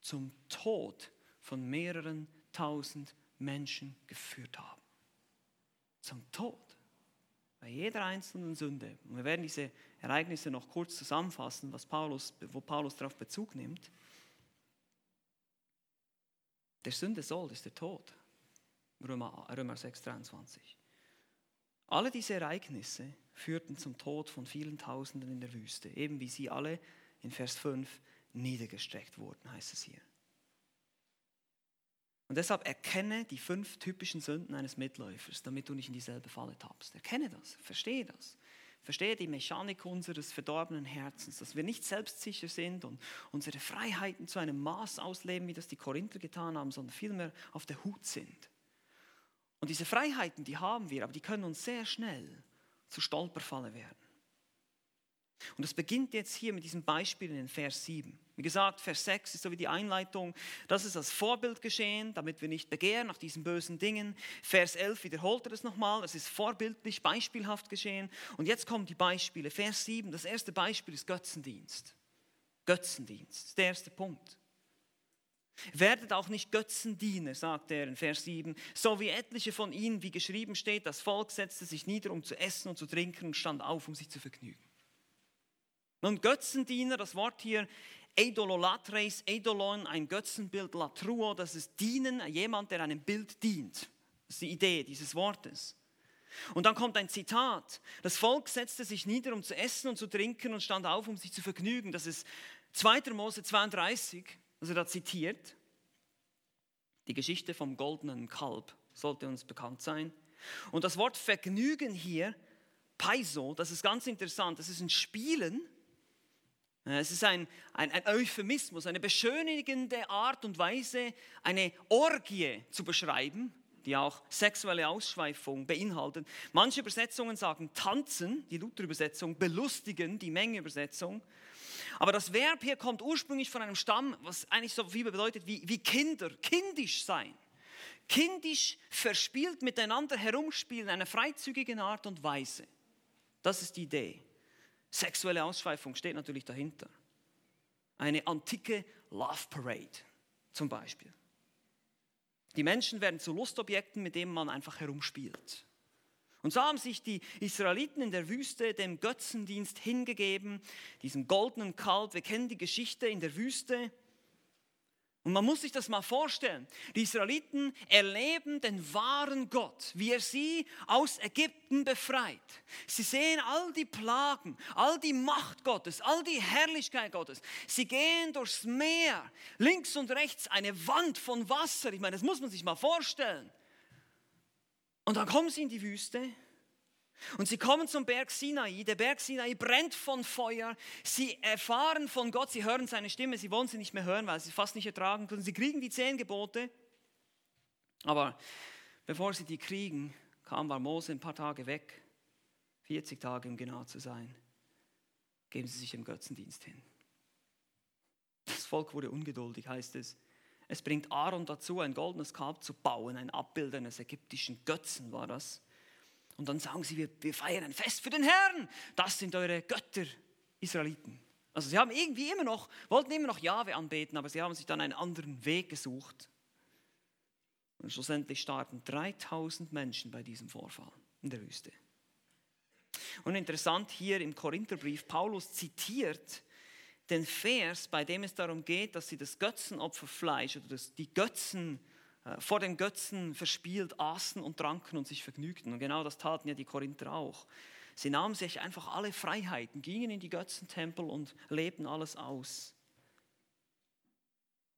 zum 0.00 0.32
Tod 0.48 1.10
von 1.48 1.64
mehreren 1.64 2.28
tausend 2.52 3.14
Menschen 3.38 3.96
geführt 4.06 4.58
haben. 4.58 4.82
Zum 6.00 6.30
Tod. 6.30 6.76
Bei 7.58 7.68
jeder 7.68 8.04
einzelnen 8.04 8.54
Sünde. 8.54 8.98
Und 9.08 9.16
wir 9.16 9.24
werden 9.24 9.42
diese 9.42 9.70
Ereignisse 10.00 10.50
noch 10.50 10.68
kurz 10.68 10.96
zusammenfassen, 10.96 11.72
was 11.72 11.86
Paulus, 11.86 12.34
wo 12.52 12.60
Paulus 12.60 12.96
darauf 12.96 13.16
Bezug 13.16 13.54
nimmt. 13.54 13.90
Der 16.84 16.92
Sünde 16.92 17.22
soll 17.22 17.50
ist 17.50 17.64
der 17.64 17.74
Tod. 17.74 18.12
Römer, 19.00 19.48
Römer 19.56 19.76
6, 19.76 20.02
23. 20.02 20.76
Alle 21.86 22.10
diese 22.10 22.34
Ereignisse 22.34 23.14
führten 23.32 23.78
zum 23.78 23.96
Tod 23.96 24.28
von 24.28 24.44
vielen 24.44 24.76
Tausenden 24.76 25.30
in 25.30 25.40
der 25.40 25.52
Wüste, 25.54 25.88
eben 25.88 26.20
wie 26.20 26.28
sie 26.28 26.50
alle 26.50 26.78
in 27.22 27.30
Vers 27.30 27.56
5 27.56 27.88
niedergestreckt 28.34 29.16
wurden, 29.16 29.50
heißt 29.50 29.72
es 29.72 29.82
hier. 29.82 30.00
Und 32.28 32.36
deshalb 32.36 32.66
erkenne 32.66 33.24
die 33.24 33.38
fünf 33.38 33.78
typischen 33.78 34.20
Sünden 34.20 34.54
eines 34.54 34.76
Mitläufers, 34.76 35.42
damit 35.42 35.68
du 35.68 35.74
nicht 35.74 35.88
in 35.88 35.94
dieselbe 35.94 36.28
Falle 36.28 36.56
tappst. 36.58 36.94
Erkenne 36.94 37.30
das, 37.30 37.54
verstehe 37.62 38.04
das. 38.04 38.36
Verstehe 38.82 39.16
die 39.16 39.26
Mechanik 39.26 39.84
unseres 39.84 40.32
verdorbenen 40.32 40.84
Herzens, 40.84 41.38
dass 41.38 41.56
wir 41.56 41.62
nicht 41.62 41.84
selbstsicher 41.84 42.48
sind 42.48 42.84
und 42.84 43.00
unsere 43.32 43.58
Freiheiten 43.58 44.26
zu 44.26 44.38
einem 44.38 44.58
Maß 44.58 44.98
ausleben, 44.98 45.48
wie 45.48 45.54
das 45.54 45.68
die 45.68 45.76
Korinther 45.76 46.18
getan 46.18 46.56
haben, 46.56 46.70
sondern 46.70 46.92
vielmehr 46.92 47.32
auf 47.52 47.66
der 47.66 47.82
Hut 47.84 48.04
sind. 48.04 48.50
Und 49.60 49.68
diese 49.68 49.84
Freiheiten, 49.84 50.44
die 50.44 50.56
haben 50.56 50.88
wir, 50.90 51.04
aber 51.04 51.12
die 51.12 51.20
können 51.20 51.44
uns 51.44 51.64
sehr 51.64 51.84
schnell 51.84 52.42
zu 52.88 53.00
Stolperfalle 53.00 53.74
werden. 53.74 53.96
Und 55.56 55.62
das 55.62 55.74
beginnt 55.74 56.14
jetzt 56.14 56.34
hier 56.34 56.52
mit 56.52 56.64
diesem 56.64 56.82
Beispiel 56.82 57.30
in 57.30 57.48
Vers 57.48 57.84
7. 57.84 58.18
Wie 58.38 58.42
gesagt, 58.42 58.80
Vers 58.80 59.04
6 59.04 59.34
ist 59.34 59.42
so 59.42 59.50
wie 59.50 59.56
die 59.56 59.66
Einleitung. 59.66 60.32
Das 60.68 60.84
ist 60.84 60.96
als 60.96 61.10
Vorbild 61.10 61.60
geschehen, 61.60 62.14
damit 62.14 62.40
wir 62.40 62.46
nicht 62.46 62.70
begehren 62.70 63.08
nach 63.08 63.18
diesen 63.18 63.42
bösen 63.42 63.80
Dingen. 63.80 64.16
Vers 64.44 64.76
11 64.76 65.02
wiederholt 65.02 65.44
er 65.46 65.50
das 65.50 65.64
nochmal. 65.64 66.04
Es 66.04 66.14
ist 66.14 66.28
vorbildlich, 66.28 67.02
beispielhaft 67.02 67.68
geschehen. 67.68 68.08
Und 68.36 68.46
jetzt 68.46 68.64
kommen 68.64 68.86
die 68.86 68.94
Beispiele. 68.94 69.50
Vers 69.50 69.84
7, 69.86 70.12
das 70.12 70.24
erste 70.24 70.52
Beispiel 70.52 70.94
ist 70.94 71.08
Götzendienst. 71.08 71.96
Götzendienst, 72.64 73.58
der 73.58 73.66
erste 73.66 73.90
Punkt. 73.90 74.38
Werdet 75.72 76.12
auch 76.12 76.28
nicht 76.28 76.52
Götzendiener, 76.52 77.34
sagt 77.34 77.72
er 77.72 77.88
in 77.88 77.96
Vers 77.96 78.22
7, 78.22 78.54
so 78.72 79.00
wie 79.00 79.08
etliche 79.08 79.50
von 79.50 79.72
ihnen, 79.72 80.00
wie 80.04 80.12
geschrieben 80.12 80.54
steht, 80.54 80.86
das 80.86 81.00
Volk 81.00 81.32
setzte 81.32 81.64
sich 81.64 81.88
nieder, 81.88 82.12
um 82.12 82.22
zu 82.22 82.38
essen 82.38 82.68
und 82.68 82.78
zu 82.78 82.86
trinken 82.86 83.26
und 83.26 83.34
stand 83.34 83.62
auf, 83.62 83.88
um 83.88 83.96
sich 83.96 84.08
zu 84.08 84.20
vergnügen. 84.20 84.62
Nun, 86.00 86.20
Götzendiener, 86.20 86.96
das 86.96 87.14
Wort 87.14 87.40
hier, 87.40 87.66
Eidololatres, 88.18 89.22
Eidolon, 89.28 89.86
ein 89.86 90.08
Götzenbild, 90.08 90.74
Latruo, 90.74 91.34
das 91.34 91.54
ist 91.54 91.78
dienen, 91.78 92.20
jemand, 92.26 92.70
der 92.72 92.82
einem 92.82 93.00
Bild 93.00 93.40
dient. 93.42 93.88
Das 94.26 94.36
ist 94.36 94.42
die 94.42 94.50
Idee 94.50 94.82
dieses 94.82 95.14
Wortes. 95.14 95.76
Und 96.54 96.66
dann 96.66 96.74
kommt 96.74 96.96
ein 96.96 97.08
Zitat. 97.08 97.80
Das 98.02 98.16
Volk 98.16 98.48
setzte 98.48 98.84
sich 98.84 99.06
nieder, 99.06 99.32
um 99.32 99.42
zu 99.42 99.56
essen 99.56 99.88
und 99.88 99.96
zu 99.96 100.08
trinken 100.08 100.52
und 100.52 100.62
stand 100.62 100.84
auf, 100.84 101.06
um 101.06 101.16
sich 101.16 101.32
zu 101.32 101.42
vergnügen. 101.42 101.92
Das 101.92 102.06
ist 102.06 102.26
2. 102.72 103.12
Mose 103.12 103.42
32, 103.42 104.24
also 104.60 104.74
da 104.74 104.84
zitiert. 104.84 105.56
Die 107.06 107.14
Geschichte 107.14 107.54
vom 107.54 107.76
goldenen 107.76 108.28
Kalb 108.28 108.74
sollte 108.92 109.28
uns 109.28 109.44
bekannt 109.44 109.80
sein. 109.80 110.12
Und 110.72 110.84
das 110.84 110.96
Wort 110.96 111.16
Vergnügen 111.16 111.94
hier, 111.94 112.34
Paiso, 112.98 113.54
das 113.54 113.70
ist 113.70 113.82
ganz 113.82 114.06
interessant. 114.08 114.58
Das 114.58 114.68
ist 114.68 114.80
ein 114.80 114.90
Spielen. 114.90 115.66
Es 116.90 117.10
ist 117.10 117.22
ein, 117.24 117.46
ein, 117.74 117.92
ein 117.92 118.06
Euphemismus, 118.06 118.86
eine 118.86 119.00
beschönigende 119.00 120.08
Art 120.08 120.44
und 120.44 120.58
Weise, 120.58 121.12
eine 121.42 121.72
Orgie 121.88 122.62
zu 122.70 122.84
beschreiben 122.84 123.52
die 123.84 123.96
auch 123.96 124.20
sexuelle 124.28 124.86
Ausschweifung 124.86 125.66
beinhalten. 125.66 126.26
Manche 126.52 126.80
Übersetzungen 126.80 127.36
sagen 127.36 127.70
tanzen, 127.72 128.46
die 128.50 128.58
Luther-Übersetzung, 128.58 129.38
belustigen, 129.38 130.18
die 130.18 130.30
Menge-Übersetzung. 130.30 131.22
Aber 131.98 132.12
das 132.12 132.30
Verb 132.30 132.62
hier 132.62 132.76
kommt 132.76 133.00
ursprünglich 133.00 133.48
von 133.48 133.62
einem 133.62 133.74
Stamm, 133.74 134.14
was 134.20 134.50
eigentlich 134.50 134.74
so 134.74 134.86
viel 134.86 135.04
bedeutet 135.04 135.46
wie, 135.46 135.62
wie 135.64 135.78
Kinder, 135.78 136.28
kindisch 136.42 137.04
sein. 137.04 137.32
Kindisch 138.08 138.76
verspielt 138.90 139.62
miteinander 139.62 140.18
herumspielen, 140.18 140.88
in 140.88 140.90
einer 140.90 141.06
freizügigen 141.06 141.78
Art 141.78 142.06
und 142.06 142.22
Weise. 142.22 142.66
Das 143.42 143.62
ist 143.62 143.76
die 143.76 143.84
Idee. 143.84 144.22
Sexuelle 144.90 145.44
Ausschweifung 145.44 145.94
steht 145.94 146.14
natürlich 146.14 146.44
dahinter. 146.44 146.88
Eine 147.98 148.26
antike 148.26 148.84
Love 149.10 149.46
Parade 149.50 149.98
zum 150.52 150.68
Beispiel. 150.68 151.12
Die 152.56 152.62
Menschen 152.62 153.00
werden 153.00 153.20
zu 153.20 153.32
Lustobjekten, 153.32 154.02
mit 154.02 154.14
denen 154.14 154.32
man 154.32 154.48
einfach 154.48 154.80
herumspielt. 154.80 155.64
Und 156.42 156.52
so 156.52 156.60
haben 156.60 156.78
sich 156.78 157.02
die 157.02 157.20
Israeliten 157.40 158.00
in 158.00 158.10
der 158.10 158.28
Wüste 158.28 158.72
dem 158.72 159.00
Götzendienst 159.00 159.78
hingegeben, 159.78 160.60
diesem 161.02 161.26
goldenen 161.26 161.76
Kalb. 161.76 162.14
Wir 162.14 162.22
kennen 162.22 162.48
die 162.48 162.56
Geschichte 162.56 163.06
in 163.06 163.20
der 163.20 163.36
Wüste. 163.36 163.90
Und 165.24 165.32
man 165.32 165.44
muss 165.44 165.60
sich 165.60 165.72
das 165.72 165.88
mal 165.88 166.00
vorstellen. 166.00 166.66
Die 166.94 167.02
Israeliten 167.02 167.74
erleben 167.88 168.60
den 168.60 168.94
wahren 168.94 169.50
Gott, 169.50 169.90
wie 169.94 170.12
er 170.12 170.20
sie 170.20 170.64
aus 170.86 171.18
Ägypten 171.18 171.84
befreit. 171.84 172.40
Sie 172.86 173.02
sehen 173.02 173.40
all 173.40 173.72
die 173.72 173.84
Plagen, 173.84 174.56
all 174.74 174.98
die 175.00 175.12
Macht 175.12 175.64
Gottes, 175.64 176.00
all 176.00 176.22
die 176.22 176.40
Herrlichkeit 176.40 177.12
Gottes. 177.12 177.42
Sie 177.66 177.84
gehen 177.84 178.32
durchs 178.32 178.64
Meer, 178.64 179.30
links 179.58 179.96
und 179.96 180.10
rechts 180.12 180.46
eine 180.48 180.86
Wand 180.86 181.18
von 181.18 181.48
Wasser. 181.48 181.92
Ich 181.92 182.00
meine, 182.00 182.16
das 182.16 182.22
muss 182.22 182.40
man 182.40 182.50
sich 182.50 182.64
mal 182.64 182.76
vorstellen. 182.76 183.50
Und 185.04 185.16
dann 185.16 185.26
kommen 185.26 185.50
sie 185.50 185.62
in 185.62 185.68
die 185.68 185.82
Wüste 185.82 186.22
und 187.36 187.48
sie 187.48 187.58
kommen 187.58 187.88
zum 187.88 188.04
Berg 188.04 188.30
Sinai. 188.30 188.84
Der 188.84 188.94
Berg 188.94 189.20
Sinai 189.20 189.54
brennt 189.54 189.94
von 189.94 190.24
Feuer. 190.24 190.76
Sie 191.02 191.42
erfahren 191.42 192.08
von 192.08 192.30
Gott, 192.30 192.50
sie 192.50 192.64
hören 192.64 192.86
seine 192.86 193.10
Stimme, 193.10 193.38
sie 193.38 193.50
wollen 193.50 193.68
sie 193.68 193.78
nicht 193.78 193.94
mehr 193.94 194.04
hören, 194.04 194.26
weil 194.26 194.40
sie 194.40 194.50
fast 194.50 194.74
nicht 194.74 194.86
ertragen 194.86 195.26
können. 195.26 195.42
Sie 195.42 195.52
kriegen 195.52 195.80
die 195.80 195.90
zehn 195.90 196.16
Gebote. 196.16 196.70
Aber 198.04 198.38
bevor 199.06 199.34
sie 199.34 199.44
die 199.44 199.58
kriegen, 199.58 200.14
kam 200.44 200.68
war 200.68 200.78
Mose 200.78 201.12
ein 201.12 201.20
paar 201.20 201.34
Tage 201.34 201.66
weg, 201.66 202.02
40 202.84 203.20
Tage 203.20 203.48
um 203.48 203.56
genau 203.56 203.84
zu 203.84 203.98
sein, 203.98 204.34
geben 205.50 205.66
sie 205.66 205.78
sich 205.78 205.94
im 205.94 206.04
Götzendienst 206.04 206.64
hin. 206.64 206.80
Das 208.46 208.64
Volk 208.64 208.94
wurde 208.94 209.10
ungeduldig, 209.10 209.68
heißt 209.68 209.96
es. 209.96 210.16
Es 210.68 210.82
bringt 210.82 211.10
Aaron 211.10 211.46
dazu, 211.46 211.80
ein 211.80 211.94
goldenes 211.94 212.32
Kalb 212.32 212.62
zu 212.62 212.74
bauen, 212.74 213.16
ein 213.16 213.30
Abbild 213.30 213.74
eines 213.74 213.98
ägyptischen 213.98 214.64
Götzen 214.64 215.12
war 215.12 215.26
das. 215.26 215.62
Und 216.38 216.48
dann 216.48 216.60
sagen 216.60 216.84
sie, 216.84 216.96
wir, 216.96 217.10
wir 217.20 217.34
feiern 217.34 217.64
ein 217.64 217.74
Fest 217.74 218.00
für 218.00 218.10
den 218.10 218.22
Herrn. 218.22 218.68
Das 218.94 219.18
sind 219.18 219.34
eure 219.34 219.60
Götter, 219.60 220.06
Israeliten. 220.60 221.20
Also 221.52 221.68
sie 221.68 221.76
haben 221.76 221.90
irgendwie 221.90 222.30
immer 222.30 222.44
noch, 222.44 222.68
wollten 222.88 223.10
immer 223.10 223.26
noch 223.26 223.40
Jahwe 223.40 223.74
anbeten, 223.74 224.16
aber 224.16 224.28
sie 224.28 224.40
haben 224.40 224.54
sich 224.54 224.64
dann 224.64 224.80
einen 224.80 224.92
anderen 224.92 225.44
Weg 225.44 225.68
gesucht. 225.68 226.28
Und 227.78 227.92
schlussendlich 227.92 228.40
starben 228.40 228.82
3000 228.84 229.72
Menschen 229.72 230.12
bei 230.12 230.22
diesem 230.22 230.48
Vorfall 230.48 230.92
in 231.22 231.30
der 231.30 231.40
Wüste. 231.40 231.72
Und 233.24 233.34
interessant 233.34 233.90
hier 233.90 234.20
im 234.20 234.36
Korintherbrief, 234.36 235.08
Paulus 235.08 235.52
zitiert 235.52 236.44
den 237.10 237.26
Vers, 237.26 237.88
bei 237.88 238.04
dem 238.04 238.22
es 238.22 238.34
darum 238.34 238.64
geht, 238.64 238.94
dass 238.94 239.08
sie 239.08 239.16
das 239.16 239.40
Götzenopferfleisch 239.40 240.58
oder 240.58 240.68
das, 240.68 240.94
die 240.94 241.12
Götzen 241.12 241.80
vor 242.38 242.60
den 242.60 242.76
Götzen 242.76 243.34
verspielt 243.34 243.98
aßen 243.98 244.42
und 244.42 244.56
tranken 244.56 244.96
und 244.96 245.06
sich 245.06 245.22
vergnügten. 245.22 245.72
Und 245.72 245.78
genau 245.78 246.04
das 246.04 246.18
taten 246.18 246.48
ja 246.48 246.54
die 246.54 246.64
Korinther 246.64 247.12
auch. 247.12 247.46
Sie 247.94 248.10
nahmen 248.10 248.34
sich 248.34 248.60
einfach 248.60 248.94
alle 248.94 249.12
Freiheiten, 249.12 249.82
gingen 249.82 250.10
in 250.10 250.20
die 250.20 250.28
Götzentempel 250.28 251.04
und 251.04 251.34
lebten 251.48 251.86
alles 251.86 252.16
aus. 252.16 252.74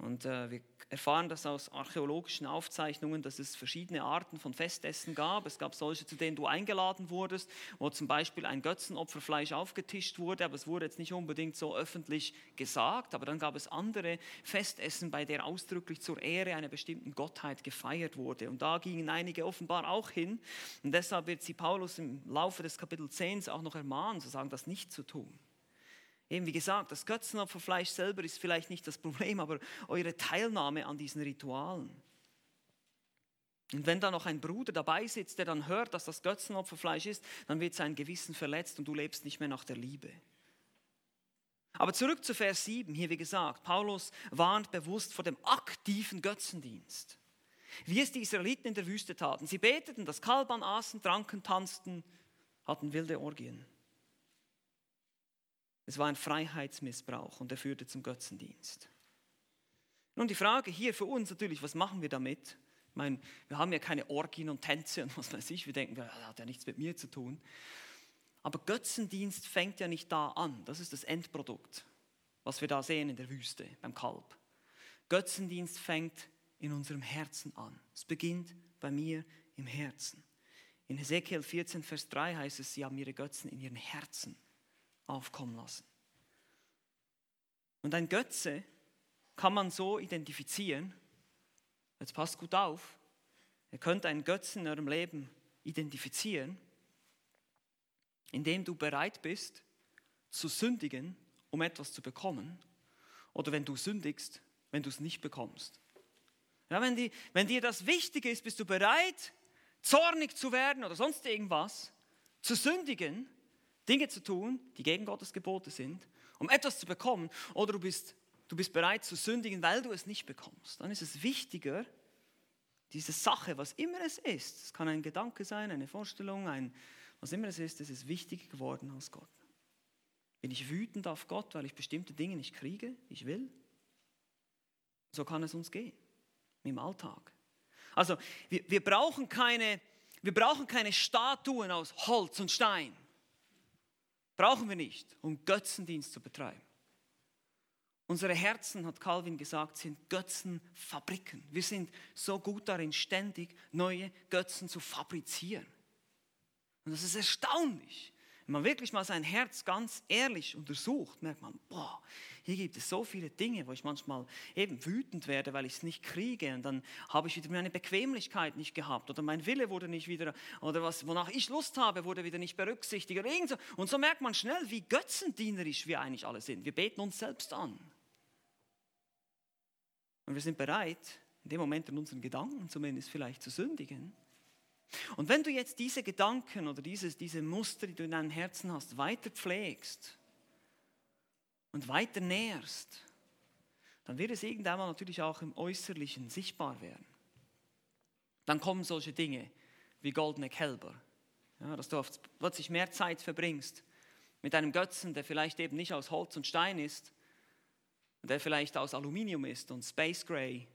Und 0.00 0.24
äh, 0.24 0.50
wir 0.50 0.60
erfahren 0.88 1.28
das 1.28 1.46
aus 1.46 1.70
archäologischen 1.70 2.46
Aufzeichnungen, 2.46 3.22
dass 3.22 3.38
es 3.38 3.54
verschiedene 3.54 4.02
Arten 4.02 4.38
von 4.38 4.54
Festessen 4.54 5.14
gab. 5.14 5.46
Es 5.46 5.58
gab 5.58 5.74
solche, 5.74 6.04
zu 6.04 6.16
denen 6.16 6.36
du 6.36 6.46
eingeladen 6.46 7.10
wurdest, 7.10 7.50
wo 7.78 7.90
zum 7.90 8.08
Beispiel 8.08 8.44
ein 8.44 8.62
Götzenopferfleisch 8.62 9.52
aufgetischt 9.52 10.18
wurde, 10.18 10.44
aber 10.44 10.54
es 10.54 10.66
wurde 10.66 10.86
jetzt 10.86 10.98
nicht 10.98 11.12
unbedingt 11.12 11.54
so 11.54 11.76
öffentlich 11.76 12.34
gesagt. 12.56 13.14
Aber 13.14 13.26
dann 13.26 13.38
gab 13.38 13.54
es 13.54 13.68
andere 13.68 14.18
Festessen, 14.42 15.10
bei 15.10 15.24
der 15.24 15.44
ausdrücklich 15.44 16.00
zur 16.00 16.20
Ehre 16.20 16.54
einer 16.54 16.68
bestimmten 16.68 17.12
Gottheit 17.12 17.62
gefeiert 17.62 18.16
wurde. 18.16 18.50
Und 18.50 18.62
da 18.62 18.78
gingen 18.78 19.08
einige 19.10 19.46
offenbar 19.46 19.88
auch 19.88 20.10
hin. 20.10 20.40
Und 20.82 20.92
deshalb 20.92 21.26
wird 21.26 21.42
sie 21.42 21.54
Paulus 21.54 21.98
im 21.98 22.22
Laufe 22.26 22.62
des 22.62 22.78
Kapitel 22.78 23.08
10 23.08 23.48
auch 23.48 23.62
noch 23.62 23.76
ermahnen, 23.76 24.20
zu 24.20 24.28
sagen, 24.28 24.50
das 24.50 24.66
nicht 24.66 24.92
zu 24.92 25.02
tun. 25.02 25.38
Eben 26.30 26.46
wie 26.46 26.52
gesagt, 26.52 26.92
das 26.92 27.04
Götzenopferfleisch 27.04 27.90
selber 27.90 28.22
ist 28.22 28.38
vielleicht 28.38 28.70
nicht 28.70 28.86
das 28.86 28.96
Problem, 28.96 29.40
aber 29.40 29.58
eure 29.88 30.16
Teilnahme 30.16 30.86
an 30.86 30.96
diesen 30.96 31.20
Ritualen. 31.20 31.90
Und 33.72 33.86
wenn 33.86 34.00
da 34.00 34.10
noch 34.10 34.26
ein 34.26 34.40
Bruder 34.40 34.72
dabei 34.72 35.06
sitzt, 35.06 35.38
der 35.38 35.44
dann 35.44 35.66
hört, 35.66 35.92
dass 35.92 36.04
das 36.04 36.22
Götzenopferfleisch 36.22 37.06
ist, 37.06 37.24
dann 37.46 37.60
wird 37.60 37.74
sein 37.74 37.96
Gewissen 37.96 38.34
verletzt 38.34 38.78
und 38.78 38.86
du 38.86 38.94
lebst 38.94 39.24
nicht 39.24 39.40
mehr 39.40 39.48
nach 39.48 39.64
der 39.64 39.76
Liebe. 39.76 40.10
Aber 41.72 41.92
zurück 41.92 42.24
zu 42.24 42.34
Vers 42.34 42.64
7, 42.64 42.94
hier 42.94 43.10
wie 43.10 43.16
gesagt, 43.16 43.64
Paulus 43.64 44.12
warnt 44.30 44.70
bewusst 44.70 45.12
vor 45.12 45.24
dem 45.24 45.36
aktiven 45.44 46.22
Götzendienst. 46.22 47.18
Wie 47.86 48.00
es 48.00 48.10
die 48.10 48.20
Israeliten 48.20 48.68
in 48.68 48.74
der 48.74 48.86
Wüste 48.86 49.14
taten. 49.14 49.46
Sie 49.46 49.58
beteten, 49.58 50.04
das 50.04 50.20
Kalb 50.20 50.50
aßen, 50.50 51.02
tranken, 51.02 51.42
tanzten, 51.42 52.04
hatten 52.66 52.92
wilde 52.92 53.20
Orgien. 53.20 53.64
Es 55.86 55.98
war 55.98 56.06
ein 56.06 56.16
Freiheitsmissbrauch 56.16 57.40
und 57.40 57.50
er 57.50 57.58
führte 57.58 57.86
zum 57.86 58.02
Götzendienst. 58.02 58.88
Nun 60.14 60.28
die 60.28 60.34
Frage 60.34 60.70
hier 60.70 60.94
für 60.94 61.06
uns 61.06 61.30
natürlich, 61.30 61.62
was 61.62 61.74
machen 61.74 62.02
wir 62.02 62.08
damit? 62.08 62.58
Ich 62.90 62.96
meine, 62.96 63.18
wir 63.48 63.58
haben 63.58 63.72
ja 63.72 63.78
keine 63.78 64.08
Orgien 64.10 64.50
und 64.50 64.62
Tänze 64.62 65.02
und 65.02 65.16
was 65.16 65.32
weiß 65.32 65.50
ich. 65.50 65.66
Wir 65.66 65.72
denken, 65.72 65.94
das 65.94 66.12
hat 66.12 66.38
ja 66.38 66.44
nichts 66.44 66.66
mit 66.66 66.78
mir 66.78 66.96
zu 66.96 67.06
tun. 67.06 67.40
Aber 68.42 68.58
Götzendienst 68.58 69.46
fängt 69.46 69.80
ja 69.80 69.88
nicht 69.88 70.10
da 70.10 70.28
an. 70.28 70.64
Das 70.64 70.80
ist 70.80 70.92
das 70.92 71.04
Endprodukt, 71.04 71.84
was 72.44 72.60
wir 72.60 72.68
da 72.68 72.82
sehen 72.82 73.08
in 73.08 73.16
der 73.16 73.28
Wüste 73.30 73.66
beim 73.80 73.94
Kalb. 73.94 74.36
Götzendienst 75.08 75.78
fängt 75.78 76.28
in 76.58 76.72
unserem 76.72 77.02
Herzen 77.02 77.56
an. 77.56 77.78
Es 77.94 78.04
beginnt 78.04 78.54
bei 78.80 78.90
mir 78.90 79.24
im 79.56 79.66
Herzen. 79.66 80.22
In 80.88 80.98
Hesekiel 80.98 81.42
14, 81.42 81.82
Vers 81.82 82.08
3 82.08 82.36
heißt 82.36 82.60
es, 82.60 82.74
sie 82.74 82.84
haben 82.84 82.98
ihre 82.98 83.12
Götzen 83.12 83.50
in 83.50 83.60
ihren 83.60 83.76
Herzen 83.76 84.36
aufkommen 85.10 85.56
lassen. 85.56 85.84
Und 87.82 87.94
ein 87.94 88.08
Götze 88.08 88.62
kann 89.36 89.54
man 89.54 89.70
so 89.70 89.98
identifizieren, 89.98 90.94
jetzt 91.98 92.14
passt 92.14 92.38
gut 92.38 92.54
auf, 92.54 92.98
ihr 93.72 93.78
könnt 93.78 94.06
einen 94.06 94.24
Götzen 94.24 94.62
in 94.62 94.68
eurem 94.68 94.88
Leben 94.88 95.30
identifizieren, 95.64 96.58
indem 98.32 98.64
du 98.64 98.74
bereit 98.74 99.22
bist 99.22 99.62
zu 100.30 100.48
sündigen, 100.48 101.16
um 101.50 101.62
etwas 101.62 101.92
zu 101.92 102.02
bekommen, 102.02 102.58
oder 103.32 103.52
wenn 103.52 103.64
du 103.64 103.76
sündigst, 103.76 104.40
wenn 104.70 104.82
du 104.82 104.88
es 104.88 105.00
nicht 105.00 105.20
bekommst. 105.20 105.80
Ja, 106.68 106.80
wenn, 106.80 106.94
die, 106.96 107.10
wenn 107.32 107.48
dir 107.48 107.60
das 107.60 107.86
wichtig 107.86 108.26
ist, 108.26 108.44
bist 108.44 108.60
du 108.60 108.64
bereit, 108.64 109.32
zornig 109.82 110.36
zu 110.36 110.52
werden 110.52 110.84
oder 110.84 110.94
sonst 110.94 111.26
irgendwas, 111.26 111.92
zu 112.42 112.54
sündigen, 112.54 113.28
Dinge 113.90 114.08
zu 114.08 114.22
tun, 114.22 114.60
die 114.78 114.82
gegen 114.82 115.04
Gottes 115.04 115.32
Gebote 115.32 115.70
sind, 115.70 116.06
um 116.38 116.48
etwas 116.48 116.78
zu 116.78 116.86
bekommen, 116.86 117.28
oder 117.54 117.74
du 117.74 117.80
bist 117.80 118.14
du 118.50 118.56
bist 118.56 118.72
bereit 118.72 119.04
zu 119.04 119.14
sündigen, 119.14 119.62
weil 119.62 119.80
du 119.80 119.92
es 119.92 120.06
nicht 120.06 120.26
bekommst, 120.26 120.80
dann 120.80 120.90
ist 120.90 121.02
es 121.02 121.22
wichtiger, 121.22 121.86
diese 122.92 123.12
Sache, 123.12 123.56
was 123.56 123.72
immer 123.74 124.00
es 124.04 124.18
ist, 124.18 124.64
es 124.64 124.72
kann 124.72 124.88
ein 124.88 125.02
Gedanke 125.02 125.44
sein, 125.44 125.70
eine 125.70 125.86
Vorstellung, 125.86 126.48
ein, 126.48 126.74
was 127.20 127.30
immer 127.30 127.46
es 127.46 127.60
ist, 127.60 127.80
es 127.80 127.88
ist 127.88 128.08
wichtiger 128.08 128.48
geworden 128.48 128.90
als 128.90 129.12
Gott. 129.12 129.28
Bin 130.40 130.50
ich 130.50 130.68
wütend 130.68 131.06
auf 131.06 131.28
Gott, 131.28 131.54
weil 131.54 131.64
ich 131.64 131.74
bestimmte 131.74 132.12
Dinge 132.12 132.34
nicht 132.34 132.52
kriege, 132.52 132.96
ich 133.08 133.24
will? 133.24 133.48
So 135.12 135.24
kann 135.24 135.44
es 135.44 135.54
uns 135.54 135.70
gehen 135.70 135.92
im 136.64 136.78
Alltag. 136.80 137.32
Also 137.94 138.16
wir, 138.48 138.68
wir, 138.68 138.82
brauchen 138.82 139.28
keine, 139.28 139.80
wir 140.22 140.34
brauchen 140.34 140.66
keine 140.66 140.92
Statuen 140.92 141.70
aus 141.70 141.94
Holz 142.08 142.40
und 142.40 142.50
Stein. 142.50 142.96
Brauchen 144.40 144.70
wir 144.70 144.76
nicht, 144.76 145.06
um 145.20 145.44
Götzendienst 145.44 146.14
zu 146.14 146.18
betreiben. 146.18 146.62
Unsere 148.06 148.32
Herzen, 148.32 148.86
hat 148.86 148.98
Calvin 148.98 149.36
gesagt, 149.36 149.76
sind 149.76 150.08
Götzenfabriken. 150.08 151.46
Wir 151.50 151.62
sind 151.62 151.90
so 152.14 152.38
gut 152.38 152.66
darin, 152.66 152.90
ständig 152.90 153.54
neue 153.70 154.10
Götzen 154.30 154.66
zu 154.66 154.80
fabrizieren. 154.80 155.66
Und 156.86 156.92
das 156.92 157.02
ist 157.02 157.16
erstaunlich. 157.16 158.09
Wenn 158.50 158.54
man 158.54 158.64
wirklich 158.64 158.92
mal 158.92 159.04
sein 159.04 159.22
Herz 159.22 159.64
ganz 159.64 160.02
ehrlich 160.08 160.56
untersucht, 160.56 161.22
merkt 161.22 161.40
man, 161.40 161.56
boah, 161.68 162.02
hier 162.42 162.56
gibt 162.56 162.76
es 162.76 162.88
so 162.88 163.04
viele 163.04 163.30
Dinge, 163.30 163.64
wo 163.64 163.70
ich 163.70 163.84
manchmal 163.84 164.26
eben 164.56 164.84
wütend 164.84 165.28
werde, 165.28 165.52
weil 165.52 165.66
ich 165.66 165.74
es 165.74 165.82
nicht 165.84 166.02
kriege. 166.02 166.52
Und 166.52 166.62
dann 166.64 166.82
habe 167.10 167.28
ich 167.28 167.36
wieder 167.36 167.48
meine 167.48 167.70
Bequemlichkeit 167.70 168.56
nicht 168.56 168.74
gehabt 168.74 169.08
oder 169.08 169.22
mein 169.22 169.46
Wille 169.46 169.70
wurde 169.70 169.86
nicht 169.86 170.08
wieder, 170.08 170.34
oder 170.62 170.82
was, 170.82 171.06
wonach 171.06 171.28
ich 171.28 171.48
Lust 171.48 171.76
habe, 171.76 172.04
wurde 172.04 172.24
wieder 172.24 172.38
nicht 172.38 172.56
berücksichtigt. 172.56 173.22
Und 173.76 173.88
so 173.88 173.98
merkt 173.98 174.20
man 174.20 174.34
schnell, 174.34 174.68
wie 174.68 174.80
götzendienerisch 174.80 175.86
wir 175.86 176.00
eigentlich 176.00 176.26
alle 176.26 176.40
sind. 176.40 176.64
Wir 176.64 176.74
beten 176.74 177.00
uns 177.00 177.20
selbst 177.20 177.52
an. 177.52 177.78
Und 180.26 180.34
wir 180.34 180.42
sind 180.42 180.58
bereit, 180.58 181.20
in 181.44 181.50
dem 181.50 181.60
Moment 181.60 181.88
in 181.88 181.96
unseren 181.96 182.20
Gedanken 182.20 182.68
zumindest 182.68 183.10
vielleicht 183.10 183.42
zu 183.42 183.50
sündigen. 183.50 184.12
Und 185.16 185.28
wenn 185.28 185.42
du 185.42 185.50
jetzt 185.50 185.78
diese 185.78 186.02
Gedanken 186.02 186.66
oder 186.68 186.82
dieses, 186.82 187.16
diese 187.16 187.42
Muster, 187.42 187.86
die 187.86 187.94
du 187.94 188.04
in 188.04 188.10
deinem 188.10 188.30
Herzen 188.30 188.72
hast, 188.72 188.96
weiter 188.96 189.30
pflegst 189.30 190.18
und 191.72 191.86
weiter 191.88 192.20
nährst, 192.20 193.02
dann 194.04 194.18
wird 194.18 194.32
es 194.32 194.42
irgendwann 194.42 194.78
natürlich 194.78 195.22
auch 195.22 195.42
im 195.42 195.56
Äußerlichen 195.56 196.28
sichtbar 196.30 196.80
werden. 196.80 197.04
Dann 198.46 198.60
kommen 198.60 198.82
solche 198.82 199.12
Dinge 199.12 199.48
wie 200.00 200.10
goldene 200.10 200.48
Kälber, 200.48 200.94
ja, 201.60 201.76
dass 201.76 201.88
du 201.88 202.02
plötzlich 202.38 202.70
mehr 202.70 202.90
Zeit 202.90 203.22
verbringst 203.22 203.84
mit 204.42 204.54
einem 204.54 204.72
Götzen, 204.72 205.14
der 205.14 205.22
vielleicht 205.22 205.60
eben 205.60 205.76
nicht 205.76 205.92
aus 205.92 206.10
Holz 206.10 206.36
und 206.36 206.46
Stein 206.46 206.78
ist, 206.78 207.12
der 208.22 208.40
vielleicht 208.40 208.76
aus 208.76 208.94
Aluminium 208.94 209.44
ist 209.44 209.70
und 209.70 209.82
Space 209.82 210.26
Gray 210.26 210.66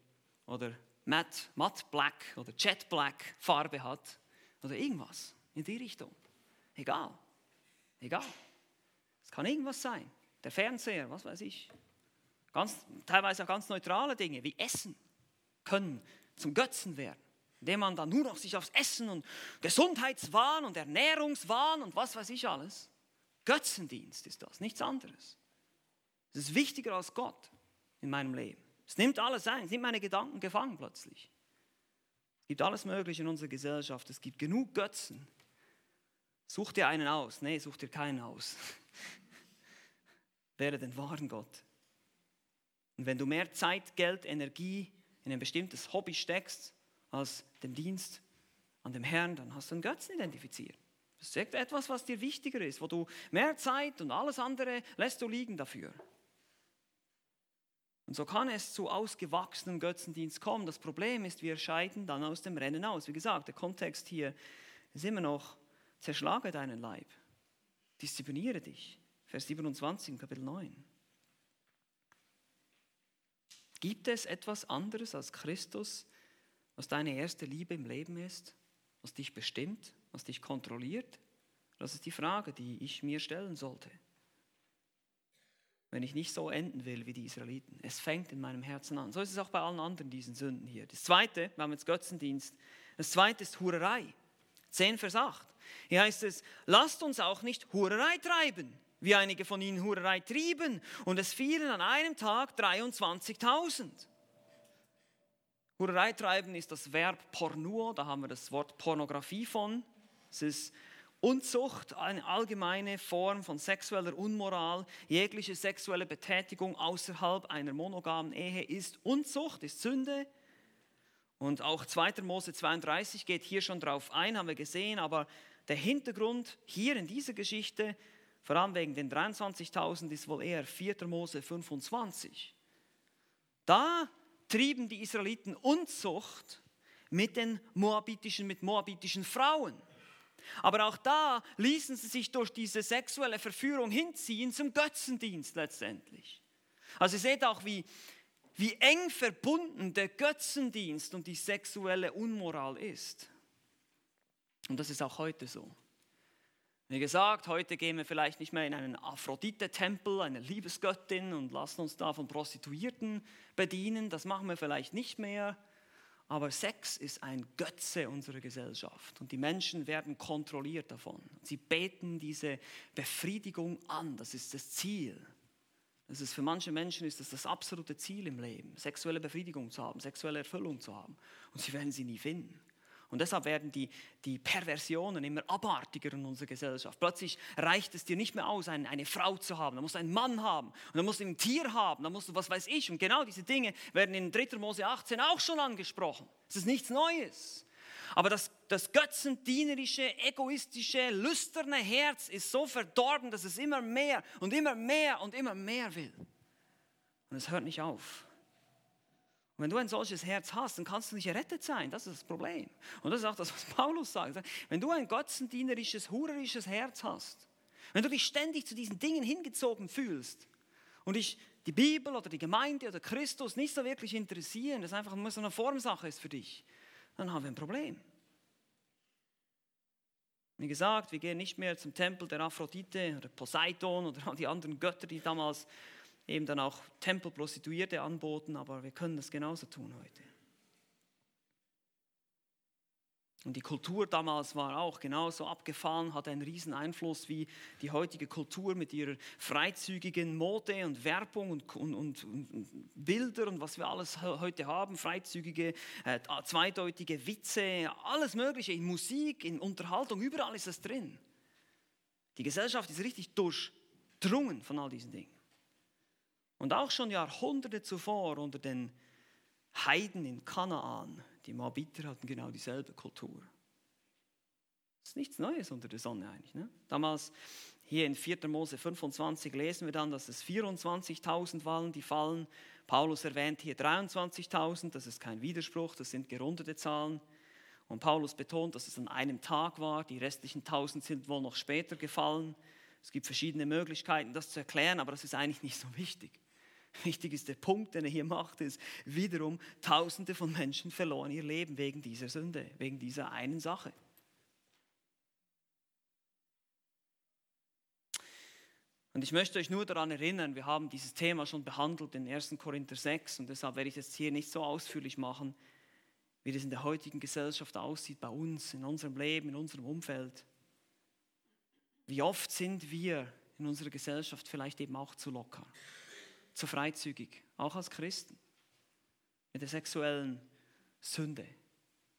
oder 0.46 0.74
Matte, 1.06 1.44
Matte 1.56 1.84
Black 1.92 2.34
oder 2.36 2.52
Jet 2.58 2.90
Black 2.90 3.36
Farbe 3.40 3.82
hat 3.82 4.20
oder 4.62 4.76
irgendwas 4.76 5.36
in 5.54 5.64
die 5.64 5.78
Richtung. 5.78 6.14
Egal. 6.76 7.12
Egal. 8.00 8.26
Es 9.24 9.32
kann 9.32 9.46
irgendwas 9.46 9.82
sein. 9.82 10.10
Der 10.44 10.52
Fernseher, 10.52 11.10
was 11.10 11.24
weiß 11.26 11.42
ich. 11.42 11.70
Ganz, 12.52 12.86
teilweise 13.06 13.44
auch 13.44 13.48
ganz 13.48 13.70
neutrale 13.70 14.16
Dinge 14.16 14.44
wie 14.44 14.56
Essen 14.58 14.96
können 15.64 16.02
zum 16.36 16.54
Götzen 16.54 16.96
werden, 16.98 17.20
indem 17.60 17.80
man 17.82 17.96
dann 17.96 18.10
nur 18.10 18.24
noch 18.24 18.38
sich 18.38 18.56
aufs 18.56 18.70
Essen 18.70 19.10
und 19.10 19.26
Gesundheitswahn 19.62 20.66
und 20.66 20.78
Ernährungswahn 20.78 21.82
und 21.82 21.96
was 21.96 22.16
weiß 22.16 22.30
ich 22.30 22.48
alles. 22.48 22.90
Götzendienst 23.46 24.26
ist 24.28 24.42
das, 24.42 24.60
nichts 24.60 24.82
anderes. 24.82 25.38
Es 26.34 26.42
ist 26.42 26.56
wichtiger 26.56 26.96
als 26.96 27.14
Gott 27.14 27.52
in 28.02 28.10
meinem 28.10 28.34
Leben. 28.34 28.65
Es 28.88 28.98
nimmt 28.98 29.20
alles 29.20 29.48
ein, 29.48 29.66
es 29.66 29.72
nimmt 29.72 29.84
meine 29.84 30.00
Gedanken 30.00 30.40
gefangen 30.40 30.78
plötzlich. 30.78 31.32
Es 32.42 32.48
gibt 32.48 32.62
alles 32.62 32.86
Mögliche 32.86 33.24
in 33.24 33.28
unserer 33.28 33.48
Gesellschaft. 33.48 34.10
Es 34.10 34.22
gibt 34.22 34.38
genug 34.38 34.74
Götzen. 34.74 35.28
Such 36.48 36.72
dir 36.74 36.88
einen 36.88 37.08
aus. 37.08 37.42
Nee, 37.42 37.58
such 37.58 37.78
dir 37.78 37.88
keinen 37.88 38.20
aus. 38.20 38.56
Wäre 40.58 40.78
den 40.78 40.96
wahren 40.96 41.28
Gott. 41.28 41.64
Und 42.98 43.08
wenn 43.08 43.18
du 43.18 43.26
mehr 43.26 43.52
Zeit, 43.52 43.96
Geld, 43.96 44.26
Energie 44.26 44.92
in 45.24 45.32
ein 45.32 45.40
bestimmtes 45.40 45.92
Hobby 45.92 46.14
steckst, 46.14 46.74
als 47.12 47.44
den 47.64 47.74
Dienst 47.74 48.22
an 48.84 48.94
dem 48.94 49.04
Herrn, 49.04 49.36
dann 49.36 49.54
hast 49.56 49.72
du 49.72 49.76
einen 49.76 49.82
Götzen 49.82 50.16
identifiziert. 50.16 50.78
Das 51.18 51.30
ist 51.30 51.38
etwas, 51.56 51.90
was 51.90 52.06
dir 52.06 52.22
wichtiger 52.22 52.62
ist, 52.62 52.82
wo 52.82 52.88
du 52.88 53.08
mehr 53.32 53.58
Zeit 53.58 54.00
und 54.02 54.12
alles 54.12 54.38
andere 54.38 54.84
lässt 54.98 55.22
du 55.22 55.28
liegen 55.28 55.58
dafür. 55.58 55.92
Und 58.08 58.14
so 58.14 58.26
kann 58.26 58.50
es 58.50 58.74
zu 58.74 58.90
ausgewachsenem 58.90 59.80
Götzendienst 59.80 60.40
kommen. 60.40 60.66
Das 60.66 60.78
Problem 60.78 61.26
ist, 61.26 61.42
wir 61.42 61.58
scheiden 61.58 62.06
dann 62.06 62.24
aus 62.24 62.42
dem 62.42 62.58
Rennen 62.58 62.86
aus. 62.86 63.08
Wie 63.08 63.14
gesagt, 63.14 63.48
der 63.48 63.56
Kontext 63.56 64.08
hier 64.08 64.34
ist 64.94 65.06
immer 65.06 65.22
noch, 65.22 65.58
zerschlage 66.00 66.52
deinen 66.52 66.80
Leib, 66.80 67.08
diszipliniere 68.02 68.62
dich. 68.62 69.00
Vers 69.26 69.48
27, 69.48 70.20
Kapitel 70.20 70.44
9. 70.44 70.84
Gibt 73.80 74.08
es 74.08 74.26
etwas 74.26 74.70
anderes 74.70 75.16
als 75.16 75.34
Christus, 75.34 76.06
was 76.76 76.88
deine 76.88 77.16
erste 77.16 77.46
Liebe 77.46 77.74
im 77.74 77.86
Leben 77.86 78.18
ist, 78.18 78.56
was 79.02 79.14
dich 79.14 79.34
bestimmt, 79.34 79.94
was 80.12 80.24
dich 80.24 80.42
kontrolliert? 80.42 81.20
Das 81.80 81.94
ist 81.94 82.06
die 82.06 82.12
Frage, 82.12 82.54
die 82.54 82.84
ich 82.84 83.04
mir 83.04 83.20
stellen 83.20 83.56
sollte 83.56 83.90
wenn 85.92 86.04
ich 86.04 86.14
nicht 86.14 86.34
so 86.34 86.50
enden 86.50 86.86
will 86.86 87.06
wie 87.06 87.14
die 87.14 87.26
Israeliten. 87.26 87.80
Es 87.82 88.00
fängt 88.00 88.32
in 88.32 88.42
meinem 88.42 88.64
Herzen 88.64 88.98
an. 88.98 89.12
So 89.12 89.22
ist 89.22 89.32
es 89.32 89.38
auch 89.38 89.50
bei 89.50 89.60
allen 89.60 89.80
anderen 89.80 90.10
diesen 90.10 90.36
Sünden 90.36 90.68
hier. 90.68 90.86
Das 90.88 91.04
zweite, 91.04 91.52
wir 91.56 91.64
haben 91.64 91.72
jetzt 91.72 91.86
Götzendienst. 91.86 92.56
Das 92.98 93.12
zweite 93.12 93.44
ist 93.44 93.60
Hurerei. 93.60 94.06
10 94.72 94.98
Vers 94.98 95.16
8. 95.16 95.48
Hier 95.88 96.02
heißt 96.02 96.24
es, 96.24 96.44
lasst 96.66 97.02
uns 97.02 97.20
auch 97.20 97.42
nicht 97.42 97.72
Hurerei 97.72 98.18
treiben, 98.18 98.74
wie 99.00 99.16
einige 99.16 99.46
von 99.46 99.62
ihnen 99.62 99.84
Hurerei 99.84 100.20
trieben. 100.20 100.82
Und 101.06 101.18
es 101.18 101.34
fielen 101.34 101.70
an 101.70 101.82
einem 101.82 102.16
Tag 102.16 102.58
23.000. 102.60 103.90
Hurerei 105.80 106.14
treiben 106.14 106.56
ist 106.56 106.72
das 106.72 106.92
Verb 106.94 107.32
pornuo, 107.32 107.94
da 107.94 108.06
haben 108.06 108.22
wir 108.22 108.28
das 108.28 108.52
Wort 108.52 108.78
Pornografie 108.78 109.46
von. 109.46 109.84
Es 110.30 110.42
ist 110.42 110.74
Unzucht, 111.26 111.96
eine 111.96 112.24
allgemeine 112.24 113.00
Form 113.00 113.44
von 113.44 113.58
sexueller 113.58 114.16
Unmoral, 114.16 114.86
jegliche 115.08 115.56
sexuelle 115.56 116.06
Betätigung 116.06 116.76
außerhalb 116.76 117.46
einer 117.46 117.74
monogamen 117.74 118.32
Ehe 118.32 118.62
ist 118.62 119.00
Unzucht, 119.02 119.64
ist 119.64 119.82
Sünde. 119.82 120.28
Und 121.40 121.64
auch 121.64 121.84
2. 121.84 122.22
Mose 122.22 122.54
32 122.54 123.26
geht 123.26 123.44
hier 123.44 123.62
schon 123.62 123.80
drauf 123.80 124.12
ein, 124.12 124.38
haben 124.38 124.48
wir 124.48 124.54
gesehen, 124.54 125.00
aber 125.00 125.26
der 125.68 125.78
Hintergrund 125.78 126.60
hier 126.66 126.96
in 126.96 127.08
dieser 127.08 127.34
Geschichte, 127.34 127.96
vor 128.44 128.58
allem 128.58 128.76
wegen 128.76 128.94
den 128.94 129.12
23.000, 129.12 130.12
ist 130.12 130.28
wohl 130.28 130.44
eher 130.44 130.64
4. 130.64 131.08
Mose 131.08 131.42
25. 131.42 132.54
Da 133.66 134.08
trieben 134.48 134.88
die 134.88 135.02
Israeliten 135.02 135.56
Unzucht 135.56 136.62
mit 137.10 137.36
den 137.36 137.60
moabitischen, 137.74 138.46
mit 138.46 138.62
moabitischen 138.62 139.24
Frauen. 139.24 139.74
Aber 140.62 140.86
auch 140.86 140.98
da 140.98 141.44
ließen 141.58 141.96
sie 141.96 142.08
sich 142.08 142.32
durch 142.32 142.52
diese 142.52 142.82
sexuelle 142.82 143.40
Verführung 143.40 143.92
hinziehen 143.92 144.52
zum 144.52 144.74
Götzendienst 144.74 145.56
letztendlich. 145.56 146.42
Also 147.00 147.16
ihr 147.16 147.22
seht 147.22 147.44
auch, 147.44 147.66
wie, 147.66 147.86
wie 148.56 148.74
eng 148.80 149.10
verbunden 149.10 149.94
der 149.94 150.08
Götzendienst 150.08 151.14
und 151.14 151.28
die 151.28 151.36
sexuelle 151.36 152.14
Unmoral 152.14 152.78
ist. 152.78 153.30
Und 154.70 154.80
das 154.80 154.90
ist 154.90 155.02
auch 155.02 155.18
heute 155.18 155.48
so. 155.48 155.70
Wie 156.88 157.00
gesagt, 157.00 157.48
heute 157.48 157.78
gehen 157.78 157.98
wir 157.98 158.06
vielleicht 158.06 158.40
nicht 158.40 158.54
mehr 158.54 158.68
in 158.68 158.76
einen 158.76 158.96
Aphrodite-Tempel, 158.96 160.22
eine 160.22 160.40
Liebesgöttin 160.40 161.34
und 161.34 161.52
lassen 161.52 161.82
uns 161.82 161.98
da 161.98 162.14
von 162.14 162.28
Prostituierten 162.28 163.26
bedienen. 163.56 164.12
Das 164.12 164.26
machen 164.26 164.48
wir 164.48 164.56
vielleicht 164.56 164.94
nicht 164.94 165.18
mehr. 165.18 165.58
Aber 166.28 166.50
Sex 166.50 166.98
ist 166.98 167.22
ein 167.22 167.46
Götze 167.56 168.10
unserer 168.10 168.40
Gesellschaft 168.40 169.22
und 169.22 169.32
die 169.32 169.38
Menschen 169.38 169.86
werden 169.86 170.18
kontrolliert 170.18 170.90
davon. 170.92 171.22
Sie 171.44 171.58
beten 171.58 172.20
diese 172.20 172.60
Befriedigung 172.96 173.78
an, 173.88 174.18
das 174.18 174.34
ist 174.34 174.54
das 174.54 174.72
Ziel. 174.72 175.20
Das 176.08 176.22
ist 176.22 176.34
für 176.34 176.42
manche 176.42 176.72
Menschen 176.72 177.08
ist 177.08 177.20
das 177.20 177.30
das 177.30 177.46
absolute 177.46 177.96
Ziel 177.96 178.28
im 178.28 178.40
Leben, 178.40 178.76
sexuelle 178.76 179.20
Befriedigung 179.20 179.72
zu 179.72 179.84
haben, 179.84 180.00
sexuelle 180.00 180.40
Erfüllung 180.40 180.80
zu 180.80 180.96
haben. 180.96 181.16
Und 181.54 181.62
sie 181.62 181.74
werden 181.74 181.92
sie 181.92 182.04
nie 182.04 182.20
finden. 182.20 182.60
Und 183.16 183.20
deshalb 183.20 183.46
werden 183.46 183.72
die, 183.72 183.90
die 184.26 184.38
Perversionen 184.38 185.24
immer 185.24 185.42
abartiger 185.48 186.12
in 186.12 186.26
unserer 186.26 186.48
Gesellschaft. 186.48 187.00
Plötzlich 187.00 187.38
reicht 187.56 187.96
es 187.96 188.04
dir 188.04 188.18
nicht 188.18 188.36
mehr 188.36 188.46
aus, 188.46 188.68
eine, 188.68 188.90
eine 188.90 189.06
Frau 189.06 189.38
zu 189.38 189.58
haben. 189.58 189.78
Da 189.78 189.82
musst 189.82 189.96
du 189.96 190.00
einen 190.00 190.12
Mann 190.12 190.44
haben. 190.44 190.68
Und 190.68 190.96
dann 190.96 191.06
musst 191.06 191.22
du 191.22 191.24
ein 191.24 191.38
Tier 191.38 191.72
haben. 191.72 192.04
Dann 192.04 192.12
musst 192.12 192.28
du, 192.28 192.36
was 192.36 192.50
weiß 192.50 192.68
ich. 192.68 192.92
Und 192.92 192.98
genau 192.98 193.24
diese 193.24 193.44
Dinge 193.44 193.74
werden 193.94 194.14
in 194.14 194.34
3. 194.34 194.58
Mose 194.58 194.86
18 194.86 195.22
auch 195.22 195.40
schon 195.40 195.62
angesprochen. 195.62 196.28
Es 196.50 196.58
ist 196.58 196.66
nichts 196.66 196.90
Neues. 196.90 197.66
Aber 198.16 198.30
das, 198.30 198.52
das 198.68 198.92
götzendienerische, 198.92 200.14
egoistische, 200.18 201.10
lüsterne 201.12 201.78
Herz 201.78 202.28
ist 202.28 202.52
so 202.52 202.68
verdorben, 202.68 203.32
dass 203.32 203.46
es 203.46 203.58
immer 203.58 203.82
mehr 203.82 204.24
und 204.42 204.52
immer 204.52 204.76
mehr 204.76 205.22
und 205.22 205.34
immer 205.34 205.56
mehr 205.56 205.96
will. 205.96 206.14
Und 206.18 206.28
Und 207.30 207.38
es 207.38 207.50
hört 207.50 207.64
nicht 207.64 207.80
auf. 207.80 208.25
Und 209.58 209.64
wenn 209.64 209.70
du 209.70 209.78
ein 209.78 209.88
solches 209.88 210.26
Herz 210.26 210.54
hast, 210.54 210.78
dann 210.78 210.86
kannst 210.86 211.12
du 211.12 211.16
nicht 211.16 211.28
errettet 211.28 211.64
sein. 211.64 211.90
Das 211.90 212.08
ist 212.08 212.22
das 212.22 212.24
Problem. 212.26 212.70
Und 213.02 213.12
das 213.12 213.22
ist 213.22 213.26
auch 213.26 213.36
das, 213.36 213.54
was 213.54 213.64
Paulus 213.76 214.12
sagt. 214.12 214.46
Wenn 214.68 214.82
du 214.82 214.92
ein 214.92 215.08
götzendienerisches, 215.08 216.12
hurerisches 216.12 216.68
Herz 216.68 217.04
hast, 217.04 217.48
wenn 217.94 218.04
du 218.04 218.10
dich 218.10 218.26
ständig 218.26 218.68
zu 218.68 218.76
diesen 218.76 219.00
Dingen 219.00 219.24
hingezogen 219.24 219.88
fühlst 219.88 220.48
und 221.06 221.16
dich 221.16 221.38
die 221.66 221.72
Bibel 221.72 222.16
oder 222.16 222.30
die 222.30 222.38
Gemeinde 222.38 222.90
oder 222.90 223.00
Christus 223.00 223.56
nicht 223.56 223.74
so 223.74 223.86
wirklich 223.86 224.14
interessieren, 224.14 224.82
das 224.82 224.92
einfach 224.92 225.16
nur 225.16 225.32
so 225.32 225.40
eine 225.40 225.52
Formsache 225.52 226.08
ist 226.08 226.20
für 226.20 226.30
dich, 226.30 226.66
dann 227.16 227.32
haben 227.32 227.44
wir 227.44 227.52
ein 227.52 227.56
Problem. 227.56 228.00
Wie 230.58 230.68
gesagt, 230.68 231.12
wir 231.12 231.20
gehen 231.20 231.38
nicht 231.38 231.58
mehr 231.58 231.76
zum 231.78 231.94
Tempel 231.94 232.28
der 232.28 232.40
Aphrodite 232.42 233.16
oder 233.18 233.30
Poseidon 233.30 234.06
oder 234.08 234.36
die 234.38 234.48
anderen 234.48 234.80
Götter, 234.80 235.08
die 235.08 235.20
damals 235.20 235.66
eben 236.28 236.46
dann 236.46 236.60
auch 236.60 236.80
Tempelprostituierte 237.00 238.02
anboten, 238.02 238.56
aber 238.56 238.84
wir 238.84 238.92
können 238.92 239.18
das 239.18 239.30
genauso 239.30 239.68
tun 239.68 239.94
heute. 239.98 240.22
Und 243.46 243.56
die 243.56 243.62
Kultur 243.62 244.08
damals 244.08 244.56
war 244.56 244.80
auch 244.80 245.00
genauso 245.00 245.46
abgefahren, 245.46 246.16
hatte 246.16 246.32
einen 246.32 246.42
riesen 246.42 246.74
Einfluss 246.74 247.30
wie 247.30 247.46
die 247.80 247.92
heutige 247.92 248.26
Kultur 248.26 248.74
mit 248.74 248.92
ihrer 248.92 249.18
freizügigen 249.38 250.36
Mode 250.36 250.84
und 250.84 251.04
Werbung 251.04 251.52
und, 251.52 251.76
und, 251.76 251.94
und, 251.94 252.24
und 252.24 252.68
Bilder 252.96 253.48
und 253.48 253.62
was 253.62 253.78
wir 253.78 253.88
alles 253.88 254.20
heute 254.20 254.66
haben, 254.66 254.98
freizügige, 254.98 255.76
äh, 256.06 256.20
zweideutige 256.44 257.28
Witze, 257.28 257.92
alles 258.04 258.34
Mögliche 258.34 258.74
in 258.74 258.84
Musik, 258.84 259.46
in 259.46 259.60
Unterhaltung, 259.60 260.22
überall 260.22 260.56
ist 260.56 260.66
das 260.66 260.82
drin. 260.82 261.16
Die 262.40 262.44
Gesellschaft 262.44 262.90
ist 262.90 263.04
richtig 263.04 263.36
durchdrungen 263.36 264.64
von 264.64 264.80
all 264.80 264.90
diesen 264.90 265.12
Dingen. 265.12 265.35
Und 266.66 266.74
auch 266.74 266.90
schon 266.90 267.12
Jahrhunderte 267.12 267.84
zuvor 267.84 268.40
unter 268.40 268.58
den 268.58 268.90
Heiden 269.86 270.26
in 270.26 270.44
Kanaan, 270.46 271.24
die 271.46 271.54
Moabiter 271.54 272.10
hatten 272.10 272.26
genau 272.26 272.50
dieselbe 272.50 272.92
Kultur. 272.94 273.40
Das 275.00 275.10
ist 275.12 275.16
nichts 275.16 275.38
Neues 275.38 275.70
unter 275.70 275.88
der 275.88 276.00
Sonne 276.00 276.28
eigentlich. 276.28 276.56
Ne? 276.56 276.68
Damals 276.88 277.32
hier 277.84 278.08
in 278.08 278.16
4. 278.16 278.48
Mose 278.48 278.80
25 278.80 279.54
lesen 279.54 279.86
wir 279.86 279.92
dann, 279.92 280.10
dass 280.10 280.28
es 280.28 280.44
24.000 280.44 281.66
waren, 281.66 281.92
die 281.92 282.02
fallen. 282.02 282.48
Paulus 282.88 283.26
erwähnt 283.26 283.62
hier 283.62 283.78
23.000, 283.78 284.90
das 284.90 285.06
ist 285.06 285.20
kein 285.20 285.44
Widerspruch, 285.44 285.94
das 285.94 286.10
sind 286.10 286.30
gerundete 286.30 286.76
Zahlen. 286.76 287.22
Und 287.90 288.00
Paulus 288.00 288.34
betont, 288.34 288.74
dass 288.74 288.88
es 288.88 288.98
an 288.98 289.08
einem 289.08 289.40
Tag 289.40 289.78
war, 289.78 290.04
die 290.04 290.18
restlichen 290.18 290.64
1000 290.66 291.04
sind 291.04 291.28
wohl 291.28 291.44
noch 291.44 291.56
später 291.56 291.96
gefallen. 291.96 292.56
Es 293.04 293.12
gibt 293.12 293.28
verschiedene 293.28 293.68
Möglichkeiten, 293.68 294.34
das 294.34 294.50
zu 294.50 294.62
erklären, 294.62 295.00
aber 295.00 295.12
das 295.12 295.24
ist 295.24 295.36
eigentlich 295.36 295.62
nicht 295.62 295.78
so 295.78 295.86
wichtig. 295.96 296.32
Wichtig 297.04 297.34
ist 297.34 297.48
der 297.48 297.56
Punkt, 297.56 297.96
den 297.96 298.06
er 298.06 298.12
hier 298.12 298.24
macht, 298.24 298.62
ist 298.62 298.80
wiederum, 299.06 299.60
Tausende 299.82 300.34
von 300.34 300.52
Menschen 300.52 300.92
verloren 300.92 301.32
ihr 301.32 301.44
Leben 301.44 301.78
wegen 301.78 302.02
dieser 302.02 302.30
Sünde, 302.30 302.70
wegen 302.78 303.00
dieser 303.00 303.32
einen 303.32 303.60
Sache. 303.60 303.94
Und 309.16 309.24
ich 309.24 309.32
möchte 309.32 309.60
euch 309.60 309.70
nur 309.70 309.86
daran 309.86 310.12
erinnern, 310.12 310.56
wir 310.56 310.66
haben 310.66 310.90
dieses 310.90 311.14
Thema 311.14 311.46
schon 311.46 311.64
behandelt 311.64 312.16
in 312.16 312.28
1. 312.28 312.56
Korinther 312.58 312.98
6 312.98 313.40
und 313.40 313.50
deshalb 313.50 313.78
werde 313.78 313.88
ich 313.88 313.96
es 313.96 314.14
hier 314.14 314.30
nicht 314.30 314.52
so 314.52 314.62
ausführlich 314.62 315.18
machen, 315.18 315.56
wie 316.44 316.52
das 316.52 316.66
in 316.66 316.70
der 316.70 316.84
heutigen 316.84 317.22
Gesellschaft 317.22 317.78
aussieht, 317.78 318.20
bei 318.20 318.28
uns, 318.28 318.74
in 318.74 318.84
unserem 318.84 319.16
Leben, 319.16 319.50
in 319.50 319.56
unserem 319.56 319.86
Umfeld. 319.86 320.44
Wie 322.08 322.22
oft 322.22 322.52
sind 322.52 322.92
wir 322.92 323.32
in 323.58 323.68
unserer 323.68 323.90
Gesellschaft 323.90 324.50
vielleicht 324.50 324.82
eben 324.82 324.98
auch 324.98 325.16
zu 325.16 325.32
locker? 325.32 325.66
Zu 326.56 326.66
freizügig, 326.68 327.44
auch 327.58 327.76
als 327.76 327.92
Christen, 327.92 328.40
mit 329.54 329.62
der 329.62 329.70
sexuellen 329.70 330.42
Sünde. 331.00 331.46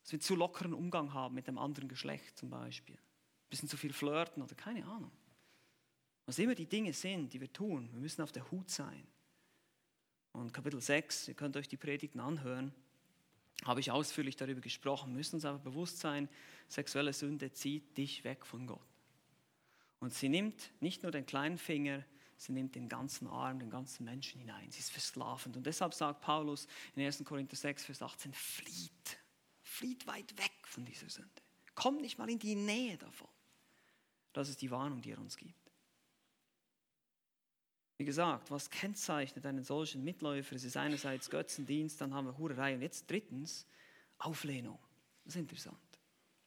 Dass 0.03 0.13
wir 0.13 0.21
zu 0.21 0.37
lockeren 0.37 0.73
Umgang 0.73 1.13
haben 1.13 1.35
mit 1.35 1.49
dem 1.49 1.59
anderen 1.59 1.89
Geschlecht 1.89 2.39
zum 2.39 2.51
Beispiel. 2.51 2.95
Ein 2.95 3.51
bisschen 3.51 3.69
zu 3.69 3.77
viel 3.77 3.93
flirten 3.93 4.43
oder 4.43 4.55
keine 4.55 4.87
Ahnung. 4.87 5.11
Was 6.27 6.39
immer 6.39 6.55
die 6.55 6.67
Dinge 6.67 6.93
sind, 6.93 7.33
die 7.33 7.41
wir 7.41 7.53
tun, 7.53 7.89
wir 7.93 8.01
müssen 8.01 8.23
auf 8.23 8.33
der 8.33 8.49
Hut 8.51 8.71
sein. 8.71 9.07
Und 10.33 10.53
Kapitel 10.53 10.81
6, 10.81 11.29
ihr 11.29 11.35
könnt 11.35 11.57
euch 11.57 11.69
die 11.69 11.77
Predigten 11.77 12.21
anhören, 12.21 12.75
habe 13.65 13.81
ich 13.81 13.91
ausführlich 13.91 14.37
darüber 14.37 14.61
gesprochen. 14.61 15.13
Wir 15.13 15.17
müssen 15.17 15.37
uns 15.37 15.47
aber 15.47 15.59
bewusst 15.59 15.99
sein, 15.99 16.29
sexuelle 16.69 17.13
Sünde 17.13 17.53
zieht 17.53 17.97
dich 17.97 18.23
weg 18.23 18.45
von 18.45 18.67
Gott. 18.67 18.87
Und 19.99 20.13
sie 20.13 20.29
nimmt 20.29 20.73
nicht 20.81 21.03
nur 21.03 21.11
den 21.11 21.25
kleinen 21.25 21.57
Finger, 21.57 22.05
Sie 22.37 22.53
nimmt 22.53 22.75
den 22.75 22.89
ganzen 22.89 23.27
Arm, 23.29 23.59
den 23.59 23.71
ganzen 23.71 24.05
Menschen 24.05 24.41
hinein. 24.41 24.71
Sie 24.71 24.81
ist 24.81 24.91
versklavend. 24.91 25.57
Und 25.57 25.65
deshalb 25.65 25.95
sagt 25.95 26.21
Paulus 26.21 26.67
in 26.95 27.03
1. 27.03 27.25
Korinther 27.25 27.57
6, 27.57 27.87
Vers 27.87 28.03
18, 28.03 28.33
flieht, 28.35 29.19
flieht 29.63 30.07
weit 30.07 30.37
weg 30.39 30.53
von 30.65 30.85
dieser 30.85 31.09
Sünde. 31.09 31.31
Kommt 31.75 32.01
nicht 32.01 32.19
mal 32.19 32.29
in 32.29 32.39
die 32.39 32.55
Nähe 32.55 32.99
davon. 32.99 33.29
Das 34.33 34.49
ist 34.49 34.61
die 34.61 34.71
Warnung, 34.71 35.01
die 35.01 35.13
er 35.13 35.19
uns 35.19 35.37
gibt. 35.37 35.55
Wie 37.99 38.05
gesagt, 38.05 38.51
was 38.51 38.69
kennzeichnet 38.69 39.47
einen 39.47 39.65
solchen 39.65 40.05
Mitläufer? 40.05 40.55
Es 40.55 40.65
ist 40.65 40.77
einerseits 40.77 41.31
Götzendienst, 41.31 42.01
dann 42.01 42.13
haben 42.13 42.27
wir 42.27 42.37
Hurerei 42.37 42.75
und 42.75 42.83
jetzt 42.83 43.11
drittens 43.11 43.67
Auflehnung. 44.19 44.79
Das 45.25 45.35
ist 45.35 45.41
interessant. 45.41 45.79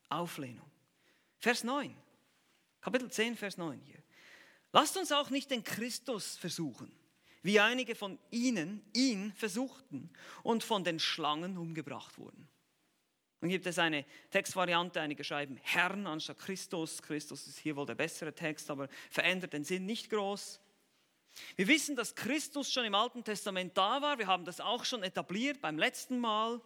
Auflehnung. 0.09 0.69
Vers 1.39 1.63
9. 1.63 1.95
Kapitel 2.81 3.09
10, 3.09 3.35
Vers 3.35 3.57
9 3.57 3.79
hier. 3.81 3.98
Lasst 4.71 4.97
uns 4.97 5.11
auch 5.11 5.29
nicht 5.29 5.51
den 5.51 5.63
Christus 5.63 6.37
versuchen, 6.37 6.91
wie 7.41 7.59
einige 7.59 7.95
von 7.95 8.19
ihnen 8.29 8.85
ihn 8.93 9.33
versuchten 9.33 10.11
und 10.43 10.63
von 10.63 10.83
den 10.83 10.99
Schlangen 10.99 11.57
umgebracht 11.57 12.17
wurden. 12.17 12.47
Dann 13.41 13.49
gibt 13.49 13.65
es 13.65 13.79
eine 13.79 14.05
Textvariante, 14.31 14.99
einige 14.99 15.23
schreiben 15.23 15.57
Herrn 15.63 16.07
anstatt 16.07 16.39
Christus. 16.39 17.01
Christus 17.01 17.47
ist 17.47 17.57
hier 17.57 17.75
wohl 17.77 17.85
der 17.85 17.95
bessere 17.95 18.33
Text, 18.33 18.69
aber 18.69 18.89
verändert 19.09 19.53
den 19.53 19.63
Sinn 19.63 19.85
nicht 19.85 20.09
groß. 20.09 20.59
Wir 21.55 21.67
wissen, 21.67 21.95
dass 21.95 22.15
Christus 22.15 22.71
schon 22.71 22.83
im 22.83 22.95
Alten 22.95 23.23
Testament 23.23 23.77
da 23.77 24.01
war. 24.01 24.17
Wir 24.19 24.27
haben 24.27 24.43
das 24.43 24.59
auch 24.59 24.83
schon 24.83 25.03
etabliert 25.03 25.61
beim 25.61 25.77
letzten 25.77 26.19
Mal. 26.19 26.59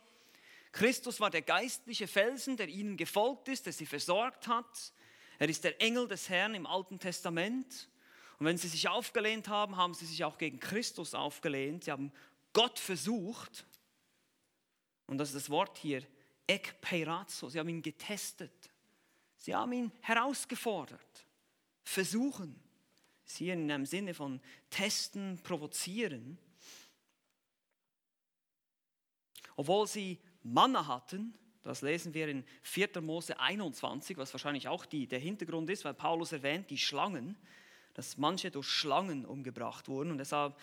Christus 0.72 1.20
war 1.20 1.30
der 1.30 1.44
geistliche 1.44 2.08
Felsen, 2.08 2.58
der 2.58 2.68
ihnen 2.68 2.98
gefolgt 2.98 3.48
ist, 3.50 3.68
der 3.68 3.74
sie 3.74 3.86
versorgt 3.86 4.48
hat. 4.48 4.94
Er 5.38 5.50
ist 5.50 5.64
der 5.64 5.80
Engel 5.80 6.08
des 6.08 6.30
Herrn 6.30 6.56
im 6.56 6.66
Alten 6.66 6.98
Testament. 6.98 7.88
Und 8.44 8.48
wenn 8.50 8.58
sie 8.58 8.68
sich 8.68 8.90
aufgelehnt 8.90 9.48
haben, 9.48 9.78
haben 9.78 9.94
sie 9.94 10.06
sich 10.06 10.22
auch 10.26 10.38
gegen 10.38 10.60
Christus 10.60 11.14
aufgelehnt. 11.14 11.86
Sie 11.86 11.92
haben 11.92 12.12
Gott 12.52 12.78
versucht. 12.78 13.66
Und 15.08 15.18
das 15.18 15.30
ist 15.30 15.36
das 15.36 15.50
Wort 15.50 15.78
hier, 15.78 16.04
ekpeiratzo. 16.46 17.48
Sie 17.48 17.58
haben 17.58 17.70
ihn 17.70 17.82
getestet. 17.82 18.70
Sie 19.38 19.56
haben 19.56 19.72
ihn 19.72 19.94
herausgefordert. 20.02 21.26
Versuchen. 21.86 22.62
Das 23.24 23.38
hier 23.38 23.54
in 23.54 23.72
einem 23.72 23.86
Sinne 23.86 24.14
von 24.14 24.42
testen, 24.70 25.40
provozieren. 25.42 26.38
Obwohl 29.56 29.88
sie 29.88 30.20
Manna 30.44 30.86
hatten, 30.86 31.34
das 31.62 31.82
lesen 31.82 32.14
wir 32.14 32.28
in 32.28 32.44
4. 32.64 33.00
Mose 33.00 33.40
21, 33.40 34.18
was 34.18 34.34
wahrscheinlich 34.34 34.68
auch 34.68 34.86
die, 34.86 35.08
der 35.08 35.20
Hintergrund 35.20 35.70
ist, 35.70 35.86
weil 35.86 35.94
Paulus 35.94 36.34
erwähnt 36.34 36.70
die 36.70 36.78
Schlangen 36.78 37.38
dass 37.94 38.18
manche 38.18 38.52
durch 38.52 38.68
Schlangen 38.68 39.26
umgebracht 39.26 39.88
wurden. 39.88 40.12
Und 40.12 40.18
deshalb 40.18 40.56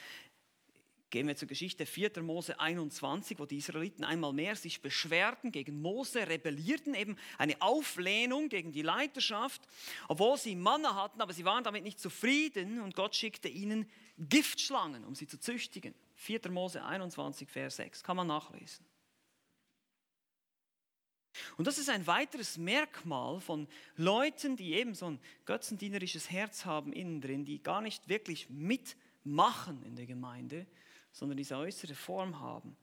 gehen 1.10 1.26
wir 1.26 1.36
zur 1.36 1.48
Geschichte 1.48 1.86
4. 1.86 2.22
Mose 2.22 2.58
21, 2.58 3.38
wo 3.38 3.46
die 3.46 3.58
Israeliten 3.58 4.04
einmal 4.04 4.32
mehr 4.32 4.56
sich 4.56 4.80
beschwerten 4.80 5.52
gegen 5.52 5.82
Mose, 5.82 6.28
rebellierten, 6.28 6.94
eben 6.94 7.16
eine 7.36 7.60
Auflehnung 7.60 8.48
gegen 8.48 8.72
die 8.72 8.82
Leiterschaft, 8.82 9.62
obwohl 10.08 10.38
sie 10.38 10.54
Manna 10.54 10.94
hatten, 10.94 11.20
aber 11.20 11.32
sie 11.32 11.44
waren 11.44 11.64
damit 11.64 11.82
nicht 11.82 12.00
zufrieden 12.00 12.80
und 12.80 12.94
Gott 12.94 13.14
schickte 13.14 13.48
ihnen 13.48 13.88
Giftschlangen, 14.18 15.04
um 15.04 15.14
sie 15.14 15.26
zu 15.26 15.38
züchtigen. 15.38 15.94
4. 16.14 16.50
Mose 16.50 16.84
21, 16.84 17.48
Vers 17.48 17.76
6, 17.76 18.02
kann 18.02 18.16
man 18.16 18.26
nachlesen. 18.26 18.89
Und 21.56 21.66
das 21.66 21.78
ist 21.78 21.88
ein 21.88 22.06
weiteres 22.06 22.58
Merkmal 22.58 23.40
von 23.40 23.68
Leuten, 23.96 24.56
die 24.56 24.74
eben 24.74 24.94
so 24.94 25.06
ein 25.06 25.20
götzendienerisches 25.46 26.30
Herz 26.30 26.64
haben 26.64 26.92
innen 26.92 27.20
drin, 27.20 27.44
die 27.44 27.62
gar 27.62 27.80
nicht 27.80 28.08
wirklich 28.08 28.50
mitmachen 28.50 29.82
in 29.84 29.96
der 29.96 30.06
Gemeinde, 30.06 30.66
sondern 31.12 31.36
diese 31.36 31.56
äußere 31.56 31.94
Form 31.94 32.40
haben. 32.40 32.76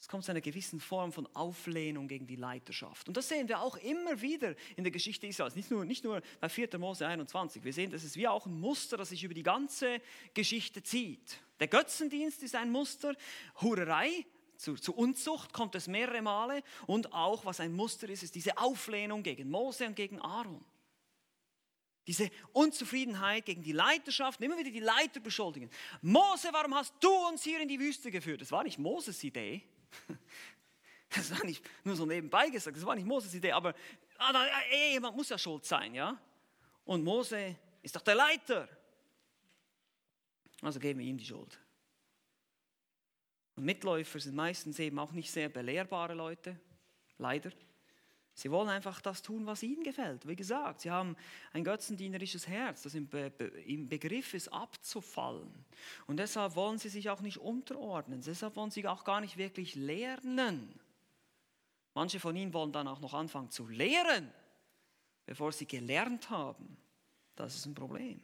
Es 0.00 0.08
kommt 0.08 0.24
zu 0.24 0.30
einer 0.30 0.40
gewissen 0.40 0.80
Form 0.80 1.12
von 1.12 1.28
Auflehnung 1.36 2.08
gegen 2.08 2.26
die 2.26 2.36
Leiterschaft. 2.36 3.06
Und 3.06 3.18
das 3.18 3.28
sehen 3.28 3.48
wir 3.48 3.60
auch 3.60 3.76
immer 3.76 4.22
wieder 4.22 4.54
in 4.76 4.82
der 4.82 4.90
Geschichte 4.90 5.26
Israels. 5.26 5.56
Nicht 5.56 5.70
nur, 5.70 5.84
nicht 5.84 6.04
nur 6.04 6.22
bei 6.40 6.48
4. 6.48 6.78
Mose 6.78 7.06
21. 7.06 7.64
Wir 7.64 7.74
sehen, 7.74 7.90
das 7.90 8.02
ist 8.02 8.16
wie 8.16 8.26
auch 8.26 8.46
ein 8.46 8.58
Muster, 8.58 8.96
das 8.96 9.10
sich 9.10 9.22
über 9.24 9.34
die 9.34 9.42
ganze 9.42 10.00
Geschichte 10.32 10.82
zieht. 10.82 11.38
Der 11.60 11.68
Götzendienst 11.68 12.42
ist 12.42 12.54
ein 12.54 12.70
Muster. 12.70 13.14
Hurerei 13.56 14.24
zu, 14.60 14.74
zu 14.74 14.94
Unzucht 14.94 15.54
kommt 15.54 15.74
es 15.74 15.88
mehrere 15.88 16.20
Male 16.20 16.62
und 16.86 17.14
auch, 17.14 17.46
was 17.46 17.60
ein 17.60 17.72
Muster 17.72 18.08
ist, 18.10 18.22
ist 18.22 18.34
diese 18.34 18.58
Auflehnung 18.58 19.22
gegen 19.22 19.50
Mose 19.50 19.86
und 19.86 19.96
gegen 19.96 20.20
Aaron. 20.20 20.62
Diese 22.06 22.30
Unzufriedenheit 22.52 23.46
gegen 23.46 23.62
die 23.62 23.72
Leiterschaft, 23.72 24.38
immer 24.42 24.58
wieder 24.58 24.70
die 24.70 24.80
Leiter 24.80 25.20
beschuldigen. 25.20 25.70
Mose, 26.02 26.48
warum 26.52 26.74
hast 26.74 26.92
du 27.00 27.10
uns 27.28 27.42
hier 27.42 27.58
in 27.60 27.68
die 27.68 27.80
Wüste 27.80 28.10
geführt? 28.10 28.42
Das 28.42 28.52
war 28.52 28.62
nicht 28.62 28.78
Moses 28.78 29.22
Idee. 29.24 29.62
Das 31.12 31.28
war 31.32 31.44
nicht 31.44 31.68
nur 31.82 31.96
so 31.96 32.06
nebenbei 32.06 32.50
gesagt, 32.50 32.76
das 32.76 32.86
war 32.86 32.94
nicht 32.94 33.04
Moses 33.04 33.34
Idee, 33.34 33.50
aber 33.50 33.74
ah, 34.16 34.32
jemand 34.92 35.16
muss 35.16 35.28
ja 35.28 35.36
schuld 35.36 35.64
sein, 35.64 35.92
ja? 35.92 36.16
Und 36.84 37.02
Mose 37.02 37.56
ist 37.82 37.96
doch 37.96 38.02
der 38.02 38.14
Leiter. 38.14 38.68
Also 40.62 40.78
geben 40.78 41.00
wir 41.00 41.06
ihm 41.06 41.18
die 41.18 41.24
Schuld. 41.24 41.58
Mitläufer 43.64 44.20
sind 44.20 44.34
meistens 44.34 44.78
eben 44.78 44.98
auch 44.98 45.12
nicht 45.12 45.30
sehr 45.30 45.48
belehrbare 45.48 46.14
Leute, 46.14 46.58
leider. 47.18 47.50
Sie 48.34 48.50
wollen 48.50 48.68
einfach 48.68 49.00
das 49.00 49.22
tun, 49.22 49.44
was 49.44 49.62
ihnen 49.62 49.82
gefällt. 49.82 50.26
Wie 50.26 50.36
gesagt, 50.36 50.80
sie 50.80 50.90
haben 50.90 51.16
ein 51.52 51.64
götzendienerisches 51.64 52.48
Herz, 52.48 52.82
das 52.82 52.94
im, 52.94 53.06
Be 53.08 53.26
im 53.66 53.88
Begriff 53.88 54.32
ist 54.34 54.48
abzufallen. 54.48 55.52
Und 56.06 56.16
deshalb 56.16 56.54
wollen 56.54 56.78
sie 56.78 56.88
sich 56.88 57.10
auch 57.10 57.20
nicht 57.20 57.38
unterordnen. 57.38 58.22
Deshalb 58.22 58.56
wollen 58.56 58.70
sie 58.70 58.86
auch 58.86 59.04
gar 59.04 59.20
nicht 59.20 59.36
wirklich 59.36 59.74
lernen. 59.74 60.78
Manche 61.92 62.20
von 62.20 62.34
ihnen 62.36 62.54
wollen 62.54 62.72
dann 62.72 62.88
auch 62.88 63.00
noch 63.00 63.14
anfangen 63.14 63.50
zu 63.50 63.68
lehren, 63.68 64.32
bevor 65.26 65.52
sie 65.52 65.66
gelernt 65.66 66.30
haben. 66.30 66.76
Das 67.36 67.56
ist 67.56 67.66
ein 67.66 67.74
Problem. 67.74 68.22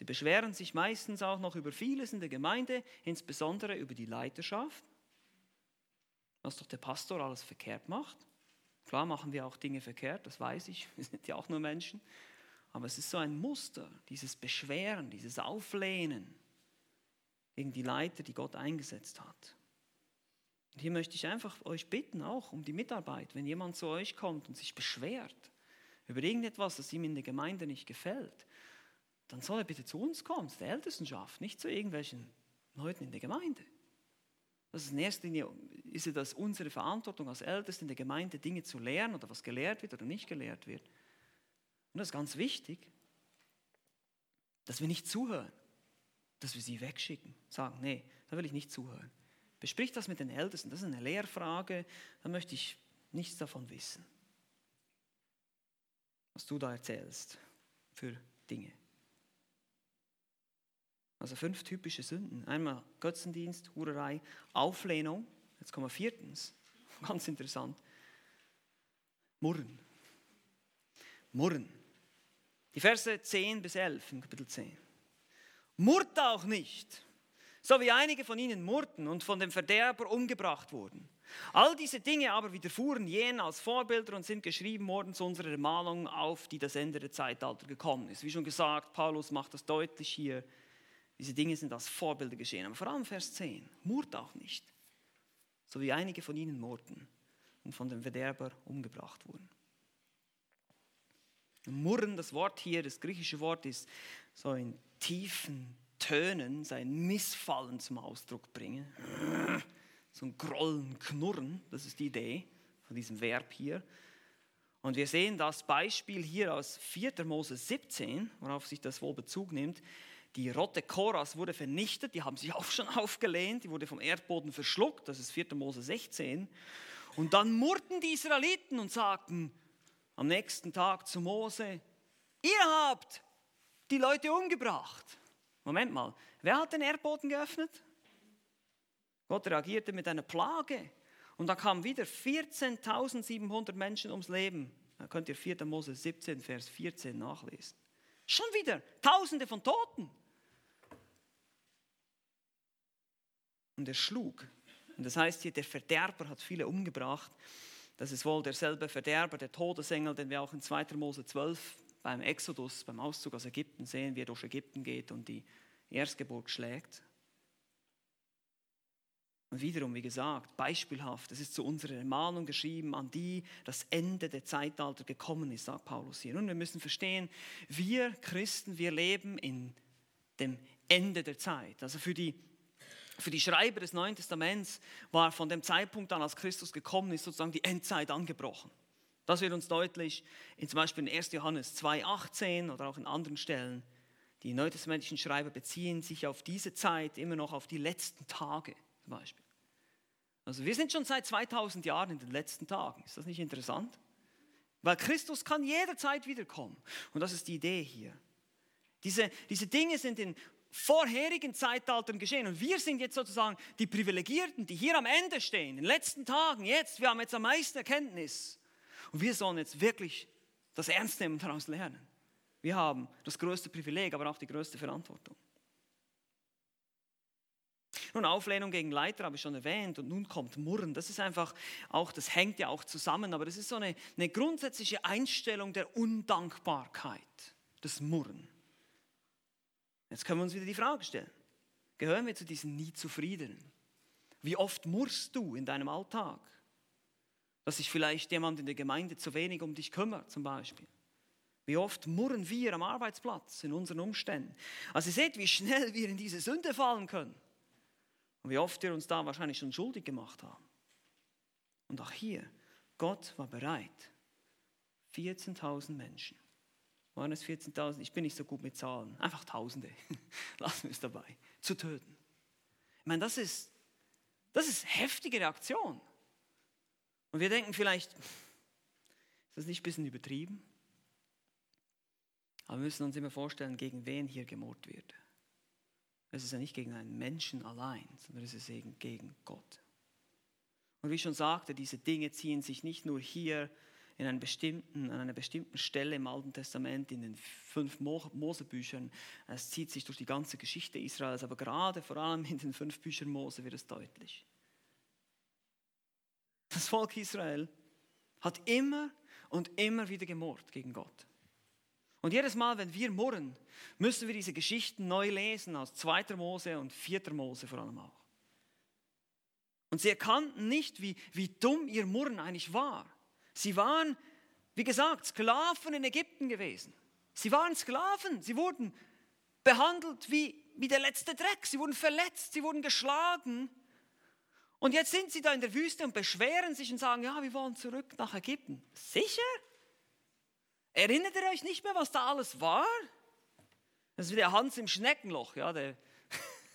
Sie 0.00 0.06
beschweren 0.06 0.54
sich 0.54 0.72
meistens 0.72 1.20
auch 1.20 1.40
noch 1.40 1.56
über 1.56 1.72
vieles 1.72 2.14
in 2.14 2.20
der 2.20 2.30
Gemeinde, 2.30 2.82
insbesondere 3.04 3.76
über 3.76 3.92
die 3.92 4.06
Leiterschaft, 4.06 4.82
was 6.40 6.56
doch 6.56 6.64
der 6.64 6.78
Pastor 6.78 7.20
alles 7.20 7.42
verkehrt 7.42 7.86
macht. 7.86 8.16
Klar 8.86 9.04
machen 9.04 9.30
wir 9.30 9.44
auch 9.44 9.58
Dinge 9.58 9.82
verkehrt, 9.82 10.26
das 10.26 10.40
weiß 10.40 10.68
ich, 10.68 10.88
wir 10.96 11.04
sind 11.04 11.28
ja 11.28 11.36
auch 11.36 11.50
nur 11.50 11.60
Menschen. 11.60 12.00
Aber 12.72 12.86
es 12.86 12.96
ist 12.96 13.10
so 13.10 13.18
ein 13.18 13.38
Muster, 13.38 13.90
dieses 14.08 14.36
Beschweren, 14.36 15.10
dieses 15.10 15.38
Auflehnen 15.38 16.34
gegen 17.54 17.70
die 17.70 17.82
Leiter, 17.82 18.22
die 18.22 18.32
Gott 18.32 18.56
eingesetzt 18.56 19.20
hat. 19.20 19.56
Und 20.72 20.80
hier 20.80 20.92
möchte 20.92 21.14
ich 21.14 21.26
einfach 21.26 21.62
euch 21.66 21.88
bitten, 21.88 22.22
auch 22.22 22.52
um 22.52 22.64
die 22.64 22.72
Mitarbeit, 22.72 23.34
wenn 23.34 23.46
jemand 23.46 23.76
zu 23.76 23.86
euch 23.88 24.16
kommt 24.16 24.48
und 24.48 24.56
sich 24.56 24.74
beschwert 24.74 25.50
über 26.06 26.22
irgendetwas, 26.22 26.76
das 26.76 26.90
ihm 26.94 27.04
in 27.04 27.14
der 27.14 27.22
Gemeinde 27.22 27.66
nicht 27.66 27.86
gefällt, 27.86 28.46
dann 29.30 29.40
soll 29.40 29.60
er 29.60 29.64
bitte 29.64 29.84
zu 29.84 30.00
uns 30.00 30.24
kommen, 30.24 30.48
zu 30.48 30.58
der 30.58 30.70
Ältestenschaft, 30.70 31.40
nicht 31.40 31.60
zu 31.60 31.68
irgendwelchen 31.68 32.30
Leuten 32.74 33.04
in 33.04 33.10
der 33.10 33.20
Gemeinde. 33.20 33.62
Das 34.72 34.84
ist 34.84 34.92
in 34.92 34.98
erster 34.98 35.24
Linie 35.24 35.48
ist 35.92 36.06
es 36.06 36.34
unsere 36.34 36.70
Verantwortung 36.70 37.28
als 37.28 37.40
Ältesten 37.40 37.84
in 37.84 37.88
der 37.88 37.96
Gemeinde, 37.96 38.38
Dinge 38.38 38.62
zu 38.62 38.78
lernen 38.78 39.14
oder 39.14 39.28
was 39.28 39.42
gelehrt 39.42 39.82
wird 39.82 39.94
oder 39.94 40.04
nicht 40.04 40.28
gelehrt 40.28 40.66
wird. 40.66 40.86
Und 41.92 41.98
das 41.98 42.08
ist 42.08 42.12
ganz 42.12 42.36
wichtig, 42.36 42.78
dass 44.64 44.80
wir 44.80 44.86
nicht 44.86 45.06
zuhören, 45.06 45.50
dass 46.38 46.54
wir 46.54 46.62
sie 46.62 46.80
wegschicken, 46.80 47.34
sagen, 47.48 47.78
nee, 47.80 48.04
da 48.28 48.36
will 48.36 48.46
ich 48.46 48.52
nicht 48.52 48.70
zuhören. 48.70 49.10
Besprich 49.58 49.92
das 49.92 50.08
mit 50.08 50.20
den 50.20 50.30
Ältesten, 50.30 50.70
das 50.70 50.80
ist 50.80 50.86
eine 50.86 51.00
Lehrfrage, 51.00 51.84
da 52.22 52.28
möchte 52.28 52.54
ich 52.54 52.78
nichts 53.12 53.36
davon 53.36 53.68
wissen, 53.68 54.04
was 56.34 56.46
du 56.46 56.58
da 56.58 56.72
erzählst 56.72 57.38
für 57.92 58.16
Dinge. 58.48 58.72
Also 61.20 61.36
fünf 61.36 61.62
typische 61.62 62.02
Sünden. 62.02 62.48
Einmal 62.48 62.82
Götzendienst, 62.98 63.70
Hurerei, 63.76 64.22
Auflehnung. 64.54 65.26
Jetzt 65.60 65.70
kommen 65.70 65.84
wir 65.84 65.90
viertens. 65.90 66.54
Ganz 67.06 67.28
interessant. 67.28 67.78
Murren. 69.38 69.78
Murren. 71.32 71.68
Die 72.74 72.80
Verse 72.80 73.20
10 73.20 73.60
bis 73.60 73.74
11 73.74 74.12
im 74.12 74.20
Kapitel 74.22 74.46
10. 74.46 74.76
Murrt 75.76 76.18
auch 76.18 76.44
nicht, 76.44 77.04
so 77.60 77.78
wie 77.80 77.90
einige 77.90 78.24
von 78.24 78.38
ihnen 78.38 78.62
murrten 78.62 79.06
und 79.06 79.22
von 79.22 79.38
dem 79.38 79.50
Verderber 79.50 80.10
umgebracht 80.10 80.72
wurden. 80.72 81.06
All 81.52 81.76
diese 81.76 82.00
Dinge 82.00 82.32
aber 82.32 82.52
widerfuhren 82.52 83.06
jenen 83.06 83.40
als 83.40 83.60
Vorbilder 83.60 84.16
und 84.16 84.24
sind 84.24 84.42
geschrieben 84.42 84.86
worden 84.88 85.14
zu 85.14 85.24
unserer 85.24 85.50
Ermahnung, 85.50 86.08
auf 86.08 86.48
die 86.48 86.58
das 86.58 86.76
Ende 86.76 86.98
der 86.98 87.12
Zeitalter 87.12 87.66
gekommen 87.66 88.08
ist. 88.08 88.24
Wie 88.24 88.30
schon 88.30 88.44
gesagt, 88.44 88.92
Paulus 88.94 89.30
macht 89.30 89.54
das 89.54 89.64
deutlich 89.64 90.08
hier 90.08 90.42
diese 91.20 91.34
Dinge 91.34 91.54
sind 91.54 91.70
als 91.74 91.86
Vorbilder 91.86 92.34
geschehen. 92.34 92.64
Aber 92.64 92.74
vor 92.74 92.86
allem 92.86 93.04
Vers 93.04 93.34
10. 93.34 93.68
Murrt 93.84 94.16
auch 94.16 94.34
nicht. 94.34 94.64
So 95.66 95.78
wie 95.78 95.92
einige 95.92 96.22
von 96.22 96.34
ihnen 96.34 96.58
murrten 96.58 97.06
und 97.62 97.72
von 97.72 97.90
dem 97.90 98.00
Verderber 98.00 98.50
umgebracht 98.64 99.20
wurden. 99.26 99.46
Murren, 101.66 102.16
das 102.16 102.32
Wort 102.32 102.58
hier, 102.58 102.82
das 102.82 102.98
griechische 102.98 103.38
Wort 103.38 103.66
ist 103.66 103.86
so 104.32 104.54
in 104.54 104.74
tiefen 104.98 105.76
Tönen 105.98 106.64
sein 106.64 106.90
Missfallen 107.06 107.78
zum 107.80 107.98
Ausdruck 107.98 108.50
bringen. 108.54 108.86
So 110.12 110.24
ein 110.24 110.38
Grollen, 110.38 110.98
Knurren, 111.00 111.60
das 111.70 111.84
ist 111.84 111.98
die 111.98 112.06
Idee 112.06 112.46
von 112.84 112.96
diesem 112.96 113.20
Verb 113.20 113.52
hier. 113.52 113.82
Und 114.80 114.96
wir 114.96 115.06
sehen 115.06 115.36
das 115.36 115.62
Beispiel 115.62 116.22
hier 116.22 116.54
aus 116.54 116.78
4. 116.78 117.12
Mose 117.26 117.58
17, 117.58 118.30
worauf 118.40 118.66
sich 118.66 118.80
das 118.80 119.02
wohl 119.02 119.12
Bezug 119.12 119.52
nimmt. 119.52 119.82
Die 120.36 120.50
Rotte 120.50 120.82
Koras 120.82 121.36
wurde 121.36 121.52
vernichtet, 121.52 122.14
die 122.14 122.22
haben 122.22 122.36
sich 122.36 122.54
auch 122.54 122.64
schon 122.64 122.88
aufgelehnt, 122.96 123.64
die 123.64 123.70
wurde 123.70 123.86
vom 123.86 124.00
Erdboden 124.00 124.52
verschluckt, 124.52 125.08
das 125.08 125.18
ist 125.18 125.32
4. 125.32 125.54
Mose 125.54 125.82
16. 125.82 126.48
Und 127.16 127.34
dann 127.34 127.52
murrten 127.52 128.00
die 128.00 128.12
Israeliten 128.12 128.78
und 128.78 128.92
sagten 128.92 129.52
am 130.16 130.28
nächsten 130.28 130.72
Tag 130.72 131.08
zu 131.08 131.20
Mose, 131.20 131.80
ihr 132.42 132.64
habt 132.64 133.22
die 133.90 133.98
Leute 133.98 134.32
umgebracht. 134.32 135.04
Moment 135.64 135.92
mal, 135.92 136.14
wer 136.42 136.58
hat 136.58 136.72
den 136.72 136.82
Erdboden 136.82 137.28
geöffnet? 137.28 137.70
Gott 139.26 139.46
reagierte 139.46 139.92
mit 139.92 140.06
einer 140.08 140.22
Plage. 140.22 140.90
Und 141.36 141.46
da 141.46 141.54
kamen 141.54 141.84
wieder 141.84 142.04
14.700 142.04 143.72
Menschen 143.72 144.10
ums 144.10 144.28
Leben. 144.28 144.70
Da 144.98 145.06
könnt 145.06 145.28
ihr 145.28 145.36
4. 145.36 145.64
Mose 145.64 145.94
17, 145.94 146.40
Vers 146.40 146.68
14 146.68 147.16
nachlesen. 147.16 147.76
Schon 148.26 148.46
wieder 148.52 148.82
Tausende 149.00 149.46
von 149.46 149.62
Toten. 149.62 150.10
Und 153.80 153.88
er 153.88 153.94
schlug. 153.94 154.46
Und 154.96 155.04
das 155.04 155.16
heißt 155.16 155.42
hier, 155.42 155.52
der 155.52 155.64
Verderber 155.64 156.28
hat 156.28 156.40
viele 156.40 156.68
umgebracht. 156.68 157.32
Das 157.96 158.12
ist 158.12 158.24
wohl 158.24 158.42
derselbe 158.42 158.88
Verderber, 158.88 159.38
der 159.38 159.50
Todesengel, 159.50 160.14
den 160.14 160.30
wir 160.30 160.40
auch 160.40 160.52
in 160.52 160.60
2. 160.60 160.86
Mose 160.94 161.24
12 161.24 161.76
beim 162.02 162.20
Exodus, 162.20 162.84
beim 162.84 163.00
Auszug 163.00 163.34
aus 163.34 163.44
Ägypten 163.44 163.84
sehen, 163.84 164.14
wie 164.16 164.22
er 164.22 164.26
durch 164.26 164.44
Ägypten 164.44 164.82
geht 164.82 165.10
und 165.10 165.28
die 165.28 165.42
Erstgeburt 165.90 166.48
schlägt. 166.50 167.02
Und 169.50 169.60
wiederum, 169.60 169.94
wie 169.94 170.02
gesagt, 170.02 170.56
beispielhaft, 170.56 171.32
es 171.32 171.40
ist 171.40 171.54
zu 171.54 171.64
unserer 171.64 171.94
Ermahnung 171.94 172.46
geschrieben, 172.46 172.94
an 172.94 173.10
die 173.10 173.42
das 173.64 173.84
Ende 173.90 174.28
der 174.28 174.44
Zeitalter 174.44 175.04
gekommen 175.04 175.50
ist, 175.50 175.64
sagt 175.64 175.84
Paulus 175.84 176.20
hier. 176.20 176.34
Nun, 176.34 176.46
wir 176.46 176.54
müssen 176.54 176.80
verstehen, 176.80 177.28
wir 177.68 178.12
Christen, 178.20 178.78
wir 178.78 178.92
leben 178.92 179.38
in 179.38 179.74
dem 180.38 180.56
Ende 180.88 181.22
der 181.22 181.36
Zeit. 181.36 181.82
Also 181.82 181.98
für 181.98 182.14
die 182.14 182.34
für 183.20 183.30
die 183.30 183.40
Schreiber 183.40 183.80
des 183.80 183.92
Neuen 183.92 184.16
Testaments 184.16 184.80
war 185.12 185.32
von 185.32 185.48
dem 185.48 185.62
Zeitpunkt 185.62 186.12
an, 186.12 186.22
als 186.22 186.36
Christus 186.36 186.72
gekommen 186.72 187.12
ist, 187.12 187.24
sozusagen 187.24 187.52
die 187.52 187.64
Endzeit 187.64 188.10
angebrochen. 188.10 188.70
Das 189.26 189.40
wird 189.40 189.52
uns 189.52 189.68
deutlich 189.68 190.24
in 190.56 190.68
zum 190.68 190.78
Beispiel 190.78 191.06
in 191.06 191.14
1. 191.14 191.32
Johannes 191.32 191.80
2,18 191.80 192.72
oder 192.72 192.88
auch 192.88 192.98
in 192.98 193.06
anderen 193.06 193.36
Stellen. 193.36 193.82
Die 194.42 194.54
neutestamentlichen 194.54 195.18
Schreiber 195.18 195.50
beziehen 195.50 196.02
sich 196.02 196.26
auf 196.26 196.42
diese 196.42 196.74
Zeit 196.74 197.18
immer 197.18 197.36
noch 197.36 197.52
auf 197.52 197.66
die 197.66 197.78
letzten 197.78 198.26
Tage 198.26 198.74
zum 199.04 199.10
Beispiel. 199.10 199.44
Also 200.44 200.64
wir 200.64 200.74
sind 200.74 200.90
schon 200.90 201.04
seit 201.04 201.26
2000 201.26 201.84
Jahren 201.84 202.10
in 202.10 202.18
den 202.18 202.30
letzten 202.30 202.66
Tagen. 202.66 203.02
Ist 203.04 203.16
das 203.16 203.26
nicht 203.26 203.38
interessant? 203.38 203.98
Weil 204.82 204.96
Christus 204.96 205.44
kann 205.44 205.62
jederzeit 205.62 206.26
wiederkommen. 206.26 206.76
Und 207.12 207.20
das 207.20 207.32
ist 207.32 207.46
die 207.46 207.54
Idee 207.54 207.82
hier. 207.82 208.12
Diese, 209.04 209.30
diese 209.48 209.66
Dinge 209.66 209.98
sind 209.98 210.18
in 210.18 210.34
vorherigen 210.70 211.54
Zeitaltern 211.54 212.18
geschehen. 212.18 212.46
Und 212.46 212.60
wir 212.60 212.78
sind 212.78 213.00
jetzt 213.00 213.14
sozusagen 213.14 213.56
die 213.78 213.86
Privilegierten, 213.86 214.66
die 214.66 214.76
hier 214.76 214.96
am 214.96 215.06
Ende 215.06 215.40
stehen, 215.40 215.70
in 215.70 215.76
den 215.76 215.84
letzten 215.84 216.24
Tagen, 216.24 216.64
jetzt, 216.64 217.00
wir 217.00 217.08
haben 217.08 217.20
jetzt 217.20 217.34
am 217.34 217.42
meisten 217.42 217.78
Erkenntnis. 217.78 218.58
Und 219.12 219.20
wir 219.20 219.34
sollen 219.34 219.58
jetzt 219.58 219.80
wirklich 219.80 220.28
das 220.74 220.88
ernst 220.88 221.20
nehmen 221.20 221.34
und 221.34 221.42
daraus 221.42 221.66
lernen. 221.66 222.00
Wir 222.62 222.76
haben 222.76 223.08
das 223.24 223.38
größte 223.38 223.68
Privileg, 223.68 224.14
aber 224.14 224.28
auch 224.28 224.38
die 224.38 224.46
größte 224.46 224.78
Verantwortung. 224.78 225.34
Nun, 228.14 228.24
Auflehnung 228.24 228.70
gegen 228.70 228.90
Leiter 228.90 229.24
habe 229.24 229.36
ich 229.36 229.42
schon 229.42 229.54
erwähnt 229.54 229.98
und 229.98 230.08
nun 230.08 230.28
kommt 230.28 230.56
Murren. 230.56 230.94
Das 230.94 231.10
ist 231.10 231.20
einfach 231.20 231.54
auch, 231.88 232.12
das 232.12 232.34
hängt 232.34 232.58
ja 232.58 232.68
auch 232.68 232.84
zusammen, 232.84 233.34
aber 233.34 233.44
das 233.44 233.56
ist 233.56 233.68
so 233.68 233.76
eine, 233.76 233.94
eine 234.16 234.28
grundsätzliche 234.28 235.04
Einstellung 235.04 235.72
der 235.72 235.96
Undankbarkeit, 235.96 237.20
das 237.80 238.00
Murren. 238.00 238.49
Jetzt 240.10 240.24
können 240.24 240.40
wir 240.40 240.44
uns 240.44 240.54
wieder 240.54 240.66
die 240.66 240.74
Frage 240.74 241.04
stellen. 241.04 241.30
Gehören 241.98 242.26
wir 242.26 242.34
zu 242.34 242.44
diesen 242.44 242.76
nie 242.76 242.92
zufriedenen? 242.92 243.58
Wie 244.42 244.56
oft 244.56 244.86
murrst 244.86 245.34
du 245.36 245.54
in 245.54 245.64
deinem 245.64 245.88
Alltag? 245.88 246.40
Dass 247.64 247.76
sich 247.76 247.90
vielleicht 247.90 248.32
jemand 248.32 248.58
in 248.58 248.66
der 248.66 248.74
Gemeinde 248.74 249.16
zu 249.16 249.34
wenig 249.34 249.62
um 249.62 249.74
dich 249.74 249.92
kümmert, 249.92 250.30
zum 250.30 250.42
Beispiel. 250.42 250.88
Wie 251.66 251.76
oft 251.76 252.06
murren 252.06 252.48
wir 252.48 252.74
am 252.74 252.82
Arbeitsplatz 252.82 253.62
in 253.62 253.72
unseren 253.72 254.00
Umständen. 254.00 254.54
Also 254.92 255.10
ihr 255.10 255.12
seht, 255.12 255.38
wie 255.38 255.46
schnell 255.46 255.94
wir 255.94 256.08
in 256.08 256.16
diese 256.16 256.40
Sünde 256.40 256.74
fallen 256.74 257.06
können. 257.06 257.34
Und 258.42 258.50
wie 258.50 258.58
oft 258.58 258.82
wir 258.82 258.94
uns 258.94 259.06
da 259.06 259.24
wahrscheinlich 259.24 259.58
schon 259.58 259.72
schuldig 259.72 260.04
gemacht 260.04 260.42
haben. 260.42 260.64
Und 261.86 262.00
auch 262.00 262.10
hier, 262.10 262.48
Gott 262.98 263.34
war 263.36 263.46
bereit, 263.46 264.10
14.000 265.14 265.92
Menschen, 265.92 266.36
waren 267.20 267.32
es 267.32 267.44
14.000, 267.44 268.00
ich 268.00 268.12
bin 268.12 268.24
nicht 268.24 268.34
so 268.34 268.44
gut 268.44 268.62
mit 268.62 268.74
Zahlen, 268.74 269.14
einfach 269.20 269.44
Tausende, 269.44 269.90
lassen 270.58 270.84
wir 270.84 270.90
es 270.90 271.00
dabei, 271.00 271.36
zu 271.60 271.76
töten. 271.76 272.16
Ich 273.00 273.06
meine, 273.06 273.20
das 273.20 273.36
ist, 273.36 273.70
das 274.54 274.66
ist 274.66 274.86
heftige 274.86 275.38
Reaktion. 275.38 276.00
Und 277.30 277.40
wir 277.40 277.50
denken 277.50 277.74
vielleicht, 277.74 278.14
ist 278.14 278.24
das 279.54 279.66
nicht 279.66 279.80
ein 279.80 279.82
bisschen 279.82 280.06
übertrieben? 280.06 280.62
Aber 282.66 282.78
wir 282.78 282.84
müssen 282.84 283.04
uns 283.04 283.16
immer 283.16 283.30
vorstellen, 283.30 283.76
gegen 283.76 284.06
wen 284.06 284.26
hier 284.26 284.46
gemordet 284.46 284.88
wird. 284.88 285.14
Es 286.30 286.42
ist 286.42 286.52
ja 286.52 286.58
nicht 286.58 286.74
gegen 286.74 286.94
einen 286.94 287.18
Menschen 287.18 287.66
allein, 287.66 288.08
sondern 288.16 288.44
es 288.44 288.54
ist 288.54 288.68
gegen 288.98 289.36
Gott. 289.44 289.82
Und 291.02 291.10
wie 291.10 291.16
ich 291.16 291.22
schon 291.22 291.34
sagte, 291.34 291.74
diese 291.74 291.98
Dinge 291.98 292.30
ziehen 292.30 292.62
sich 292.62 292.82
nicht 292.82 293.04
nur 293.04 293.20
hier 293.20 293.68
in 294.20 294.26
einer 294.26 294.38
bestimmten, 294.38 295.10
an 295.10 295.18
einer 295.18 295.32
bestimmten 295.32 295.78
Stelle 295.78 296.16
im 296.16 296.26
Alten 296.26 296.52
Testament, 296.52 297.10
in 297.10 297.22
den 297.22 297.34
fünf 297.34 298.00
Mosebüchern. 298.00 299.10
Es 299.46 299.70
zieht 299.70 299.90
sich 299.90 300.04
durch 300.04 300.18
die 300.18 300.26
ganze 300.26 300.58
Geschichte 300.58 300.98
Israels, 300.98 301.42
aber 301.42 301.56
gerade 301.56 302.02
vor 302.02 302.18
allem 302.18 302.44
in 302.44 302.58
den 302.58 302.74
fünf 302.74 303.00
Büchern 303.00 303.30
Mose 303.30 303.64
wird 303.64 303.72
es 303.72 303.86
deutlich. 303.86 304.44
Das 306.68 306.86
Volk 306.86 307.16
Israel 307.16 307.66
hat 308.40 308.60
immer 308.66 309.10
und 309.48 309.70
immer 309.76 310.06
wieder 310.10 310.26
gemurrt 310.26 310.70
gegen 310.70 310.92
Gott. 310.92 311.26
Und 312.20 312.34
jedes 312.34 312.54
Mal, 312.54 312.76
wenn 312.76 312.92
wir 312.92 313.10
murren, 313.10 313.56
müssen 313.96 314.28
wir 314.28 314.34
diese 314.34 314.52
Geschichten 314.52 315.08
neu 315.08 315.30
lesen 315.30 315.76
aus 315.76 315.94
2. 315.94 316.36
Mose 316.36 316.78
und 316.78 316.92
4. 316.92 317.32
Mose 317.32 317.66
vor 317.66 317.78
allem 317.78 317.98
auch. 317.98 318.20
Und 319.88 320.02
sie 320.02 320.10
erkannten 320.10 320.68
nicht, 320.68 321.00
wie, 321.00 321.16
wie 321.32 321.48
dumm 321.48 321.88
ihr 321.88 322.04
Murren 322.04 322.38
eigentlich 322.38 322.74
war. 322.74 323.10
Sie 323.52 323.76
waren, 323.76 324.16
wie 324.74 324.84
gesagt, 324.84 325.26
Sklaven 325.26 325.94
in 325.94 326.04
Ägypten 326.04 326.48
gewesen. 326.48 326.94
Sie 327.34 327.52
waren 327.52 327.74
Sklaven. 327.74 328.42
Sie 328.42 328.56
wurden 328.56 328.94
behandelt 329.64 330.30
wie, 330.30 330.64
wie 330.76 330.88
der 330.88 331.00
letzte 331.00 331.34
Dreck. 331.34 331.66
Sie 331.66 331.78
wurden 331.78 331.92
verletzt, 331.92 332.52
sie 332.52 332.62
wurden 332.62 332.82
geschlagen. 332.82 333.70
Und 334.78 334.94
jetzt 334.94 335.10
sind 335.10 335.30
sie 335.30 335.42
da 335.42 335.52
in 335.52 335.60
der 335.60 335.74
Wüste 335.74 336.04
und 336.04 336.14
beschweren 336.14 336.74
sich 336.74 336.90
und 336.90 336.98
sagen, 336.98 337.22
ja, 337.22 337.42
wir 337.42 337.52
wollen 337.52 337.76
zurück 337.76 338.14
nach 338.16 338.34
Ägypten. 338.34 338.82
Sicher? 338.94 339.42
Erinnert 340.92 341.34
ihr 341.34 341.48
euch 341.50 341.62
nicht 341.62 341.84
mehr, 341.84 341.94
was 341.94 342.10
da 342.10 342.26
alles 342.26 342.60
war? 342.60 342.86
Das 344.16 344.26
ist 344.26 344.32
wie 344.32 344.36
der 344.36 344.52
Hans 344.52 344.78
im 344.78 344.88
Schneckenloch. 344.88 345.56
Ja, 345.56 345.72
der 345.72 345.96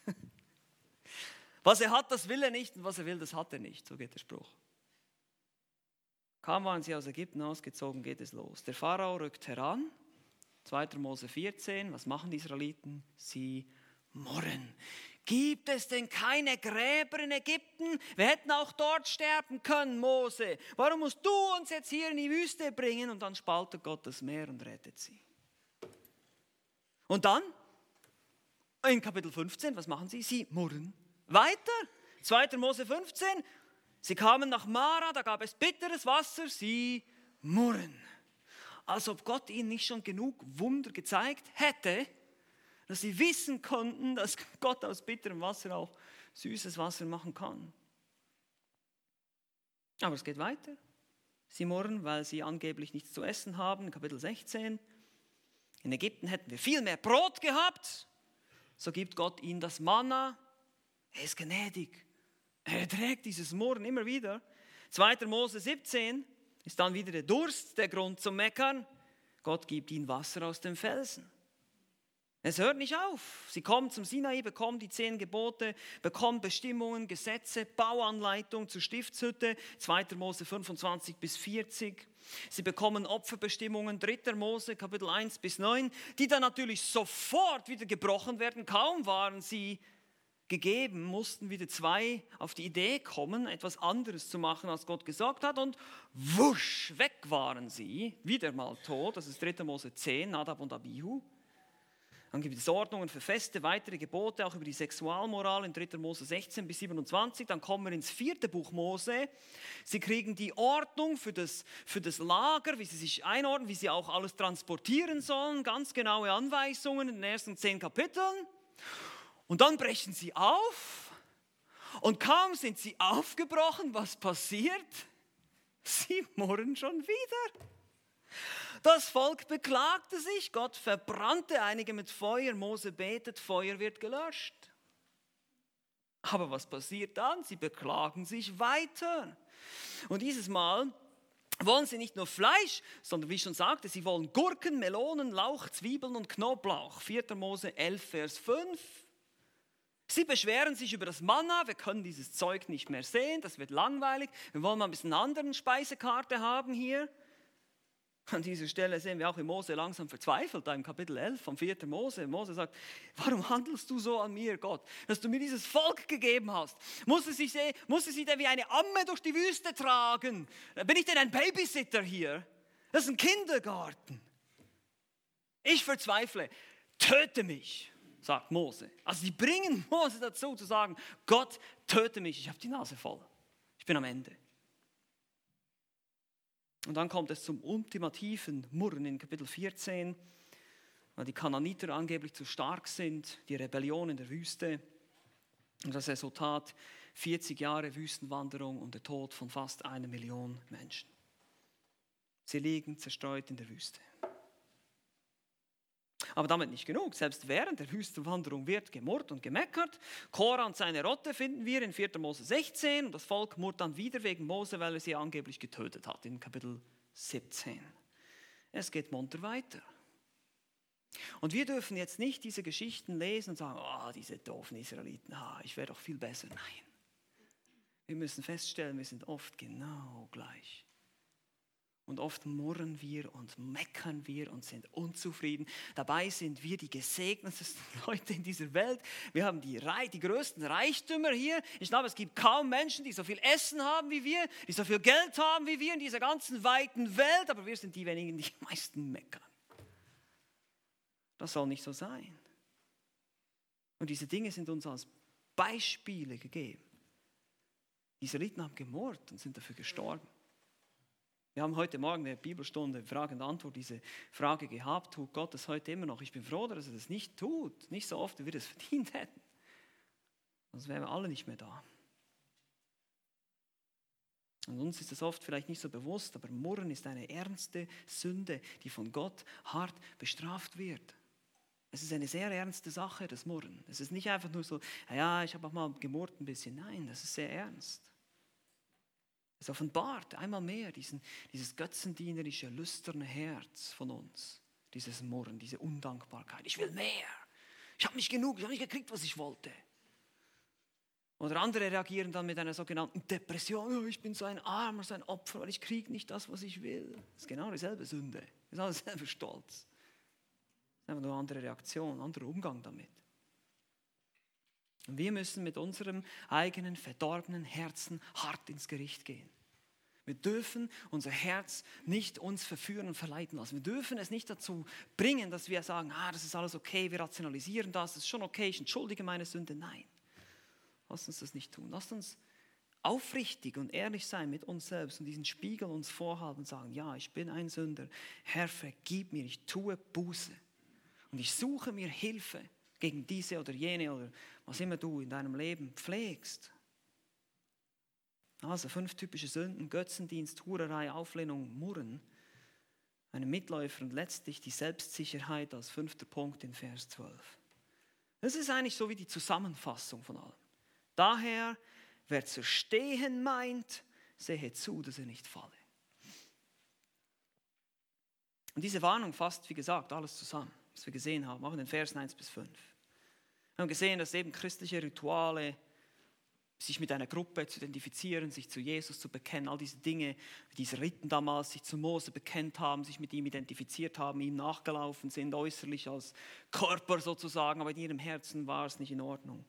was 1.64 1.82
er 1.82 1.90
hat, 1.92 2.12
das 2.12 2.30
will 2.30 2.44
er 2.44 2.52
nicht 2.52 2.76
und 2.76 2.84
was 2.84 3.00
er 3.00 3.06
will, 3.06 3.18
das 3.18 3.34
hat 3.34 3.52
er 3.54 3.60
nicht. 3.60 3.88
So 3.88 3.98
geht 3.98 4.14
der 4.14 4.20
Spruch. 4.20 4.52
Kaum 6.46 6.64
waren 6.66 6.84
sie 6.84 6.94
aus 6.94 7.08
Ägypten 7.08 7.42
ausgezogen, 7.42 8.04
geht 8.04 8.22
es 8.22 8.32
los. 8.32 8.64
Der 8.64 8.76
Pharao 8.76 9.16
rückt 9.16 9.48
heran. 9.48 9.90
2. 10.66 10.90
Mose 10.98 11.28
14. 11.28 11.92
Was 11.92 12.06
machen 12.06 12.30
die 12.30 12.38
Israeliten? 12.38 13.04
Sie 13.16 13.66
murren. 14.14 14.76
Gibt 15.26 15.70
es 15.70 15.88
denn 15.88 16.08
keine 16.08 16.60
Gräber 16.60 17.18
in 17.18 17.32
Ägypten? 17.32 18.00
Wir 18.16 18.28
hätten 18.28 18.52
auch 18.52 18.74
dort 18.74 19.08
sterben 19.08 19.64
können, 19.64 19.98
Mose. 19.98 20.60
Warum 20.76 21.00
musst 21.00 21.18
du 21.26 21.32
uns 21.58 21.72
jetzt 21.72 21.90
hier 21.90 22.12
in 22.12 22.18
die 22.18 22.30
Wüste 22.30 22.72
bringen? 22.72 23.10
Und 23.10 23.24
dann 23.24 23.34
spaltet 23.34 23.84
Gott 23.84 24.06
das 24.06 24.22
Meer 24.22 24.48
und 24.48 24.64
rettet 24.64 25.00
sie. 25.00 25.20
Und 27.08 27.26
dann, 27.26 27.42
in 28.88 29.02
Kapitel 29.02 29.32
15, 29.32 29.76
was 29.76 29.88
machen 29.88 30.08
sie? 30.08 30.22
Sie 30.22 30.46
murren 30.52 30.94
weiter. 31.26 31.72
2. 32.22 32.56
Mose 32.58 32.86
15, 32.86 33.28
sie 34.06 34.16
kamen 34.16 34.50
nach 34.50 34.66
Mara, 34.66 35.12
da 35.14 35.24
gab 35.24 35.42
es 35.42 35.54
bitteres 35.54 36.06
Wasser, 36.06 36.48
sie 36.48 37.04
murren. 37.42 38.00
Als 38.86 39.10
ob 39.10 39.24
Gott 39.24 39.50
ihnen 39.50 39.70
nicht 39.70 39.86
schon 39.86 40.04
genug 40.04 40.36
Wunder 40.46 40.92
gezeigt 40.92 41.44
hätte, 41.54 42.06
dass 42.88 43.02
sie 43.02 43.18
wissen 43.18 43.64
konnten, 43.64 44.16
dass 44.16 44.38
Gott 44.60 44.86
aus 44.86 45.04
bitterem 45.04 45.42
Wasser 45.42 45.76
auch 45.76 45.98
süßes 46.34 46.78
Wasser 46.78 47.06
machen 47.06 47.34
kann. 47.34 47.74
Aber 50.02 50.14
es 50.14 50.24
geht 50.24 50.38
weiter. 50.38 50.78
Sie 51.50 51.66
murren, 51.66 52.04
weil 52.04 52.26
sie 52.26 52.44
angeblich 52.44 52.94
nichts 52.94 53.12
zu 53.14 53.24
essen 53.24 53.58
haben. 53.58 53.90
Kapitel 53.90 54.20
16. 54.20 54.78
In 55.84 55.92
Ägypten 55.92 56.28
hätten 56.28 56.52
wir 56.52 56.60
viel 56.60 56.82
mehr 56.82 56.98
Brot 56.98 57.42
gehabt. 57.42 58.08
So 58.78 58.92
gibt 58.92 59.16
Gott 59.16 59.42
ihnen 59.42 59.62
das 59.62 59.80
Manna. 59.80 60.38
Er 61.14 61.24
ist 61.24 61.38
gnädig. 61.38 62.06
Er 62.66 62.82
erträgt 62.82 63.26
dieses 63.26 63.54
Murren 63.54 63.86
immer 63.86 64.06
wieder. 64.06 64.42
2. 64.90 65.26
Mose 65.28 65.60
17 65.60 66.26
ist 66.66 66.80
dann 66.80 66.94
wieder 66.94 67.12
der 67.12 67.24
Durst, 67.24 67.78
der 67.78 67.88
Grund 67.88 68.20
zum 68.20 68.36
Meckern. 68.36 68.86
Gott 69.44 69.68
gibt 69.68 69.92
ihnen 69.92 70.08
Wasser 70.08 70.48
aus 70.48 70.60
dem 70.60 70.76
Felsen. 70.76 71.30
Es 72.42 72.60
hört 72.60 72.78
nicht 72.78 72.96
auf. 72.96 73.48
Sie 73.50 73.62
kommen 73.62 73.90
zum 73.90 74.06
Sinai, 74.06 74.42
bekommen 74.42 74.78
die 74.78 74.90
zehn 74.90 75.18
Gebote, 75.18 75.74
bekommen 76.04 76.42
Bestimmungen, 76.42 77.08
Gesetze, 77.08 77.66
Bauanleitung 77.66 78.68
zur 78.68 78.82
Stiftshütte, 78.82 79.56
2. 79.80 80.16
Mose 80.16 80.46
25 80.46 81.16
bis 81.16 81.38
40. 81.38 82.08
Sie 82.50 82.62
bekommen 82.62 83.06
Opferbestimmungen, 83.06 84.00
3. 84.00 84.34
Mose 84.34 84.76
Kapitel 84.76 85.10
1 85.10 85.40
bis 85.40 85.60
9, 85.60 85.92
die 86.20 86.28
dann 86.28 86.42
natürlich 86.42 86.82
sofort 86.82 87.68
wieder 87.68 87.86
gebrochen 87.86 88.40
werden. 88.40 88.66
Kaum 88.66 89.06
waren 89.08 89.42
sie 89.42 89.80
gegeben, 90.48 91.04
mussten 91.04 91.50
wieder 91.50 91.68
zwei 91.68 92.24
auf 92.40 92.54
die 92.54 92.66
Idee 92.66 93.00
kommen, 93.00 93.48
etwas 93.48 93.78
anderes 93.78 94.30
zu 94.30 94.38
machen, 94.38 94.70
als 94.70 94.86
Gott 94.86 95.06
gesagt 95.06 95.44
hat. 95.44 95.58
Und 95.58 95.78
wusch, 96.14 96.94
weg 96.98 97.16
waren 97.28 97.70
sie, 97.70 98.16
wieder 98.24 98.52
mal 98.52 98.78
tot. 98.86 99.18
Das 99.18 99.28
ist 99.28 99.42
3. 99.42 99.64
Mose 99.64 99.94
10, 99.94 100.32
Nadab 100.32 100.60
und 100.60 100.72
Abihu. 100.72 101.22
Dann 102.36 102.42
gibt 102.42 102.58
es 102.58 102.68
Ordnungen 102.68 103.08
für 103.08 103.22
Feste, 103.22 103.64
weitere 103.64 103.98
Gebote, 103.98 104.46
auch 104.46 104.54
über 104.56 104.66
die 104.66 104.74
Sexualmoral 104.74 105.64
in 105.64 105.72
3. 105.72 105.98
Mose 105.98 106.26
16 106.26 106.68
bis 106.68 106.80
27. 106.80 107.48
Dann 107.48 107.62
kommen 107.62 107.86
wir 107.86 107.94
ins 107.94 108.10
vierte 108.12 108.50
Buch 108.50 108.74
Mose. 108.74 109.30
Sie 109.86 110.02
kriegen 110.02 110.36
die 110.36 110.52
Ordnung 110.58 111.16
für 111.16 111.32
das, 111.32 111.64
für 111.86 112.02
das 112.02 112.18
Lager, 112.18 112.78
wie 112.78 112.84
sie 112.84 112.98
sich 112.98 113.24
einordnen, 113.24 113.70
wie 113.70 113.76
sie 113.76 113.90
auch 113.90 114.10
alles 114.10 114.36
transportieren 114.36 115.22
sollen. 115.22 115.64
Ganz 115.64 115.94
genaue 115.94 116.30
Anweisungen 116.30 117.08
in 117.08 117.16
den 117.16 117.24
ersten 117.24 117.56
zehn 117.56 117.80
Kapiteln. 117.80 118.46
Und 119.48 119.62
dann 119.62 119.78
brechen 119.78 120.14
sie 120.14 120.36
auf. 120.36 121.12
Und 122.02 122.20
kaum 122.20 122.56
sind 122.56 122.78
sie 122.78 122.96
aufgebrochen, 123.00 123.94
was 123.94 124.16
passiert? 124.16 124.86
Sie 125.84 126.26
murren 126.36 126.76
schon 126.76 127.02
wieder. 127.02 127.66
Das 128.84 129.10
Volk 129.10 129.48
beklagte 129.48 130.20
sich, 130.20 130.52
Gott 130.52 130.76
verbrannte 130.76 131.62
einige 131.62 131.94
mit 131.94 132.10
Feuer, 132.10 132.54
Mose 132.54 132.92
betet, 132.92 133.40
Feuer 133.40 133.80
wird 133.80 134.00
gelöscht. 134.00 134.54
Aber 136.22 136.50
was 136.50 136.66
passiert 136.66 137.18
dann? 137.18 137.44
Sie 137.44 137.56
beklagen 137.56 138.26
sich 138.26 138.58
weiter. 138.60 139.38
Und 140.10 140.22
dieses 140.22 140.48
Mal 140.48 140.92
wollen 141.60 141.86
sie 141.86 141.98
nicht 141.98 142.16
nur 142.16 142.28
Fleisch, 142.28 142.82
sondern 143.02 143.30
wie 143.30 143.36
ich 143.36 143.44
schon 143.44 143.54
sagte, 143.54 143.88
sie 143.88 144.04
wollen 144.06 144.32
Gurken, 144.34 144.80
Melonen, 144.80 145.32
Lauch, 145.32 145.70
Zwiebeln 145.70 146.16
und 146.16 146.28
Knoblauch. 146.28 147.02
4. 147.02 147.36
Mose 147.36 147.78
11, 147.78 148.04
Vers 148.04 148.38
5. 148.38 149.05
Sie 150.08 150.24
beschweren 150.24 150.76
sich 150.76 150.94
über 150.94 151.06
das 151.06 151.22
Manna, 151.22 151.64
wir 151.66 151.74
können 151.74 152.04
dieses 152.04 152.32
Zeug 152.32 152.70
nicht 152.70 152.90
mehr 152.90 153.04
sehen, 153.04 153.42
das 153.42 153.58
wird 153.58 153.72
langweilig. 153.72 154.30
Wir 154.52 154.62
wollen 154.62 154.78
mal 154.78 154.86
ein 154.86 154.92
bisschen 154.92 155.14
eine 155.14 155.22
andere 155.22 155.54
Speisekarte 155.54 156.40
haben 156.40 156.74
hier. 156.74 157.10
An 158.32 158.42
dieser 158.42 158.68
Stelle 158.68 159.00
sehen 159.00 159.20
wir 159.20 159.30
auch, 159.30 159.38
wie 159.38 159.44
Mose 159.44 159.76
langsam 159.76 160.10
verzweifelt, 160.10 160.66
da 160.66 160.74
im 160.74 160.82
Kapitel 160.82 161.16
11 161.16 161.42
vom 161.42 161.58
4. 161.58 161.86
Mose. 161.86 162.26
Mose 162.26 162.56
sagt, 162.56 162.76
warum 163.18 163.48
handelst 163.50 163.88
du 163.90 164.00
so 164.00 164.20
an 164.20 164.34
mir, 164.34 164.58
Gott, 164.58 164.82
dass 165.08 165.20
du 165.20 165.30
mir 165.30 165.40
dieses 165.40 165.64
Volk 165.66 166.08
gegeben 166.08 166.52
hast? 166.52 166.76
Muss 167.06 167.28
es, 167.28 167.38
sich, 167.38 167.54
muss 167.88 168.08
es 168.08 168.16
sie 168.16 168.26
denn 168.26 168.40
wie 168.40 168.48
eine 168.48 168.70
Amme 168.72 169.06
durch 169.06 169.22
die 169.22 169.34
Wüste 169.34 169.76
tragen? 169.76 170.48
Bin 170.74 170.98
ich 170.98 171.06
denn 171.06 171.20
ein 171.20 171.30
Babysitter 171.30 172.02
hier? 172.02 172.46
Das 172.92 173.04
ist 173.04 173.10
ein 173.10 173.18
Kindergarten. 173.18 174.20
Ich 175.62 175.84
verzweifle, 175.84 176.50
töte 176.98 177.44
mich, 177.44 177.92
sagt 178.26 178.52
Mose. 178.52 178.92
Also 179.04 179.26
die 179.26 179.32
bringen 179.32 179.86
Mose 179.92 180.20
dazu 180.20 180.56
zu 180.56 180.66
sagen, 180.66 180.96
Gott, 181.26 181.60
töte 181.88 182.22
mich, 182.22 182.40
ich 182.40 182.50
habe 182.50 182.60
die 182.60 182.68
Nase 182.68 182.96
voll. 182.96 183.20
Ich 183.78 183.86
bin 183.86 183.98
am 183.98 184.04
Ende. 184.04 184.36
Und 186.88 186.96
dann 186.96 187.10
kommt 187.10 187.32
es 187.32 187.44
zum 187.44 187.64
ultimativen 187.64 188.68
Murren 188.72 189.06
in 189.06 189.18
Kapitel 189.18 189.48
14, 189.48 190.16
weil 191.16 191.26
die 191.26 191.34
Kananiter 191.34 191.90
angeblich 191.94 192.34
zu 192.34 192.46
stark 192.46 192.88
sind, 192.88 193.40
die 193.50 193.56
Rebellion 193.56 194.10
in 194.10 194.18
der 194.18 194.30
Wüste. 194.30 194.80
Und 195.84 195.96
das 195.96 196.08
Resultat 196.08 196.76
40 197.14 197.60
Jahre 197.60 197.96
Wüstenwanderung 197.96 198.80
und 198.82 198.94
der 198.94 199.04
Tod 199.04 199.34
von 199.34 199.50
fast 199.50 199.86
einer 199.86 200.08
Million 200.08 200.62
Menschen. 200.70 201.10
Sie 202.44 202.60
liegen 202.60 202.98
zerstreut 202.98 203.50
in 203.50 203.56
der 203.56 203.70
Wüste. 203.70 204.00
Aber 206.36 206.50
damit 206.50 206.70
nicht 206.70 206.86
genug. 206.86 207.16
Selbst 207.16 207.48
während 207.48 207.80
der 207.80 207.90
Wüstenwanderung 207.90 208.68
wird 208.68 208.92
gemurrt 208.92 209.32
und 209.32 209.42
gemeckert. 209.42 209.98
Korah 210.32 210.66
und 210.66 210.76
seine 210.76 211.02
Rotte 211.02 211.34
finden 211.34 211.66
wir 211.66 211.82
in 211.82 211.94
4. 211.94 212.12
Mose 212.20 212.44
16. 212.44 213.08
Und 213.08 213.14
das 213.14 213.24
Volk 213.24 213.58
murrt 213.58 213.80
dann 213.80 213.96
wieder 213.96 214.22
wegen 214.22 214.46
Mose, 214.46 214.80
weil 214.80 214.94
er 214.94 215.00
sie 215.00 215.16
angeblich 215.16 215.60
getötet 215.60 216.06
hat, 216.08 216.26
in 216.26 216.40
Kapitel 216.40 216.82
17. 217.14 217.80
Es 218.74 218.92
geht 218.92 219.14
munter 219.14 219.42
weiter. 219.42 219.82
Und 221.40 221.54
wir 221.54 221.66
dürfen 221.66 221.96
jetzt 221.96 222.20
nicht 222.20 222.44
diese 222.44 222.62
Geschichten 222.62 223.18
lesen 223.18 223.52
und 223.52 223.56
sagen, 223.56 223.80
oh, 223.82 224.12
diese 224.12 224.38
doofen 224.38 224.78
Israeliten, 224.78 225.34
ah, 225.34 225.62
ich 225.64 225.78
wäre 225.78 225.88
doch 225.88 226.00
viel 226.00 226.18
besser. 226.18 226.50
Nein. 226.50 226.86
Wir 228.08 228.18
müssen 228.18 228.44
feststellen, 228.44 228.98
wir 228.98 229.06
sind 229.06 229.28
oft 229.30 229.58
genau 229.58 230.28
gleich. 230.32 230.86
Und 232.06 232.20
oft 232.20 232.46
murren 232.46 233.02
wir 233.02 233.34
und 233.34 233.58
meckern 233.58 234.28
wir 234.28 234.52
und 234.52 234.64
sind 234.64 234.88
unzufrieden. 234.94 235.66
Dabei 235.96 236.30
sind 236.30 236.62
wir 236.62 236.78
die 236.78 236.90
gesegnetsten 236.90 237.82
Leute 238.06 238.34
in 238.34 238.44
dieser 238.44 238.72
Welt. 238.76 239.02
Wir 239.34 239.46
haben 239.46 239.60
die, 239.60 239.82
die 240.14 240.20
größten 240.20 240.64
Reichtümer 240.64 241.32
hier. 241.32 241.64
Ich 241.80 241.90
glaube, 241.90 242.08
es 242.08 242.14
gibt 242.14 242.36
kaum 242.36 242.70
Menschen, 242.70 243.06
die 243.06 243.12
so 243.12 243.24
viel 243.24 243.40
Essen 243.42 243.82
haben 243.82 244.12
wie 244.12 244.24
wir, 244.24 244.48
die 244.68 244.72
so 244.72 244.86
viel 244.86 245.00
Geld 245.00 245.36
haben 245.38 245.66
wie 245.66 245.80
wir 245.80 245.96
in 245.96 246.00
dieser 246.00 246.20
ganzen 246.20 246.64
weiten 246.64 247.18
Welt. 247.18 247.50
Aber 247.50 247.66
wir 247.66 247.76
sind 247.76 247.96
die 247.96 248.06
wenigen, 248.06 248.38
die 248.38 248.46
am 248.46 248.68
meisten 248.70 249.12
meckern. 249.12 249.42
Das 251.38 251.54
soll 251.54 251.66
nicht 251.66 251.84
so 251.84 251.92
sein. 251.92 252.38
Und 253.98 254.10
diese 254.12 254.28
Dinge 254.28 254.52
sind 254.52 254.70
uns 254.70 254.86
als 254.86 255.08
Beispiele 255.56 256.38
gegeben. 256.38 256.84
Die 258.22 258.26
Israeliten 258.26 258.62
haben 258.62 258.76
gemordet 258.76 259.32
und 259.32 259.40
sind 259.40 259.58
dafür 259.58 259.76
gestorben. 259.76 260.28
Wir 261.56 261.64
haben 261.64 261.78
heute 261.78 261.98
Morgen 261.98 262.26
eine 262.26 262.36
Bibelstunde 262.36 263.02
Frage 263.02 263.34
und 263.34 263.42
Antwort 263.42 263.78
diese 263.78 264.02
Frage 264.30 264.68
gehabt, 264.68 265.14
tut 265.14 265.32
Gott 265.32 265.54
das 265.54 265.70
heute 265.70 265.94
immer 265.94 266.06
noch? 266.06 266.22
Ich 266.22 266.34
bin 266.34 266.44
froh, 266.44 266.68
dass 266.68 266.88
er 266.88 266.94
das 266.94 267.10
nicht 267.10 267.38
tut, 267.38 267.90
nicht 267.90 268.10
so 268.10 268.18
oft, 268.18 268.38
wie 268.40 268.46
wir 268.46 268.52
das 268.52 268.66
verdient 268.68 269.14
hätten. 269.14 269.40
Sonst 270.74 270.90
wären 270.90 271.04
wir 271.04 271.10
alle 271.10 271.30
nicht 271.30 271.48
mehr 271.48 271.56
da. 271.56 271.82
Und 274.68 274.82
uns 274.82 275.00
ist 275.00 275.14
das 275.14 275.22
oft 275.22 275.42
vielleicht 275.42 275.70
nicht 275.70 275.80
so 275.80 275.88
bewusst, 275.88 276.36
aber 276.36 276.50
Murren 276.50 276.92
ist 276.92 277.08
eine 277.08 277.30
ernste 277.30 277.88
Sünde, 278.06 278.60
die 278.84 278.90
von 278.90 279.14
Gott 279.14 279.46
hart 279.64 279.96
bestraft 280.18 280.78
wird. 280.78 281.16
Es 281.90 282.04
ist 282.04 282.12
eine 282.12 282.28
sehr 282.28 282.52
ernste 282.52 282.92
Sache, 282.92 283.30
das 283.30 283.46
Murren. 283.46 283.82
Es 283.88 284.02
ist 284.02 284.12
nicht 284.12 284.30
einfach 284.30 284.52
nur 284.52 284.66
so, 284.66 284.82
ja, 285.10 285.42
ich 285.46 285.54
habe 285.54 285.68
auch 285.68 285.72
mal 285.72 285.94
gemurrt 286.02 286.42
ein 286.42 286.46
bisschen. 286.46 286.76
Nein, 286.76 287.08
das 287.08 287.24
ist 287.24 287.34
sehr 287.34 287.50
ernst. 287.50 288.12
Es 289.60 289.70
offenbart 289.70 290.36
einmal 290.36 290.62
mehr 290.62 290.92
diesen, 290.92 291.22
dieses 291.52 291.76
götzendienerische, 291.76 292.68
lüsterne 292.70 293.26
Herz 293.26 293.94
von 293.94 294.12
uns. 294.12 294.62
Dieses 294.94 295.22
Murren, 295.22 295.60
diese 295.60 295.78
Undankbarkeit. 295.80 296.62
Ich 296.66 296.78
will 296.78 296.92
mehr. 296.92 297.28
Ich 297.98 298.06
habe 298.06 298.16
nicht 298.16 298.30
genug, 298.30 298.58
ich 298.58 298.64
habe 298.64 298.74
nicht 298.74 298.82
gekriegt, 298.82 299.12
was 299.12 299.24
ich 299.24 299.38
wollte. 299.38 299.72
Oder 301.38 301.60
andere 301.60 301.92
reagieren 301.92 302.32
dann 302.32 302.46
mit 302.46 302.58
einer 302.58 302.74
sogenannten 302.74 303.26
Depression. 303.28 303.98
Oh, 303.98 304.08
ich 304.08 304.22
bin 304.22 304.34
so 304.34 304.46
ein 304.46 304.60
Armer, 304.60 305.04
so 305.04 305.14
ein 305.14 305.24
Opfer, 305.24 305.62
weil 305.62 305.70
ich 305.70 305.82
kriege 305.82 306.12
nicht 306.12 306.30
das, 306.32 306.50
was 306.50 306.64
ich 306.64 306.82
will. 306.82 307.12
Das 307.34 307.44
ist 307.44 307.48
genau 307.48 307.72
dieselbe 307.72 308.06
Sünde. 308.06 308.40
Das 308.40 308.48
ist 308.48 308.70
genau 308.72 308.86
derselbe 308.86 309.28
Stolz. 309.28 309.66
Das 309.66 309.76
ist 309.78 311.10
einfach 311.10 311.22
nur 311.22 311.32
eine 311.32 311.40
andere 311.40 311.62
Reaktion, 311.62 312.18
ein 312.18 312.22
anderer 312.22 312.48
Umgang 312.48 312.82
damit. 312.82 313.10
Und 315.08 315.18
wir 315.18 315.32
müssen 315.32 315.64
mit 315.64 315.78
unserem 315.78 316.24
eigenen 316.50 316.96
verdorbenen 316.96 317.64
Herzen 317.64 318.22
hart 318.34 318.70
ins 318.70 318.88
Gericht 318.88 319.26
gehen. 319.26 319.50
Wir 320.26 320.34
dürfen 320.34 320.90
unser 321.12 321.30
Herz 321.30 321.84
nicht 322.06 322.40
uns 322.40 322.66
verführen 322.66 323.08
und 323.08 323.16
verleiten 323.16 323.60
lassen. 323.60 323.76
Wir 323.76 323.94
dürfen 323.94 324.18
es 324.18 324.32
nicht 324.32 324.50
dazu 324.50 324.86
bringen, 325.18 325.52
dass 325.52 325.70
wir 325.70 325.84
sagen, 325.84 326.12
ah, 326.12 326.32
das 326.32 326.44
ist 326.44 326.56
alles 326.56 326.74
okay, 326.74 327.12
wir 327.12 327.20
rationalisieren 327.20 327.92
das, 327.92 328.14
das 328.14 328.24
ist 328.24 328.28
schon 328.28 328.42
okay, 328.42 328.68
ich 328.68 328.80
entschuldige 328.80 329.24
meine 329.24 329.46
Sünde. 329.46 329.76
Nein, 329.76 330.04
lass 331.10 331.28
uns 331.28 331.40
das 331.40 331.54
nicht 331.54 331.72
tun. 331.72 331.90
Lass 331.92 332.12
uns 332.12 332.38
aufrichtig 333.04 333.78
und 333.78 333.94
ehrlich 333.94 334.26
sein 334.26 334.50
mit 334.50 334.64
uns 334.64 334.88
selbst 334.88 335.20
und 335.20 335.28
diesen 335.28 335.46
Spiegel 335.46 335.90
uns 335.92 336.10
vorhalten 336.10 336.62
und 336.62 336.68
sagen, 336.68 336.92
ja, 336.92 337.16
ich 337.16 337.30
bin 337.32 337.50
ein 337.50 337.70
Sünder. 337.70 338.10
Herr, 338.44 338.68
vergib 338.68 339.32
mir, 339.32 339.46
ich 339.46 339.60
tue 339.68 339.96
Buße. 339.96 340.52
Und 341.32 341.38
ich 341.38 341.54
suche 341.54 341.92
mir 341.92 342.08
Hilfe 342.08 342.60
gegen 343.06 343.28
diese 343.28 343.60
oder 343.60 343.72
jene 343.72 344.12
oder 344.12 344.32
was 344.66 344.80
immer 344.80 344.98
du 344.98 345.22
in 345.22 345.30
deinem 345.30 345.54
Leben 345.54 345.92
pflegst. 345.92 346.72
Also 348.62 348.90
fünf 348.90 349.14
typische 349.14 349.48
Sünden, 349.48 349.90
Götzendienst, 349.90 350.66
Hurerei, 350.66 351.12
Auflehnung, 351.12 351.78
Murren, 351.78 352.20
eine 353.32 353.46
Mitläufer 353.46 354.04
und 354.04 354.14
letztlich 354.14 354.60
die 354.60 354.72
Selbstsicherheit 354.72 355.76
als 355.76 355.92
fünfter 355.92 356.26
Punkt 356.26 356.64
in 356.64 356.74
Vers 356.74 357.08
12. 357.10 357.60
Das 358.42 358.56
ist 358.56 358.72
eigentlich 358.72 358.96
so 358.96 359.08
wie 359.08 359.16
die 359.16 359.28
Zusammenfassung 359.28 360.24
von 360.24 360.38
allem. 360.38 360.54
Daher, 361.16 361.78
wer 362.28 362.44
zu 362.44 362.64
stehen 362.64 363.44
meint, 363.44 364.04
sehe 364.38 364.74
zu, 364.74 365.04
dass 365.04 365.20
er 365.20 365.28
nicht 365.28 365.46
falle. 365.46 365.72
Und 368.74 368.82
diese 368.82 369.02
Warnung 369.02 369.32
fasst, 369.32 369.70
wie 369.70 369.76
gesagt, 369.76 370.12
alles 370.12 370.38
zusammen 370.38 370.72
was 370.96 371.06
wir 371.06 371.14
gesehen 371.14 371.46
haben, 371.46 371.64
auch 371.64 371.74
in 371.74 371.78
den 371.78 371.88
Versen 371.88 372.18
1 372.18 372.36
bis 372.36 372.50
5. 372.50 372.70
Wir 373.76 373.84
haben 373.84 373.90
gesehen, 373.90 374.20
dass 374.20 374.34
eben 374.34 374.52
christliche 374.52 375.02
Rituale, 375.02 375.76
sich 376.78 377.00
mit 377.00 377.12
einer 377.12 377.28
Gruppe 377.28 377.66
zu 377.68 377.80
identifizieren, 377.80 378.52
sich 378.52 378.70
zu 378.70 378.80
Jesus 378.80 379.20
zu 379.20 379.30
bekennen, 379.30 379.68
all 379.68 379.78
diese 379.78 379.98
Dinge, 379.98 380.36
diese 380.78 381.00
Riten 381.00 381.30
damals 381.30 381.72
sich 381.72 381.84
zu 381.84 381.98
Mose 381.98 382.32
bekennt 382.32 382.80
haben, 382.80 383.04
sich 383.04 383.20
mit 383.20 383.34
ihm 383.34 383.46
identifiziert 383.46 384.20
haben, 384.20 384.42
ihm 384.42 384.56
nachgelaufen 384.56 385.30
sind, 385.30 385.56
äußerlich 385.56 386.10
als 386.10 386.34
Körper 386.72 387.20
sozusagen, 387.20 387.80
aber 387.80 387.92
in 387.92 387.98
ihrem 387.98 388.20
Herzen 388.20 388.68
war 388.68 388.86
es 388.86 389.00
nicht 389.00 389.12
in 389.12 389.22
Ordnung. 389.22 389.66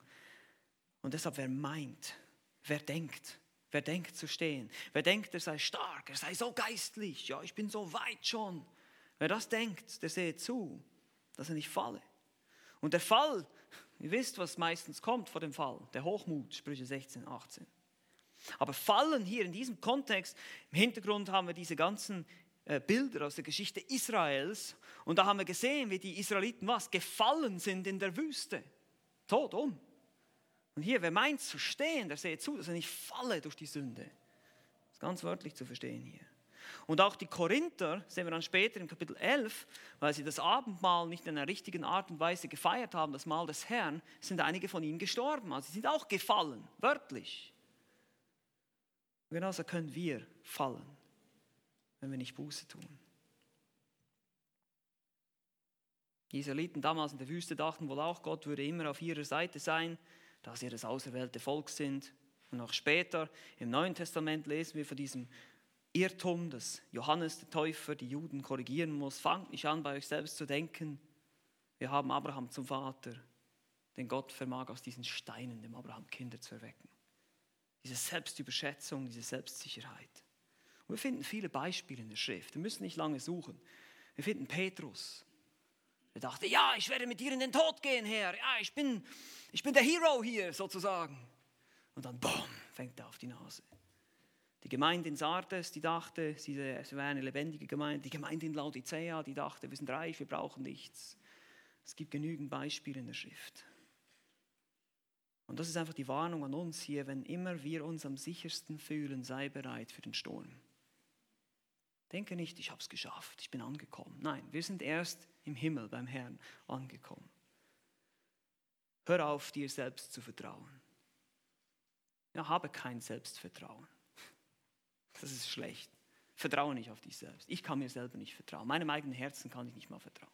Und 1.01 1.13
deshalb, 1.13 1.37
wer 1.37 1.47
meint, 1.47 2.15
wer 2.65 2.79
denkt, 2.79 3.39
wer 3.71 3.81
denkt 3.81 4.15
zu 4.15 4.27
stehen, 4.27 4.69
wer 4.91 5.01
denkt, 5.01 5.33
er 5.33 5.39
sei 5.39 5.57
stark, 5.57 6.09
er 6.09 6.17
sei 6.17 6.33
so 6.33 6.51
geistlich, 6.51 7.29
ja, 7.29 7.41
ich 7.41 7.53
bin 7.53 7.69
so 7.69 7.93
weit 7.93 8.25
schon, 8.25 8.65
wer 9.17 9.29
das 9.29 9.47
denkt, 9.47 10.01
der 10.01 10.09
sehe 10.09 10.35
zu, 10.35 10.83
dass 11.37 11.47
er 11.47 11.55
nicht 11.55 11.69
falle. 11.69 12.01
Und 12.81 12.93
der 12.93 12.99
Fall, 12.99 13.47
ihr 13.99 14.11
wisst, 14.11 14.37
was 14.37 14.57
meistens 14.57 15.01
kommt 15.01 15.29
vor 15.29 15.41
dem 15.41 15.53
Fall, 15.53 15.79
der 15.93 16.03
Hochmut, 16.03 16.53
Sprüche 16.53 16.85
16, 16.85 17.27
18. 17.27 17.65
Aber 18.59 18.73
Fallen 18.73 19.25
hier 19.25 19.45
in 19.45 19.51
diesem 19.51 19.81
Kontext, 19.81 20.37
im 20.71 20.79
Hintergrund 20.79 21.29
haben 21.29 21.47
wir 21.47 21.53
diese 21.53 21.75
ganzen 21.75 22.25
äh, 22.65 22.79
Bilder 22.79 23.25
aus 23.25 23.35
der 23.35 23.43
Geschichte 23.43 23.79
Israels 23.79 24.75
und 25.05 25.17
da 25.17 25.25
haben 25.25 25.39
wir 25.39 25.45
gesehen, 25.45 25.89
wie 25.89 25.99
die 25.99 26.19
Israeliten 26.19 26.67
was 26.67 26.91
gefallen 26.91 27.59
sind 27.59 27.87
in 27.87 27.99
der 27.99 28.15
Wüste. 28.15 28.63
Tot 29.27 29.53
um. 29.53 29.77
Und 30.75 30.83
hier, 30.83 31.01
wer 31.01 31.11
meint 31.11 31.41
zu 31.41 31.57
stehen, 31.57 32.07
der 32.07 32.17
sehe 32.17 32.37
zu, 32.37 32.55
dass 32.57 32.67
er 32.67 32.73
nicht 32.73 32.87
falle 32.87 33.41
durch 33.41 33.55
die 33.55 33.65
Sünde. 33.65 34.03
Das 34.03 34.93
ist 34.93 34.99
ganz 34.99 35.23
wörtlich 35.23 35.55
zu 35.55 35.65
verstehen 35.65 36.03
hier. 36.03 36.25
Und 36.85 37.01
auch 37.01 37.15
die 37.15 37.27
Korinther, 37.27 38.03
sehen 38.07 38.25
wir 38.25 38.31
dann 38.31 38.41
später 38.41 38.79
im 38.79 38.87
Kapitel 38.87 39.15
11, 39.17 39.67
weil 39.99 40.13
sie 40.13 40.23
das 40.23 40.39
Abendmahl 40.39 41.07
nicht 41.07 41.25
in 41.25 41.37
einer 41.37 41.47
richtigen 41.47 41.83
Art 41.83 42.11
und 42.11 42.19
Weise 42.19 42.47
gefeiert 42.47 42.95
haben, 42.95 43.13
das 43.13 43.25
Mahl 43.25 43.47
des 43.47 43.69
Herrn, 43.69 44.01
sind 44.21 44.41
einige 44.41 44.67
von 44.67 44.83
ihnen 44.83 44.99
gestorben. 44.99 45.53
Also 45.53 45.67
sie 45.67 45.73
sind 45.73 45.87
auch 45.87 46.07
gefallen, 46.07 46.67
wörtlich. 46.79 47.53
Genauso 49.29 49.63
können 49.63 49.93
wir 49.93 50.25
fallen, 50.43 50.85
wenn 51.99 52.11
wir 52.11 52.17
nicht 52.17 52.35
Buße 52.35 52.67
tun. 52.67 52.87
Die 56.31 56.39
Israeliten 56.39 56.81
damals 56.81 57.13
in 57.13 57.17
der 57.17 57.29
Wüste 57.29 57.55
dachten 57.55 57.87
wohl 57.87 57.99
auch, 57.99 58.21
Gott 58.21 58.45
würde 58.45 58.65
immer 58.65 58.89
auf 58.89 59.01
ihrer 59.01 59.23
Seite 59.23 59.59
sein, 59.59 59.97
da 60.43 60.55
sie 60.55 60.69
das 60.69 60.85
auserwählte 60.85 61.39
Volk 61.39 61.69
sind. 61.69 62.13
Und 62.51 62.61
auch 62.61 62.73
später 62.73 63.29
im 63.59 63.69
Neuen 63.69 63.95
Testament 63.95 64.47
lesen 64.47 64.75
wir 64.75 64.85
von 64.85 64.97
diesem 64.97 65.27
Irrtum, 66.01 66.49
dass 66.49 66.81
Johannes 66.91 67.39
der 67.39 67.49
Täufer 67.49 67.95
die 67.95 68.09
Juden 68.09 68.41
korrigieren 68.41 68.91
muss. 68.91 69.19
Fangt 69.19 69.51
nicht 69.51 69.65
an, 69.65 69.83
bei 69.83 69.95
euch 69.95 70.07
selbst 70.07 70.37
zu 70.37 70.45
denken. 70.45 70.99
Wir 71.77 71.91
haben 71.91 72.11
Abraham 72.11 72.49
zum 72.49 72.65
Vater, 72.65 73.15
denn 73.95 74.07
Gott 74.07 74.31
vermag 74.31 74.69
aus 74.69 74.81
diesen 74.81 75.03
Steinen 75.03 75.61
dem 75.61 75.75
Abraham 75.75 76.07
Kinder 76.07 76.39
zu 76.39 76.55
erwecken. 76.55 76.87
Diese 77.83 77.95
Selbstüberschätzung, 77.95 79.07
diese 79.07 79.21
Selbstsicherheit. 79.21 80.23
Und 80.87 80.95
wir 80.95 80.99
finden 80.99 81.23
viele 81.23 81.49
Beispiele 81.49 82.01
in 82.01 82.09
der 82.09 82.15
Schrift. 82.15 82.55
Wir 82.55 82.61
müssen 82.61 82.83
nicht 82.83 82.95
lange 82.95 83.19
suchen. 83.19 83.59
Wir 84.15 84.23
finden 84.23 84.47
Petrus. 84.47 85.25
Er 86.13 86.21
dachte, 86.21 86.47
ja, 86.47 86.73
ich 86.77 86.89
werde 86.89 87.05
mit 87.05 87.19
dir 87.19 87.31
in 87.31 87.39
den 87.39 87.51
Tod 87.51 87.81
gehen, 87.81 88.05
Herr. 88.05 88.35
Ja, 88.35 88.57
ich 88.59 88.73
bin, 88.73 89.05
ich 89.51 89.61
bin 89.61 89.73
der 89.73 89.83
Hero 89.83 90.23
hier 90.23 90.51
sozusagen. 90.53 91.17
Und 91.93 92.05
dann, 92.05 92.19
boom, 92.19 92.49
fängt 92.73 92.99
er 92.99 93.07
auf 93.07 93.17
die 93.17 93.27
Nase. 93.27 93.61
Die 94.67 94.71
Gemeinde 94.71 95.07
in 95.07 95.15
Sardes, 95.15 95.71
die 95.71 95.79
dachte, 95.79 96.35
sie 96.37 96.57
wäre 96.57 97.01
eine 97.01 97.21
lebendige 97.21 97.67
Gemeinde. 97.67 98.01
Die 98.01 98.09
Gemeinde 98.09 98.47
in 98.47 98.53
Laodicea, 98.53 99.23
die 99.23 99.33
dachte, 99.33 99.69
wir 99.69 99.77
sind 99.77 99.89
reich, 99.89 100.19
wir 100.19 100.27
brauchen 100.27 100.61
nichts. 100.61 101.17
Es 101.85 101.95
gibt 101.95 102.11
genügend 102.11 102.49
Beispiele 102.49 102.99
in 102.99 103.05
der 103.05 103.13
Schrift. 103.13 103.63
Und 105.45 105.57
das 105.57 105.69
ist 105.69 105.77
einfach 105.77 105.93
die 105.93 106.09
Warnung 106.09 106.43
an 106.43 106.53
uns 106.53 106.81
hier, 106.81 107.07
wenn 107.07 107.23
immer 107.23 107.63
wir 107.63 107.85
uns 107.85 108.05
am 108.05 108.17
sichersten 108.17 108.77
fühlen, 108.77 109.23
sei 109.23 109.47
bereit 109.47 109.89
für 109.89 110.01
den 110.01 110.13
Sturm. 110.13 110.53
Denke 112.11 112.35
nicht, 112.35 112.59
ich 112.59 112.69
habe 112.69 112.81
es 112.81 112.89
geschafft, 112.89 113.39
ich 113.39 113.49
bin 113.49 113.61
angekommen. 113.61 114.19
Nein, 114.19 114.45
wir 114.51 114.63
sind 114.63 114.81
erst 114.81 115.29
im 115.45 115.55
Himmel 115.55 115.87
beim 115.87 116.07
Herrn 116.07 116.41
angekommen. 116.67 117.29
Hör 119.05 119.27
auf, 119.27 119.49
dir 119.53 119.69
selbst 119.69 120.11
zu 120.11 120.19
vertrauen. 120.19 120.81
Ja, 122.33 122.49
habe 122.49 122.67
kein 122.67 122.99
Selbstvertrauen. 122.99 123.87
Das 125.21 125.31
ist 125.31 125.49
schlecht. 125.49 125.91
Vertraue 126.35 126.75
nicht 126.75 126.91
auf 126.91 127.01
dich 127.01 127.17
selbst. 127.17 127.49
Ich 127.49 127.63
kann 127.63 127.79
mir 127.79 127.89
selber 127.89 128.17
nicht 128.17 128.35
vertrauen. 128.35 128.67
Meinem 128.67 128.89
eigenen 128.89 129.13
Herzen 129.13 129.49
kann 129.49 129.67
ich 129.67 129.75
nicht 129.75 129.89
mal 129.89 129.99
vertrauen. 129.99 130.31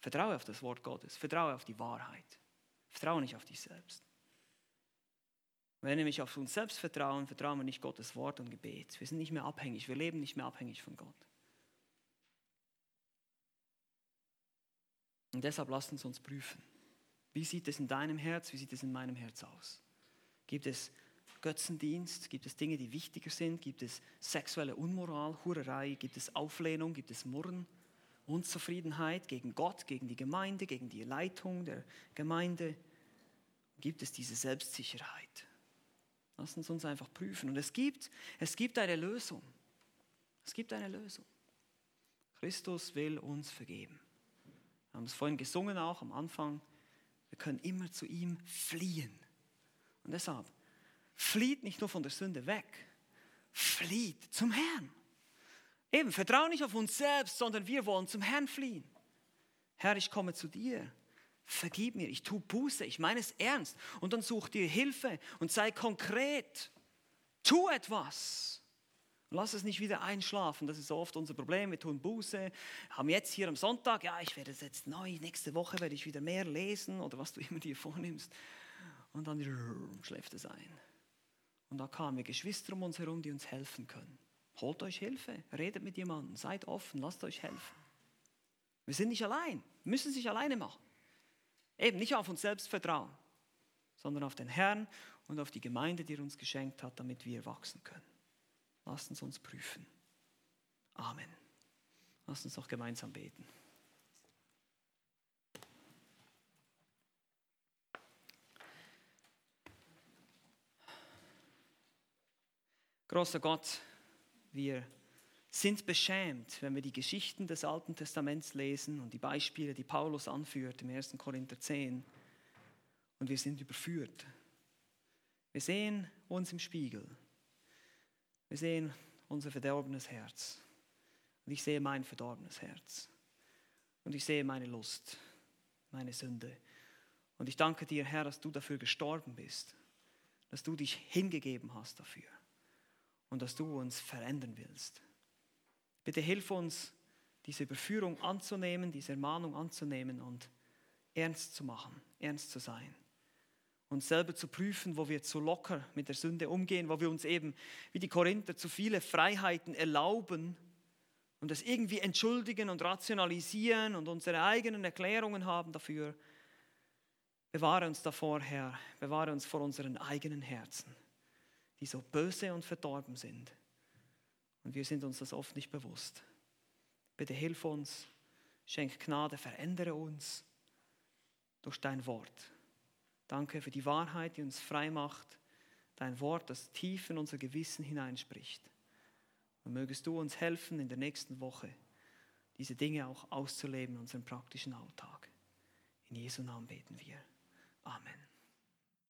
Vertraue 0.00 0.36
auf 0.36 0.44
das 0.44 0.62
Wort 0.62 0.82
Gottes. 0.82 1.16
Vertraue 1.16 1.54
auf 1.54 1.64
die 1.64 1.78
Wahrheit. 1.78 2.38
Vertraue 2.90 3.20
nicht 3.20 3.36
auf 3.36 3.44
dich 3.44 3.60
selbst. 3.60 4.02
Wenn 5.80 5.90
wir 5.90 5.96
nämlich 5.96 6.22
auf 6.22 6.34
uns 6.38 6.54
selbst 6.54 6.78
vertrauen, 6.78 7.26
vertrauen 7.26 7.58
wir 7.58 7.64
nicht 7.64 7.82
Gottes 7.82 8.16
Wort 8.16 8.40
und 8.40 8.50
Gebet. 8.50 8.98
Wir 8.98 9.06
sind 9.06 9.18
nicht 9.18 9.32
mehr 9.32 9.44
abhängig. 9.44 9.86
Wir 9.88 9.96
leben 9.96 10.20
nicht 10.20 10.36
mehr 10.36 10.46
abhängig 10.46 10.82
von 10.82 10.96
Gott. 10.96 11.28
Und 15.34 15.44
deshalb 15.44 15.68
lasst 15.68 15.92
uns 15.92 16.04
uns 16.06 16.20
prüfen. 16.20 16.62
Wie 17.34 17.44
sieht 17.44 17.68
es 17.68 17.80
in 17.80 17.88
deinem 17.88 18.16
Herz, 18.16 18.52
wie 18.52 18.56
sieht 18.56 18.72
es 18.72 18.82
in 18.82 18.92
meinem 18.92 19.16
Herz 19.16 19.42
aus? 19.42 19.82
Gibt 20.46 20.66
es 20.66 20.92
Götzendienst? 21.44 22.30
Gibt 22.30 22.46
es 22.46 22.56
Dinge, 22.56 22.78
die 22.78 22.90
wichtiger 22.90 23.28
sind? 23.28 23.60
Gibt 23.60 23.82
es 23.82 24.00
sexuelle 24.18 24.74
Unmoral, 24.74 25.36
Hurerei? 25.44 25.94
Gibt 25.94 26.16
es 26.16 26.34
Auflehnung? 26.34 26.94
Gibt 26.94 27.10
es 27.10 27.26
Murren? 27.26 27.66
Unzufriedenheit 28.24 29.28
gegen 29.28 29.54
Gott, 29.54 29.86
gegen 29.86 30.08
die 30.08 30.16
Gemeinde, 30.16 30.64
gegen 30.64 30.88
die 30.88 31.04
Leitung 31.04 31.66
der 31.66 31.84
Gemeinde? 32.14 32.74
Gibt 33.78 34.00
es 34.00 34.10
diese 34.10 34.34
Selbstsicherheit? 34.34 35.46
Lass 36.38 36.56
uns 36.56 36.70
uns 36.70 36.86
einfach 36.86 37.12
prüfen. 37.12 37.50
Und 37.50 37.58
es 37.58 37.74
gibt, 37.74 38.10
es 38.38 38.56
gibt 38.56 38.78
eine 38.78 38.96
Lösung. 38.96 39.42
Es 40.46 40.54
gibt 40.54 40.72
eine 40.72 40.88
Lösung. 40.88 41.26
Christus 42.36 42.94
will 42.94 43.18
uns 43.18 43.50
vergeben. 43.50 44.00
Wir 44.92 44.96
haben 44.96 45.04
es 45.04 45.12
vorhin 45.12 45.36
gesungen 45.36 45.76
auch 45.76 46.00
am 46.00 46.12
Anfang. 46.12 46.62
Wir 47.28 47.36
können 47.36 47.58
immer 47.58 47.92
zu 47.92 48.06
ihm 48.06 48.38
fliehen. 48.46 49.12
Und 50.04 50.12
deshalb, 50.12 50.46
flieht 51.16 51.62
nicht 51.62 51.80
nur 51.80 51.88
von 51.88 52.02
der 52.02 52.12
Sünde 52.12 52.46
weg, 52.46 52.66
flieht 53.52 54.32
zum 54.32 54.52
Herrn. 54.52 54.90
Eben, 55.92 56.10
vertraue 56.10 56.48
nicht 56.48 56.64
auf 56.64 56.74
uns 56.74 56.96
selbst, 56.96 57.38
sondern 57.38 57.66
wir 57.66 57.86
wollen 57.86 58.08
zum 58.08 58.20
Herrn 58.20 58.48
fliehen. 58.48 58.84
Herr, 59.76 59.96
ich 59.96 60.10
komme 60.10 60.34
zu 60.34 60.48
dir. 60.48 60.90
Vergib 61.46 61.94
mir, 61.94 62.08
ich 62.08 62.22
tue 62.22 62.40
Buße, 62.40 62.84
ich 62.84 62.98
meine 62.98 63.20
es 63.20 63.32
ernst. 63.32 63.76
Und 64.00 64.12
dann 64.12 64.22
such 64.22 64.48
dir 64.48 64.66
Hilfe 64.66 65.20
und 65.38 65.52
sei 65.52 65.70
konkret. 65.70 66.72
Tu 67.42 67.68
etwas. 67.68 68.62
Lass 69.30 69.52
es 69.52 69.62
nicht 69.62 69.80
wieder 69.80 70.00
einschlafen. 70.00 70.66
Das 70.66 70.78
ist 70.78 70.90
oft 70.90 71.16
unser 71.16 71.34
Problem. 71.34 71.70
Wir 71.70 71.78
tun 71.78 72.00
Buße, 72.00 72.50
haben 72.90 73.08
jetzt 73.08 73.32
hier 73.32 73.48
am 73.48 73.56
Sonntag, 73.56 74.04
ja, 74.04 74.18
ich 74.20 74.36
werde 74.36 74.52
es 74.52 74.60
jetzt 74.62 74.86
neu, 74.86 75.18
nächste 75.20 75.54
Woche 75.54 75.78
werde 75.80 75.94
ich 75.94 76.06
wieder 76.06 76.20
mehr 76.20 76.44
lesen 76.44 77.00
oder 77.00 77.18
was 77.18 77.32
du 77.32 77.40
immer 77.40 77.60
dir 77.60 77.76
vornimmst. 77.76 78.32
Und 79.12 79.26
dann 79.26 79.40
schläft 80.02 80.34
es 80.34 80.46
ein. 80.46 80.78
Und 81.74 81.78
da 81.78 81.88
kamen 81.88 82.16
wir 82.16 82.22
Geschwister 82.22 82.74
um 82.74 82.84
uns 82.84 83.00
herum, 83.00 83.20
die 83.20 83.32
uns 83.32 83.50
helfen 83.50 83.88
können. 83.88 84.16
Holt 84.60 84.80
euch 84.84 84.98
Hilfe, 84.98 85.42
redet 85.58 85.82
mit 85.82 85.96
jemandem, 85.96 86.36
seid 86.36 86.68
offen, 86.68 87.00
lasst 87.00 87.24
euch 87.24 87.42
helfen. 87.42 87.76
Wir 88.86 88.94
sind 88.94 89.08
nicht 89.08 89.24
allein, 89.24 89.60
müssen 89.82 90.10
es 90.10 90.14
nicht 90.14 90.30
alleine 90.30 90.56
machen. 90.56 90.80
Eben 91.76 91.98
nicht 91.98 92.14
auf 92.14 92.28
uns 92.28 92.42
selbst 92.42 92.68
vertrauen, 92.68 93.10
sondern 93.96 94.22
auf 94.22 94.36
den 94.36 94.46
Herrn 94.46 94.86
und 95.26 95.40
auf 95.40 95.50
die 95.50 95.60
Gemeinde, 95.60 96.04
die 96.04 96.14
er 96.14 96.20
uns 96.20 96.38
geschenkt 96.38 96.80
hat, 96.84 97.00
damit 97.00 97.24
wir 97.24 97.44
wachsen 97.44 97.82
können. 97.82 98.06
Lasst 98.84 99.10
uns 99.10 99.20
uns 99.20 99.40
prüfen. 99.40 99.84
Amen. 100.94 101.28
Lasst 102.28 102.44
uns 102.44 102.56
noch 102.56 102.68
gemeinsam 102.68 103.12
beten. 103.12 103.44
Großer 113.14 113.38
Gott, 113.38 113.78
wir 114.50 114.84
sind 115.48 115.86
beschämt, 115.86 116.60
wenn 116.60 116.74
wir 116.74 116.82
die 116.82 116.92
Geschichten 116.92 117.46
des 117.46 117.62
Alten 117.62 117.94
Testaments 117.94 118.54
lesen 118.54 118.98
und 118.98 119.12
die 119.14 119.20
Beispiele, 119.20 119.72
die 119.72 119.84
Paulus 119.84 120.26
anführt 120.26 120.82
im 120.82 120.90
1. 120.90 121.14
Korinther 121.16 121.56
10. 121.56 122.04
Und 123.20 123.28
wir 123.28 123.38
sind 123.38 123.60
überführt. 123.60 124.26
Wir 125.52 125.60
sehen 125.60 126.10
uns 126.28 126.50
im 126.50 126.58
Spiegel. 126.58 127.06
Wir 128.48 128.58
sehen 128.58 128.92
unser 129.28 129.52
verdorbenes 129.52 130.10
Herz. 130.10 130.60
Und 131.46 131.52
ich 131.52 131.62
sehe 131.62 131.78
mein 131.78 132.02
verdorbenes 132.02 132.60
Herz. 132.62 133.08
Und 134.02 134.16
ich 134.16 134.24
sehe 134.24 134.42
meine 134.42 134.66
Lust, 134.66 135.18
meine 135.92 136.12
Sünde. 136.12 136.56
Und 137.38 137.48
ich 137.48 137.54
danke 137.54 137.86
dir, 137.86 138.04
Herr, 138.04 138.24
dass 138.24 138.40
du 138.40 138.50
dafür 138.50 138.78
gestorben 138.78 139.36
bist, 139.36 139.76
dass 140.50 140.64
du 140.64 140.74
dich 140.74 140.94
hingegeben 141.10 141.74
hast 141.74 142.00
dafür 142.00 142.24
und 143.34 143.42
dass 143.42 143.56
du 143.56 143.80
uns 143.80 143.98
verändern 143.98 144.54
willst. 144.56 145.02
Bitte 146.04 146.20
hilf 146.20 146.52
uns, 146.52 146.92
diese 147.46 147.64
Überführung 147.64 148.20
anzunehmen, 148.22 148.92
diese 148.92 149.10
Ermahnung 149.10 149.56
anzunehmen 149.56 150.20
und 150.20 150.48
ernst 151.14 151.56
zu 151.56 151.64
machen, 151.64 152.00
ernst 152.20 152.52
zu 152.52 152.60
sein. 152.60 152.94
Uns 153.88 154.06
selber 154.06 154.36
zu 154.36 154.46
prüfen, 154.46 154.96
wo 154.96 155.08
wir 155.08 155.20
zu 155.20 155.40
locker 155.40 155.84
mit 155.96 156.06
der 156.06 156.14
Sünde 156.14 156.48
umgehen, 156.48 156.88
wo 156.88 157.00
wir 157.00 157.10
uns 157.10 157.24
eben 157.24 157.56
wie 157.90 157.98
die 157.98 158.08
Korinther 158.08 158.56
zu 158.56 158.68
viele 158.68 159.00
Freiheiten 159.00 159.74
erlauben 159.74 160.56
und 161.40 161.50
das 161.50 161.60
irgendwie 161.60 161.98
entschuldigen 161.98 162.70
und 162.70 162.82
rationalisieren 162.82 163.96
und 163.96 164.06
unsere 164.06 164.44
eigenen 164.44 164.84
Erklärungen 164.84 165.44
haben 165.44 165.72
dafür. 165.72 166.14
Bewahre 167.50 167.88
uns 167.88 168.00
davor, 168.00 168.40
Herr, 168.40 168.78
bewahre 169.00 169.32
uns 169.32 169.44
vor 169.44 169.60
unseren 169.60 169.96
eigenen 169.96 170.40
Herzen 170.40 170.94
die 171.80 171.86
so 171.86 172.00
böse 172.00 172.54
und 172.54 172.64
verdorben 172.64 173.16
sind. 173.16 173.52
Und 174.62 174.74
wir 174.74 174.84
sind 174.84 175.04
uns 175.04 175.18
das 175.18 175.32
oft 175.32 175.54
nicht 175.56 175.70
bewusst. 175.70 176.22
Bitte 177.16 177.34
hilf 177.34 177.64
uns, 177.64 178.06
schenk 178.66 178.98
Gnade, 179.00 179.36
verändere 179.36 179.94
uns 179.94 180.44
durch 181.62 181.80
dein 181.80 182.04
Wort. 182.06 182.50
Danke 183.28 183.60
für 183.60 183.70
die 183.70 183.84
Wahrheit, 183.84 184.36
die 184.36 184.42
uns 184.42 184.60
frei 184.60 184.90
macht, 184.90 185.38
dein 185.96 186.18
Wort, 186.20 186.50
das 186.50 186.70
tief 186.72 187.10
in 187.10 187.18
unser 187.18 187.38
Gewissen 187.38 187.84
hineinspricht. 187.84 188.62
Und 189.64 189.72
mögest 189.72 190.06
du 190.06 190.20
uns 190.20 190.36
helfen, 190.36 190.78
in 190.78 190.88
der 190.88 190.98
nächsten 190.98 191.40
Woche 191.40 191.74
diese 192.58 192.74
Dinge 192.74 193.06
auch 193.06 193.30
auszuleben 193.30 193.96
in 193.96 194.00
unserem 194.02 194.24
praktischen 194.24 194.72
Alltag. 194.74 195.30
In 196.10 196.16
Jesu 196.16 196.42
Namen 196.42 196.66
beten 196.66 196.98
wir. 197.00 197.18
Amen. 197.84 198.33